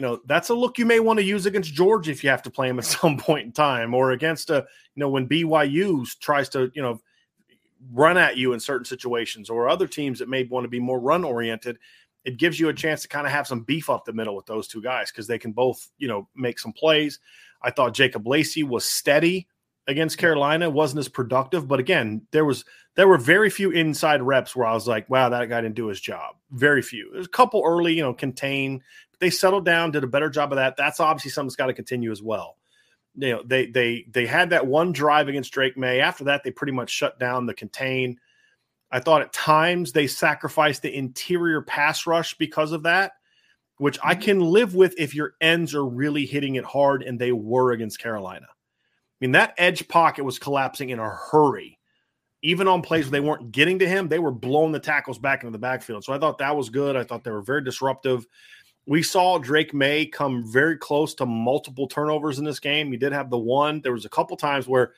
[0.00, 2.40] You know, that's a look you may want to use against Georgia if you have
[2.44, 6.06] to play them at some point in time, or against a you know when BYU
[6.20, 6.98] tries to you know
[7.92, 10.98] run at you in certain situations, or other teams that may want to be more
[10.98, 11.76] run oriented.
[12.24, 14.46] It gives you a chance to kind of have some beef up the middle with
[14.46, 17.18] those two guys because they can both you know make some plays.
[17.60, 19.48] I thought Jacob Lacey was steady
[19.86, 22.64] against Carolina, wasn't as productive, but again, there was
[22.96, 25.88] there were very few inside reps where I was like, wow, that guy didn't do
[25.88, 26.36] his job.
[26.52, 27.10] Very few.
[27.12, 28.82] There's a couple early, you know, contain.
[29.20, 30.76] They settled down, did a better job of that.
[30.76, 32.56] That's obviously something that's got to continue as well.
[33.14, 36.00] You know, they they they had that one drive against Drake Maye.
[36.00, 38.18] After that, they pretty much shut down the contain.
[38.90, 43.12] I thought at times they sacrificed the interior pass rush because of that
[43.80, 44.22] which I mm-hmm.
[44.22, 47.98] can live with if your ends are really hitting it hard, and they were against
[47.98, 48.46] Carolina.
[48.50, 51.78] I mean, that edge pocket was collapsing in a hurry.
[52.42, 55.42] Even on plays where they weren't getting to him, they were blowing the tackles back
[55.42, 56.04] into the backfield.
[56.04, 56.94] So I thought that was good.
[56.94, 58.26] I thought they were very disruptive.
[58.86, 62.90] We saw Drake Maye come very close to multiple turnovers in this game.
[62.90, 63.80] He did have the one.
[63.82, 64.94] There was a couple times where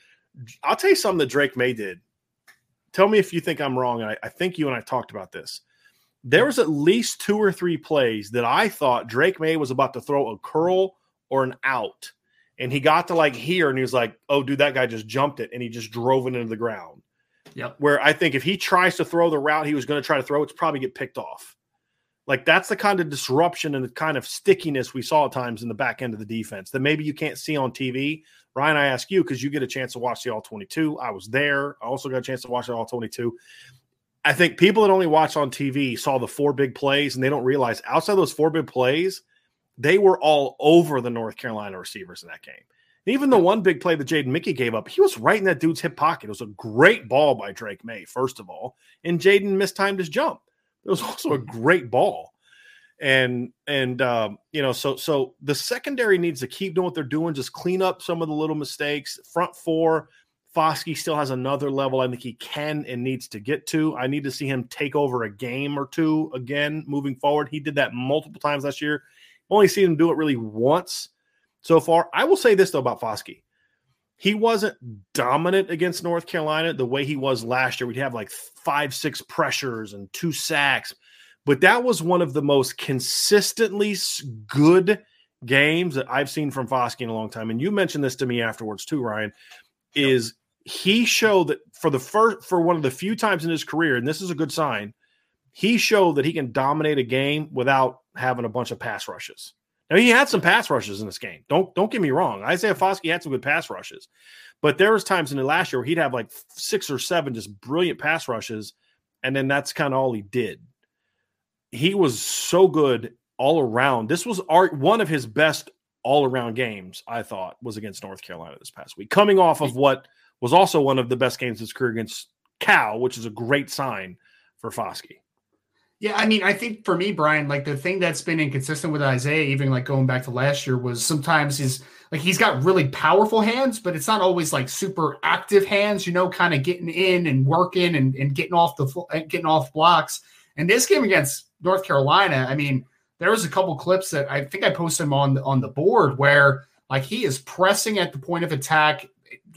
[0.63, 2.01] I'll tell you something that Drake Maye did.
[2.93, 4.03] Tell me if you think I'm wrong.
[4.03, 5.63] I, I think you and I talked about this
[6.25, 9.95] there was at least two or three plays that I thought Drake May was about
[9.95, 10.97] to throw a curl
[11.31, 12.13] or an out.
[12.59, 15.07] And he got to like here and he was like, oh, dude, that guy just
[15.07, 17.03] jumped it and he just drove it into the ground.
[17.55, 17.77] Yep.
[17.79, 20.17] Where I think if he tries to throw the route he was going to try
[20.17, 21.57] to throw, it's probably get picked off.
[22.27, 25.63] Like that's the kind of disruption and the kind of stickiness we saw at times
[25.63, 28.23] in the back end of the defense that maybe you can't see on TV.
[28.55, 30.99] Ryan, I ask you because you get a chance to watch the All 22.
[30.99, 31.77] I was there.
[31.83, 33.37] I also got a chance to watch the All 22.
[34.25, 37.29] I think people that only watch on TV saw the four big plays and they
[37.29, 39.23] don't realize outside those four big plays,
[39.79, 42.55] they were all over the North Carolina receivers in that game.
[43.05, 45.45] And Even the one big play that Jaden Mickey gave up, he was right in
[45.45, 46.27] that dude's hip pocket.
[46.27, 50.09] It was a great ball by Drake Maye, first of all, and Jaden mistimed his
[50.09, 50.41] jump.
[50.85, 52.33] It was also a great ball,
[53.01, 57.05] and and um, you know, so so the secondary needs to keep doing what they're
[57.05, 59.19] doing, just clean up some of the little mistakes.
[59.33, 60.09] Front four,
[60.55, 63.97] Foskey still has another level I think he can and needs to get to.
[63.97, 67.49] I need to see him take over a game or two again moving forward.
[67.51, 69.03] He did that multiple times last year.
[69.51, 71.09] Only seen him do it really once
[71.63, 72.09] so far.
[72.13, 73.43] I will say this though about Foskey.
[74.23, 74.77] He wasn't
[75.15, 77.89] dominant against North Carolina the way he was last year.
[77.89, 80.95] We'd have like five, six pressures and two sacks,
[81.45, 83.97] but that was one of the most consistently
[84.47, 85.03] good
[85.45, 87.51] games that I've seen from Foskey in a long time.
[87.51, 89.33] And you mentioned this to me afterwards too, Ryan.
[89.97, 90.35] Is
[90.65, 93.97] he showed that for the first for one of the few times in his career,
[93.97, 94.95] and this is a good sign,
[95.51, 99.55] he showed that he can dominate a game without having a bunch of pass rushes.
[99.99, 101.45] He had some pass rushes in this game.
[101.49, 102.43] Don't don't get me wrong.
[102.43, 104.09] Isaiah Foskey had some good pass rushes,
[104.61, 107.35] but there was times in the last year where he'd have like six or seven
[107.35, 108.75] just brilliant pass rushes,
[109.23, 110.61] and then that's kind of all he did.
[111.73, 114.09] He was so good all around.
[114.09, 115.71] This was our, one of his best
[116.05, 117.03] all around games.
[117.09, 120.07] I thought was against North Carolina this past week, coming off of what
[120.41, 122.29] was also one of the best games of his career against
[122.61, 124.17] Cal, which is a great sign
[124.59, 125.22] for Foskey.
[126.03, 129.03] Yeah, I mean, I think for me, Brian, like the thing that's been inconsistent with
[129.03, 132.89] Isaiah, even like going back to last year, was sometimes he's like he's got really
[132.89, 136.89] powerful hands, but it's not always like super active hands, you know, kind of getting
[136.89, 140.23] in and working and, and getting off the getting off blocks.
[140.57, 142.85] And this game against North Carolina, I mean,
[143.21, 146.65] there was a couple clips that I think I posted on on the board where
[146.91, 149.07] like he is pressing at the point of attack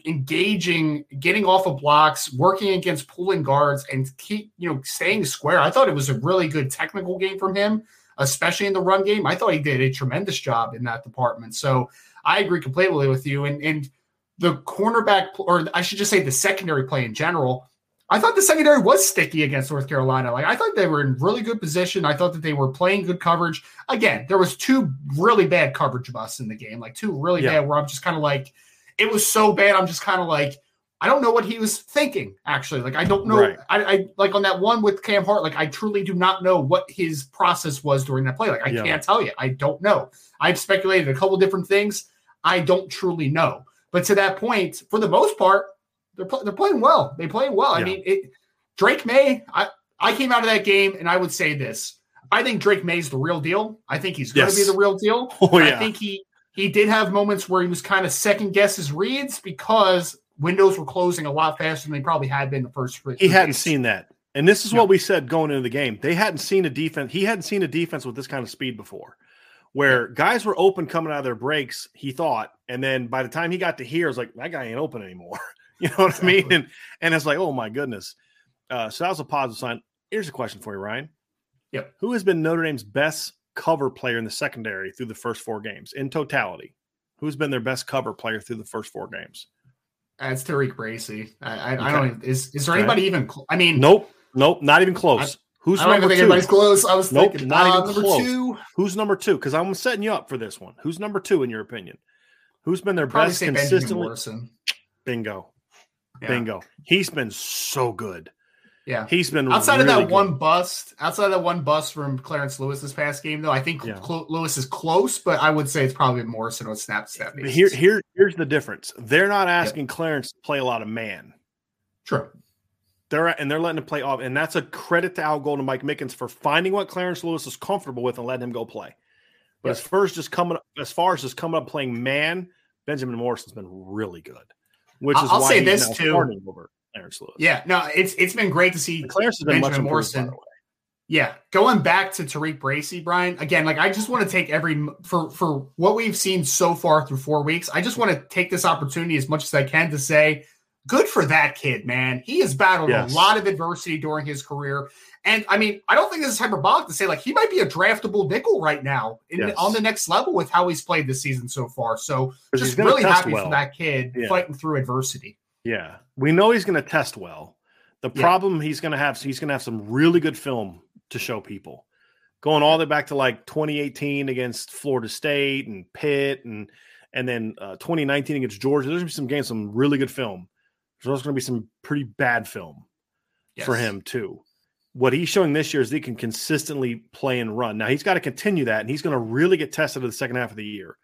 [0.06, 5.60] engaging, getting off of blocks, working against pulling guards, and keep you know staying square.
[5.60, 7.84] I thought it was a really good technical game from him,
[8.18, 9.26] especially in the run game.
[9.26, 11.56] I thought he did a tremendous job in that department.
[11.56, 11.90] So
[12.24, 13.46] I agree completely with you.
[13.46, 13.90] And and
[14.38, 17.70] the cornerback, or I should just say the secondary play in general.
[18.08, 20.32] I thought the secondary was sticky against North Carolina.
[20.32, 22.06] Like I thought they were in really good position.
[22.06, 23.64] I thought that they were playing good coverage.
[23.90, 27.54] Again, there was two really bad coverage busts in the game, like two really yeah.
[27.54, 28.54] bad where I'm just kind of like,
[28.98, 29.76] it was so bad.
[29.76, 30.58] I'm just kind of like,
[31.02, 32.36] I don't know what he was thinking.
[32.46, 33.40] Actually, like I don't know.
[33.40, 33.58] Right.
[33.70, 35.44] I, I, like on that one with Cam Hart.
[35.44, 38.50] Like I truly do not know what his process was during that play.
[38.50, 38.84] Like I yeah.
[38.84, 39.32] can't tell you.
[39.38, 40.10] I don't know.
[40.40, 42.06] I've speculated a couple different things.
[42.44, 43.64] I don't truly know.
[43.92, 45.66] But to that point, for the most part,
[46.16, 47.16] they're they're playing well.
[47.18, 47.74] They play well.
[47.74, 47.82] Yeah.
[47.82, 48.32] I mean, it,
[48.78, 49.44] Drake Maye.
[49.54, 49.68] I
[50.00, 52.00] I came out of that game and I would say this.
[52.32, 53.80] I think Drake Maye's the real deal.
[53.88, 54.66] I think he's going to yes.
[54.66, 55.34] be the real deal.
[55.42, 55.76] Oh, yeah.
[55.76, 56.24] I think he
[56.56, 60.80] he did have moments where he was kind of second guess his reads because windows
[60.80, 63.00] were closing a lot faster than they probably had been the first.
[63.00, 66.00] Three he hadn't seen that, and this is what we said going into the game.
[66.02, 67.12] They hadn't seen a defense.
[67.12, 69.18] He hadn't seen a defense with this kind of speed before,
[69.74, 71.90] where guys were open coming out of their breaks.
[71.94, 74.66] He thought, and then by the time he got to here, it's like that guy
[74.66, 75.38] ain't open anymore.
[75.82, 76.40] you know what exactly.
[76.40, 76.54] I mean?
[76.54, 76.68] And
[77.02, 78.16] and it's like, oh my goodness.
[78.70, 79.82] Uh, so that was a positive sign.
[80.10, 81.10] Here's a question for you, Ryan.
[81.74, 81.96] Yep.
[82.00, 85.62] Who has been Notre Dame's best cover player in the secondary through the first four
[85.62, 86.76] games in totality?
[87.20, 89.48] Who's been their best cover player through the first four games?
[90.22, 91.34] Uh, it's Tariq Bracy.
[91.42, 91.84] I, I, okay.
[91.84, 92.08] I don't.
[92.08, 92.84] Even, is is there okay.
[92.84, 93.30] anybody even?
[93.30, 95.36] Cl- I mean, nope, nope, not even close.
[95.36, 96.26] I, Who's I don't number think two?
[96.26, 96.86] anybody's close.
[96.86, 98.22] I was nope, thinking not uh, even number close.
[98.22, 98.58] two.
[98.76, 99.36] Who's number two?
[99.36, 100.76] Because I'm setting you up for this one.
[100.84, 101.98] Who's number two in your opinion?
[102.62, 104.16] Who's been their Probably best consistently?
[105.06, 105.52] Bingo,
[106.22, 106.28] yeah.
[106.28, 106.62] bingo.
[106.84, 108.32] He's been so good.
[108.86, 110.12] Yeah, he's been outside really of that good.
[110.12, 110.94] one bust.
[111.00, 114.00] Outside of that one bust from Clarence Lewis this past game, though, I think yeah.
[114.00, 117.36] Cl- Lewis is close, but I would say it's probably Morrison on snap snap.
[117.38, 118.94] Here, here, here's the difference.
[119.00, 119.90] They're not asking yep.
[119.90, 121.34] Clarence to play a lot of man.
[122.06, 122.30] True.
[123.10, 125.68] They're and they're letting him play off, and that's a credit to Al Golden and
[125.68, 128.96] Mike Mickens for finding what Clarence Lewis is comfortable with and letting him go play.
[129.64, 129.78] But yep.
[129.78, 132.50] as far as just coming, as far as just coming up playing man,
[132.86, 134.38] Benjamin Morrison's been really good.
[135.00, 136.16] Which is I'll say this too.
[136.16, 136.70] Over.
[136.96, 137.36] Clarence Lewis.
[137.38, 140.32] Yeah, no, it's it's been great to see Clarence has been Benjamin much Morrison.
[141.08, 143.38] Yeah, going back to Tariq Bracy, Brian.
[143.40, 147.06] Again, like I just want to take every for for what we've seen so far
[147.06, 147.70] through four weeks.
[147.72, 150.46] I just want to take this opportunity as much as I can to say,
[150.88, 152.24] good for that kid, man.
[152.26, 153.12] He has battled yes.
[153.12, 154.90] a lot of adversity during his career,
[155.26, 157.60] and I mean, I don't think this is hyperbolic to say like he might be
[157.60, 159.54] a draftable nickel right now in, yes.
[159.58, 161.98] on the next level with how he's played this season so far.
[161.98, 163.44] So just really happy well.
[163.44, 164.28] for that kid yeah.
[164.28, 165.38] fighting through adversity.
[165.66, 167.58] Yeah, we know he's going to test well.
[168.02, 168.22] The yeah.
[168.22, 171.42] problem he's going to have, he's going to have some really good film to show
[171.42, 171.86] people.
[172.42, 176.70] Going all the way back to like 2018 against Florida State and Pitt, and
[177.12, 178.88] and then uh, 2019 against Georgia.
[178.88, 180.48] There's going to be some games, some really good film.
[181.02, 182.86] There's also going to be some pretty bad film
[183.56, 183.66] yes.
[183.66, 184.42] for him too.
[184.94, 187.80] What he's showing this year is he can consistently play and run.
[187.80, 190.14] Now he's got to continue that, and he's going to really get tested in the
[190.14, 190.96] second half of the year.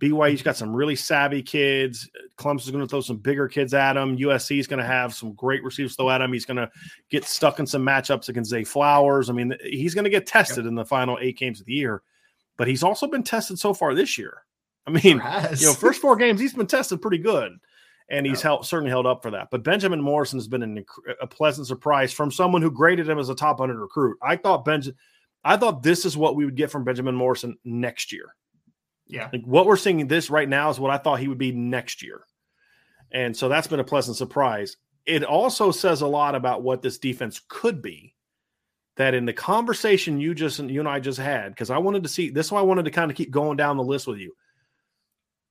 [0.00, 2.08] BYU's got some really savvy kids.
[2.38, 4.16] Clemson's going to throw some bigger kids at him.
[4.16, 6.32] USC is going to have some great receivers throw at him.
[6.32, 6.70] He's going to
[7.10, 9.28] get stuck in some matchups against Zay Flowers.
[9.28, 10.70] I mean, he's going to get tested yep.
[10.70, 12.02] in the final eight games of the year,
[12.56, 14.38] but he's also been tested so far this year.
[14.86, 15.22] I mean,
[15.58, 17.52] you know, first four games he's been tested pretty good,
[18.08, 19.48] and he's held, certainly held up for that.
[19.50, 20.84] But Benjamin Morrison has been an,
[21.20, 24.16] a pleasant surprise from someone who graded him as a top hundred recruit.
[24.22, 24.96] I thought Benjamin,
[25.44, 28.34] I thought this is what we would get from Benjamin Morrison next year.
[29.10, 29.28] Yeah.
[29.32, 32.02] Like what we're seeing this right now is what I thought he would be next
[32.02, 32.22] year.
[33.10, 34.76] And so that's been a pleasant surprise.
[35.04, 38.14] It also says a lot about what this defense could be.
[38.96, 42.08] That in the conversation you just you and I just had, because I wanted to
[42.08, 44.18] see this is why I wanted to kind of keep going down the list with
[44.18, 44.34] you.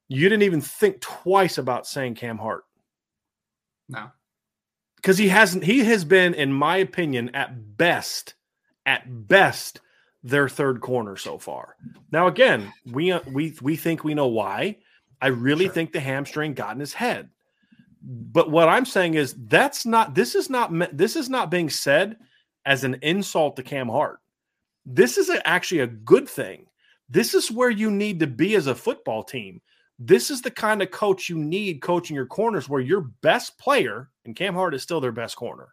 [0.08, 2.64] You didn't even think twice about saying Cam Hart.
[3.88, 4.12] No.
[4.98, 8.36] Because he hasn't, he has been, in my opinion, at best,
[8.86, 9.82] at best,
[10.24, 11.76] their third corner so far.
[12.12, 14.78] Now, again, we uh, we we think we know why.
[15.22, 15.74] I really sure.
[15.74, 17.30] think the hamstring got in his head.
[18.02, 22.18] But what I'm saying is that's not this is not this is not being said
[22.66, 24.20] as an insult to Cam Hart.
[24.86, 26.66] This is a, actually a good thing.
[27.10, 29.62] This is where you need to be as a football team.
[29.98, 34.10] This is the kind of coach you need coaching your corners where your best player,
[34.24, 35.70] and Cam Hart is still their best corner,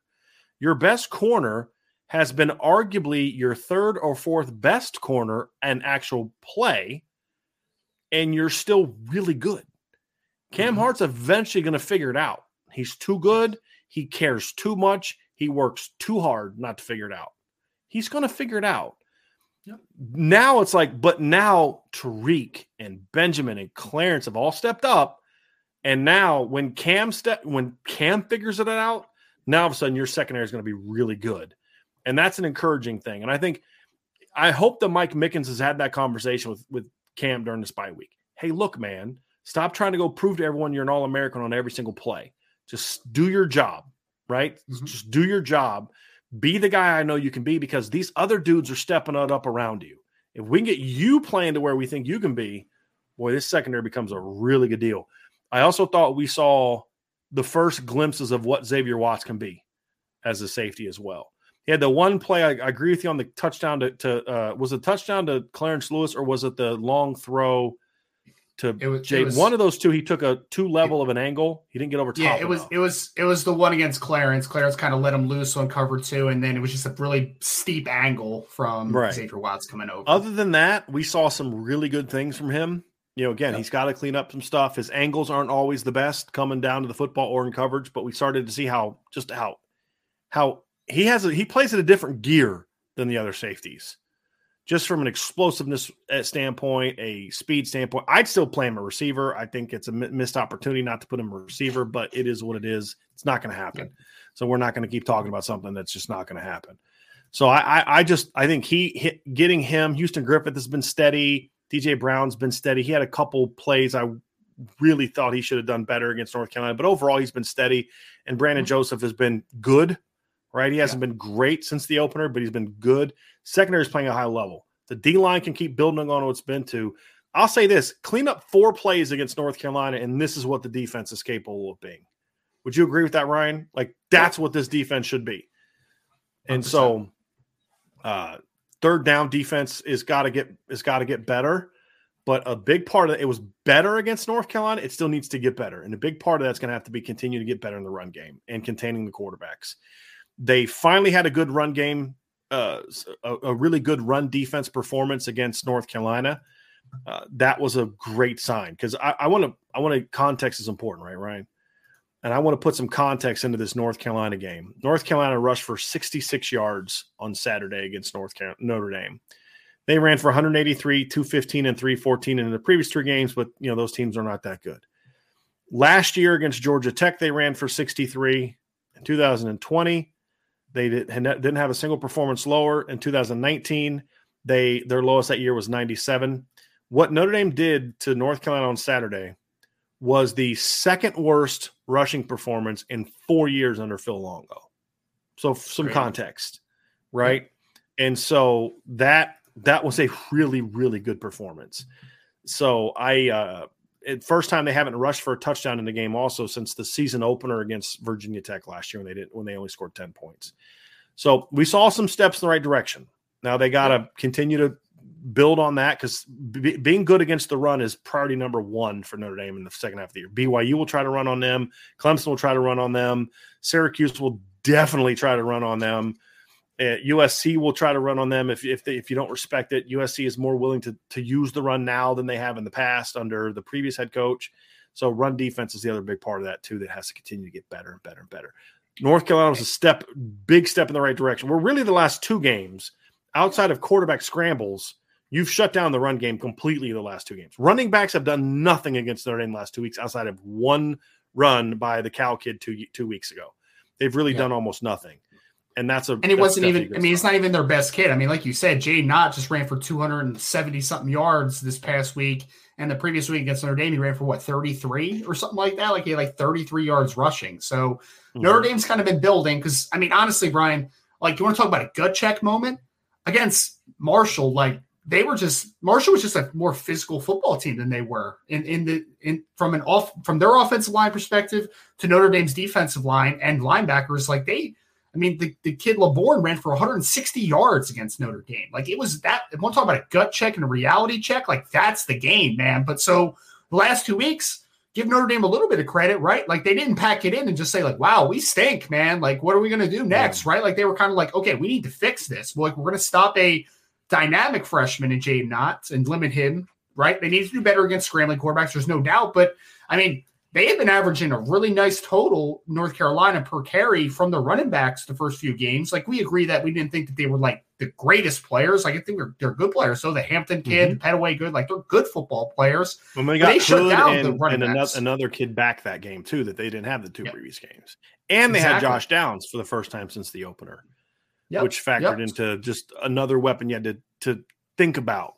[0.59, 1.69] your best corner
[2.09, 7.03] has been arguably your third or fourth best corner and actual play,
[8.13, 9.65] and you're still really good.
[10.53, 10.81] Cam mm-hmm.
[10.81, 12.45] Hart's eventually going to figure it out.
[12.73, 13.59] He's too good.
[13.89, 15.19] He cares too much.
[15.35, 17.33] He works too hard not to figure it out.
[17.89, 18.97] He's going to figure it out.
[19.65, 19.81] Yep.
[20.13, 25.21] Now it's like, but now Tariq and Benjamin and Clarence have all stepped up.
[25.83, 29.09] And now when Cam step when Cam figures it out,
[29.47, 31.55] now all of a sudden your secondary is going to be really good.
[32.07, 33.23] And that's an encouraging thing.
[33.23, 33.61] And I think
[34.35, 37.91] I hope that Mike Mickens has had that conversation with, with Cam during the spy
[37.91, 38.11] week.
[38.37, 41.53] Hey, look, man, stop trying to go prove to everyone you're an all American on
[41.53, 42.33] every single play.
[42.71, 43.85] Just do your job,
[44.29, 44.57] right?
[44.71, 44.85] Mm-hmm.
[44.87, 45.91] Just do your job.
[46.39, 49.33] Be the guy I know you can be because these other dudes are stepping it
[49.33, 49.97] up around you.
[50.35, 52.67] If we can get you playing to where we think you can be,
[53.17, 55.09] boy, this secondary becomes a really good deal.
[55.51, 56.83] I also thought we saw
[57.33, 59.65] the first glimpses of what Xavier Watts can be
[60.25, 61.33] as a safety as well.
[61.67, 62.45] He had the one play.
[62.45, 65.43] I, I agree with you on the touchdown to, to uh, was it touchdown to
[65.53, 67.77] Clarence Lewis or was it the long throw
[68.59, 69.25] to it was, Jay?
[69.25, 69.91] Was, one of those two.
[69.91, 71.65] He took a two level it, of an angle.
[71.69, 72.23] He didn't get over top.
[72.23, 74.47] Yeah, it was it was it was the one against Clarence.
[74.47, 76.91] Clarence kind of let him loose on cover two, and then it was just a
[76.91, 79.13] really steep angle from right.
[79.13, 80.05] Xavier Watts coming over.
[80.07, 82.85] Other than that, we saw some really good things from him.
[83.17, 83.59] You know, again, yep.
[83.59, 84.77] he's got to clean up some stuff.
[84.77, 88.05] His angles aren't always the best coming down to the football or in coverage, but
[88.05, 89.57] we started to see how just how
[90.31, 93.97] how he has a, he plays at a different gear than the other safeties.
[94.65, 99.37] Just from an explosiveness uh, standpoint, a speed standpoint, I'd still play him a receiver.
[99.37, 102.43] I think it's a missed opportunity not to put him a receiver, but it is
[102.43, 102.97] what it is.
[103.15, 103.91] It's not going to happen.
[104.35, 106.79] So we're not going to keep talking about something that's just not going to happen.
[107.31, 109.95] So I, I, I, just I think he hit, getting him.
[109.95, 111.53] Houston Griffith has been steady.
[111.73, 112.83] DJ Brown's been steady.
[112.83, 114.09] He had a couple plays I
[114.81, 117.89] really thought he should have done better against North Carolina, but overall he's been steady.
[118.27, 118.69] And Brandon mm-hmm.
[118.69, 119.99] Joseph has been good
[120.57, 120.73] right?
[120.73, 121.09] He hasn't yeah.
[121.09, 123.13] been great since the opener, but he's been good.
[123.45, 124.65] Secondary is playing a high level.
[124.89, 126.97] The D line can keep building on what it's been to.
[127.35, 130.71] I'll say this clean up four plays against North Carolina, and this is what the
[130.71, 132.01] defense is capable of being.
[132.65, 133.69] Would you agree with that, Ryan?
[133.75, 135.47] Like, that's what this defense should be.
[136.49, 136.67] And 100%.
[136.67, 137.09] so,
[138.03, 138.39] uh,
[138.81, 141.71] third down defense is got to get is got to get better.
[142.25, 144.81] But a big part of it, it was better against North Carolina.
[144.81, 146.85] It still needs to get better, and a big part of that's going to have
[146.85, 149.75] to be continue to get better in the run game and containing the quarterbacks.
[150.39, 152.15] They finally had a good run game,
[152.51, 152.81] uh,
[153.25, 156.41] a, a, really good run defense performance against North Carolina.
[157.07, 159.55] Uh, that was a great sign because I want to.
[159.75, 160.03] I want to.
[160.09, 161.47] Context is important, right, Ryan?
[162.23, 164.75] And I want to put some context into this North Carolina game.
[164.83, 169.21] North Carolina rushed for 66 yards on Saturday against North Notre Dame.
[169.87, 173.77] They ran for 183, 215, and 314 in the previous three games, but you know
[173.77, 174.81] those teams are not that good.
[175.71, 178.57] Last year against Georgia Tech, they ran for 63.
[178.97, 180.13] In 2020,
[180.77, 184.03] they did, didn't have a single performance lower in 2019.
[184.45, 186.47] They their lowest that year was 97.
[186.91, 189.35] What Notre Dame did to North Carolina on Saturday
[190.01, 194.71] was the second worst rushing performance in four years under Phil Longo.
[195.39, 195.95] So some Great.
[195.95, 196.61] context,
[197.11, 197.49] right?
[197.99, 198.07] Yeah.
[198.09, 201.87] And so that that was a really really good performance.
[202.45, 203.67] So I uh
[204.23, 207.23] first time they haven't rushed for a touchdown in the game also since the season
[207.23, 210.53] opener against Virginia Tech last year when they didn't when they only scored 10 points.
[211.17, 213.07] So we saw some steps in the right direction.
[213.43, 214.77] Now they got to continue to
[215.33, 219.17] build on that because b- being good against the run is priority number one for
[219.17, 220.29] Notre Dame in the second half of the year.
[220.29, 221.71] BYU will try to run on them.
[221.99, 223.29] Clemson will try to run on them.
[223.61, 226.15] Syracuse will definitely try to run on them.
[226.79, 229.73] Uh, USC will try to run on them if if, they, if you don't respect
[229.73, 229.89] it.
[229.89, 232.71] USC is more willing to to use the run now than they have in the
[232.71, 234.53] past under the previous head coach.
[234.93, 237.45] So run defense is the other big part of that too that has to continue
[237.45, 238.53] to get better and better and better.
[239.01, 240.05] North Carolina was a step,
[240.47, 241.49] big step in the right direction.
[241.49, 242.93] We're really the last two games
[243.35, 244.95] outside of quarterback scrambles.
[245.29, 247.55] You've shut down the run game completely the last two games.
[247.59, 250.99] Running backs have done nothing against Notre Dame the last two weeks outside of one
[251.35, 253.55] run by the Cal kid two two weeks ago.
[253.99, 254.39] They've really yeah.
[254.39, 255.19] done almost nothing
[255.77, 256.95] and that's a and it wasn't even.
[256.95, 258.11] I mean, it's not even their best kid.
[258.11, 262.17] I mean, like you said, Jaydn Ott just ran for 270 something yards this past
[262.17, 262.47] week,
[262.79, 265.77] and the previous week against Notre Dame, he ran for what 33 or something like
[265.77, 265.91] that.
[265.91, 267.61] Like he had like 33 yards rushing.
[267.61, 268.41] So mm-hmm.
[268.41, 270.89] Notre Dame's kind of been building because I mean, honestly, Brian,
[271.21, 272.81] like you want to talk about a gut check moment
[273.27, 277.91] against Marshall, like they were just Marshall was just a more physical football team than
[277.91, 282.09] they were in in the in from an off from their offensive line perspective to
[282.09, 284.29] Notre Dame's defensive line and linebackers.
[284.29, 284.75] Like they
[285.17, 288.69] I mean, the, the kid Laborn ran for 160 yards against Notre Dame.
[288.71, 289.43] Like it was that.
[289.51, 291.49] To talk about a gut check and a reality check.
[291.49, 292.85] Like that's the game, man.
[292.85, 293.37] But so
[293.71, 294.63] the last two weeks,
[294.95, 296.47] give Notre Dame a little bit of credit, right?
[296.47, 299.43] Like they didn't pack it in and just say like, "Wow, we stink, man." Like
[299.43, 300.53] what are we going to do next, yeah.
[300.53, 300.63] right?
[300.63, 302.95] Like they were kind of like, "Okay, we need to fix this." like we're going
[302.95, 303.65] to stop a
[304.11, 307.19] dynamic freshman in Jaydn Ott and limit him, right?
[307.19, 308.75] They need to do better against scrambling quarterbacks.
[308.75, 309.57] There's no doubt, but
[309.89, 314.31] I mean they have been averaging a really nice total, North Carolina per carry from
[314.31, 315.93] the running backs the first few games.
[315.93, 318.85] Like we agree that we didn't think that they were like the greatest players.
[318.85, 320.01] Like I think they're, they're good players.
[320.01, 321.07] So the Hampton kid, mm-hmm.
[321.07, 322.99] Pettaway good, like they're good football players.
[323.15, 326.01] When they got they shut down and, the running and another, another, kid back that
[326.01, 327.35] game too that they didn't have the two yep.
[327.35, 327.97] previous games.
[328.31, 328.89] And they exactly.
[328.89, 330.85] had Josh Downs for the first time since the opener,
[331.51, 331.63] yep.
[331.63, 332.29] which factored yep.
[332.29, 334.43] into just another weapon you had to, to
[334.79, 335.36] think about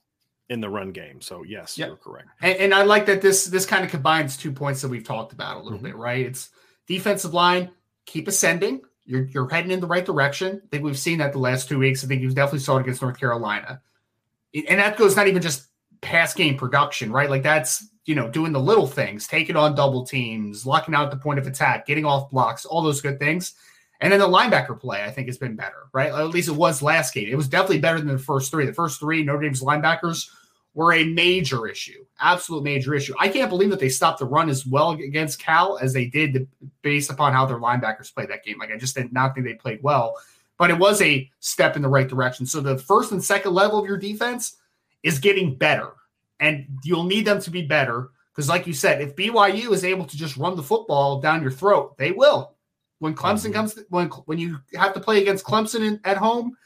[0.48, 1.20] in the run game.
[1.20, 1.88] So yes, yep.
[1.88, 2.28] you're correct.
[2.40, 5.32] And, and, I like that this this kind of combines two points that we've talked
[5.32, 5.88] about a little mm-hmm.
[5.88, 6.24] bit, right?
[6.24, 6.50] It's
[6.86, 7.70] defensive line,
[8.06, 8.82] keep ascending.
[9.04, 10.60] You're you're heading in the right direction.
[10.64, 12.02] I think we've seen that the last two weeks.
[12.02, 13.80] I think you've definitely saw it against North Carolina.
[14.54, 15.66] And that goes not even just
[16.00, 17.28] pass game production, right?
[17.28, 21.16] Like that's you know doing the little things, taking on double teams, locking out the
[21.16, 23.54] point of attack, getting off blocks, all those good things.
[24.00, 26.12] And then the linebacker play, I think, has been better, right?
[26.12, 27.28] At least it was last game.
[27.28, 28.64] It was definitely better than the first three.
[28.64, 30.30] The first three Notre Dame's linebackers
[30.78, 33.12] were a major issue, absolute major issue.
[33.18, 36.46] I can't believe that they stopped the run as well against Cal as they did
[36.82, 38.60] based upon how their linebackers played that game.
[38.60, 40.14] Like I just did not think they played well,
[40.56, 42.46] but it was a step in the right direction.
[42.46, 44.56] So the first and second level of your defense
[45.02, 45.90] is getting better,
[46.38, 50.04] and you'll need them to be better because, like you said, if BYU is able
[50.04, 52.54] to just run the football down your throat, they will.
[53.00, 53.52] When Clemson mm-hmm.
[53.54, 56.56] comes, to, when when you have to play against Clemson in, at home,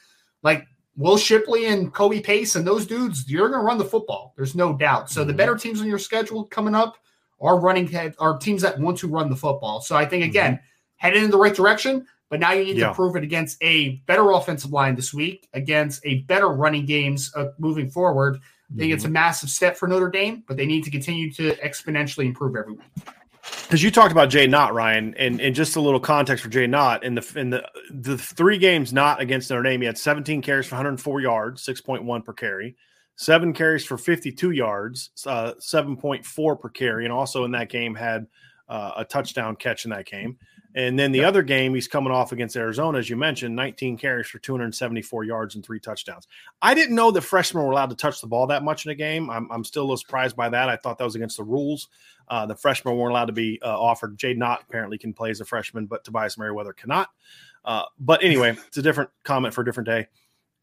[0.43, 4.33] like Will Shipley and Kobe Pace and those dudes, you're going to run the football.
[4.35, 5.09] There's no doubt.
[5.09, 5.27] So mm-hmm.
[5.27, 6.97] the better teams on your schedule coming up
[7.41, 9.81] are running head are teams that want to run the football.
[9.81, 10.29] So I think mm-hmm.
[10.29, 10.63] again, mm-hmm.
[10.97, 12.89] headed in the right direction, but now you need yeah.
[12.89, 17.31] to prove it against a better offensive line this week, against a better running games
[17.35, 18.39] uh, moving forward.
[18.73, 19.13] I think it's a mm-hmm.
[19.13, 23.07] massive step for Notre Dame, but they need to continue to exponentially improve every week
[23.63, 26.77] because you talked about Jaydn Ott, Ryan, and, and just a little context for Jaydn
[26.77, 30.41] Ott in the in the the three games not against Notre Dame, he had 17
[30.41, 32.75] carries for 104 yards, 6.1 per carry,
[33.15, 38.27] seven carries for 52 yards, uh, 7.4 per carry, and also in that game had
[38.69, 40.37] uh, a touchdown catch in that game.
[40.75, 41.27] And then the yep.
[41.27, 45.55] other game, he's coming off against Arizona, as you mentioned, 19 carries for 274 yards
[45.55, 46.27] and three touchdowns.
[46.61, 48.95] I didn't know the freshmen were allowed to touch the ball that much in a
[48.95, 49.29] game.
[49.29, 50.69] I'm, I'm still a little surprised by that.
[50.69, 51.89] I thought that was against the rules.
[52.27, 54.17] Uh, the freshmen weren't allowed to be uh, offered.
[54.17, 57.09] Jaydn Ott apparently can play as a freshman, but Tobias Merriweather cannot.
[57.63, 60.07] Uh, but anyway, it's a different comment for a different day.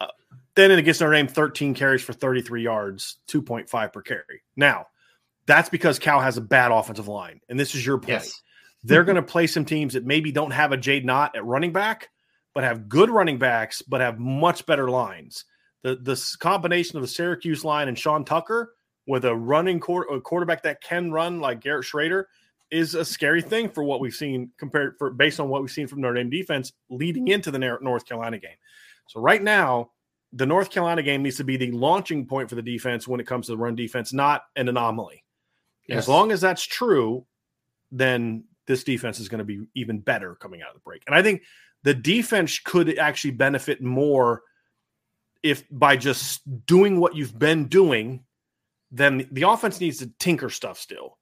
[0.01, 0.09] Uh,
[0.57, 4.43] then and against Notre Dame, 13 carries for 33 yards, 2.5 per carry.
[4.57, 4.87] Now,
[5.47, 8.09] that's because Cal has a bad offensive line, and this is your point.
[8.09, 8.43] Yes.
[8.83, 11.73] They're going to play some teams that maybe don't have a Jaydn Ott at running
[11.73, 12.09] back,
[12.55, 15.45] but have good running backs, but have much better lines.
[15.83, 18.75] The this combination of the Syracuse line and Sean Tucker
[19.07, 22.25] with a running quarter, a quarterback that can run like Garrett Shrader
[22.71, 25.87] is a scary thing for what we've seen compared for based on what we've seen
[25.87, 28.57] from Notre Dame defense leading into the North Carolina game.
[29.09, 29.91] So right now,
[30.33, 33.27] the North Carolina game needs to be the launching point for the defense when it
[33.27, 35.25] comes to the run defense, not an anomaly.
[35.89, 35.99] Yes.
[35.99, 37.27] As long as that's true,
[37.91, 41.03] then this defense is going to be even better coming out of the break.
[41.07, 41.43] And I think
[41.83, 44.43] the defense could actually benefit more
[45.43, 48.25] if by just doing what you've been doing,
[48.91, 51.17] then the offense needs to tinker stuff still.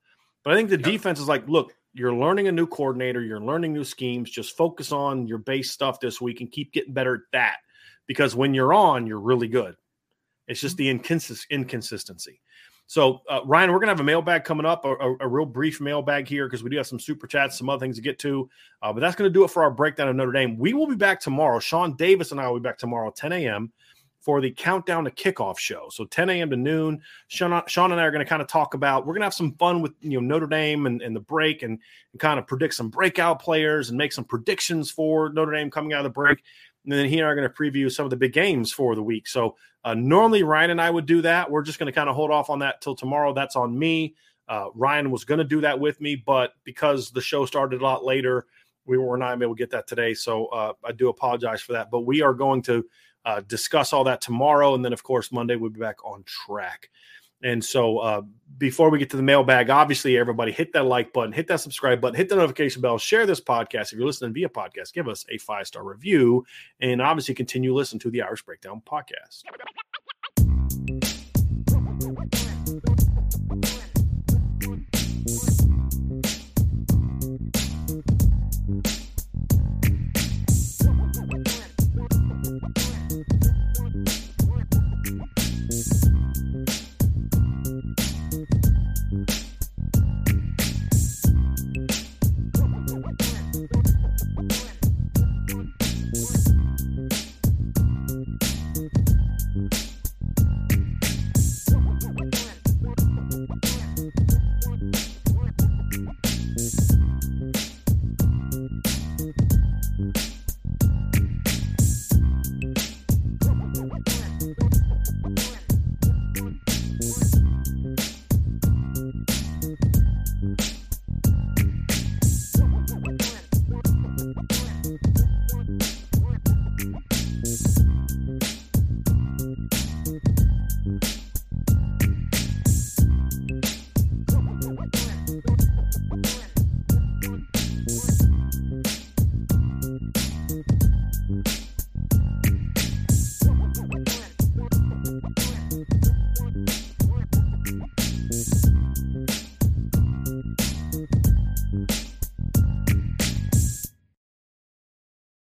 [0.45, 3.73] But I think the defense is like, look, you're learning a new coordinator, you're learning
[3.73, 4.31] new schemes.
[4.31, 7.59] Just focus on your base stuff this week and keep getting better at that.
[8.07, 9.77] Because when you're on, you're really good.
[10.47, 10.99] It's just mm-hmm.
[10.99, 12.41] the inconsist- inconsistency.
[12.89, 15.45] So, uh, Ryan, we're going to have a mailbag coming up, a, a, a real
[15.45, 18.19] brief mailbag here because we do have some super chats, some other things to get
[18.21, 18.49] to.
[18.81, 20.57] Uh, but that's going to do it for our breakdown of Notre Dame.
[20.57, 21.59] We will be back tomorrow.
[21.59, 23.73] Sean Davis and I will be back tomorrow, 10 a.m
[24.29, 25.89] for the countdown to kickoff show.
[25.91, 26.51] So 10 a.m.
[26.51, 27.01] to noon.
[27.29, 29.07] Sean, Sean and I are going to kind of talk about.
[29.07, 31.63] We're going to have some fun with you know Notre Dame and, and the break,
[31.63, 31.79] and,
[32.13, 35.95] and, kind of predict some breakout players and make some predictions for Notre Dame coming
[35.95, 36.43] out of the break.
[36.89, 38.95] And then he and I are going to preview some of the big games for
[38.95, 39.29] the week.
[39.29, 41.51] So uh, normally Ryan and I would do that.
[41.51, 43.35] We're just going to kind of hold off on that till tomorrow.
[43.35, 44.15] That's on me.
[44.49, 47.85] Uh, Ryan was going to do that with me, but because the show started a
[47.85, 48.47] lot later,
[48.87, 50.15] we were not able to get that today.
[50.15, 51.91] So uh, I do apologize for that.
[51.91, 52.87] But we are going to
[53.27, 54.75] uh, discuss all that tomorrow.
[54.75, 56.89] And then, of course, Monday we'll be back on track.
[57.43, 58.23] And so, uh,
[58.57, 62.01] before we get to the mailbag, obviously, everybody hit that like button, hit that subscribe
[62.01, 63.93] button, hit the notification bell, share this podcast.
[63.93, 66.45] If you're listening via podcast, give us a five star review,
[66.81, 69.45] and obviously continue listening to the Irish Breakdown podcast.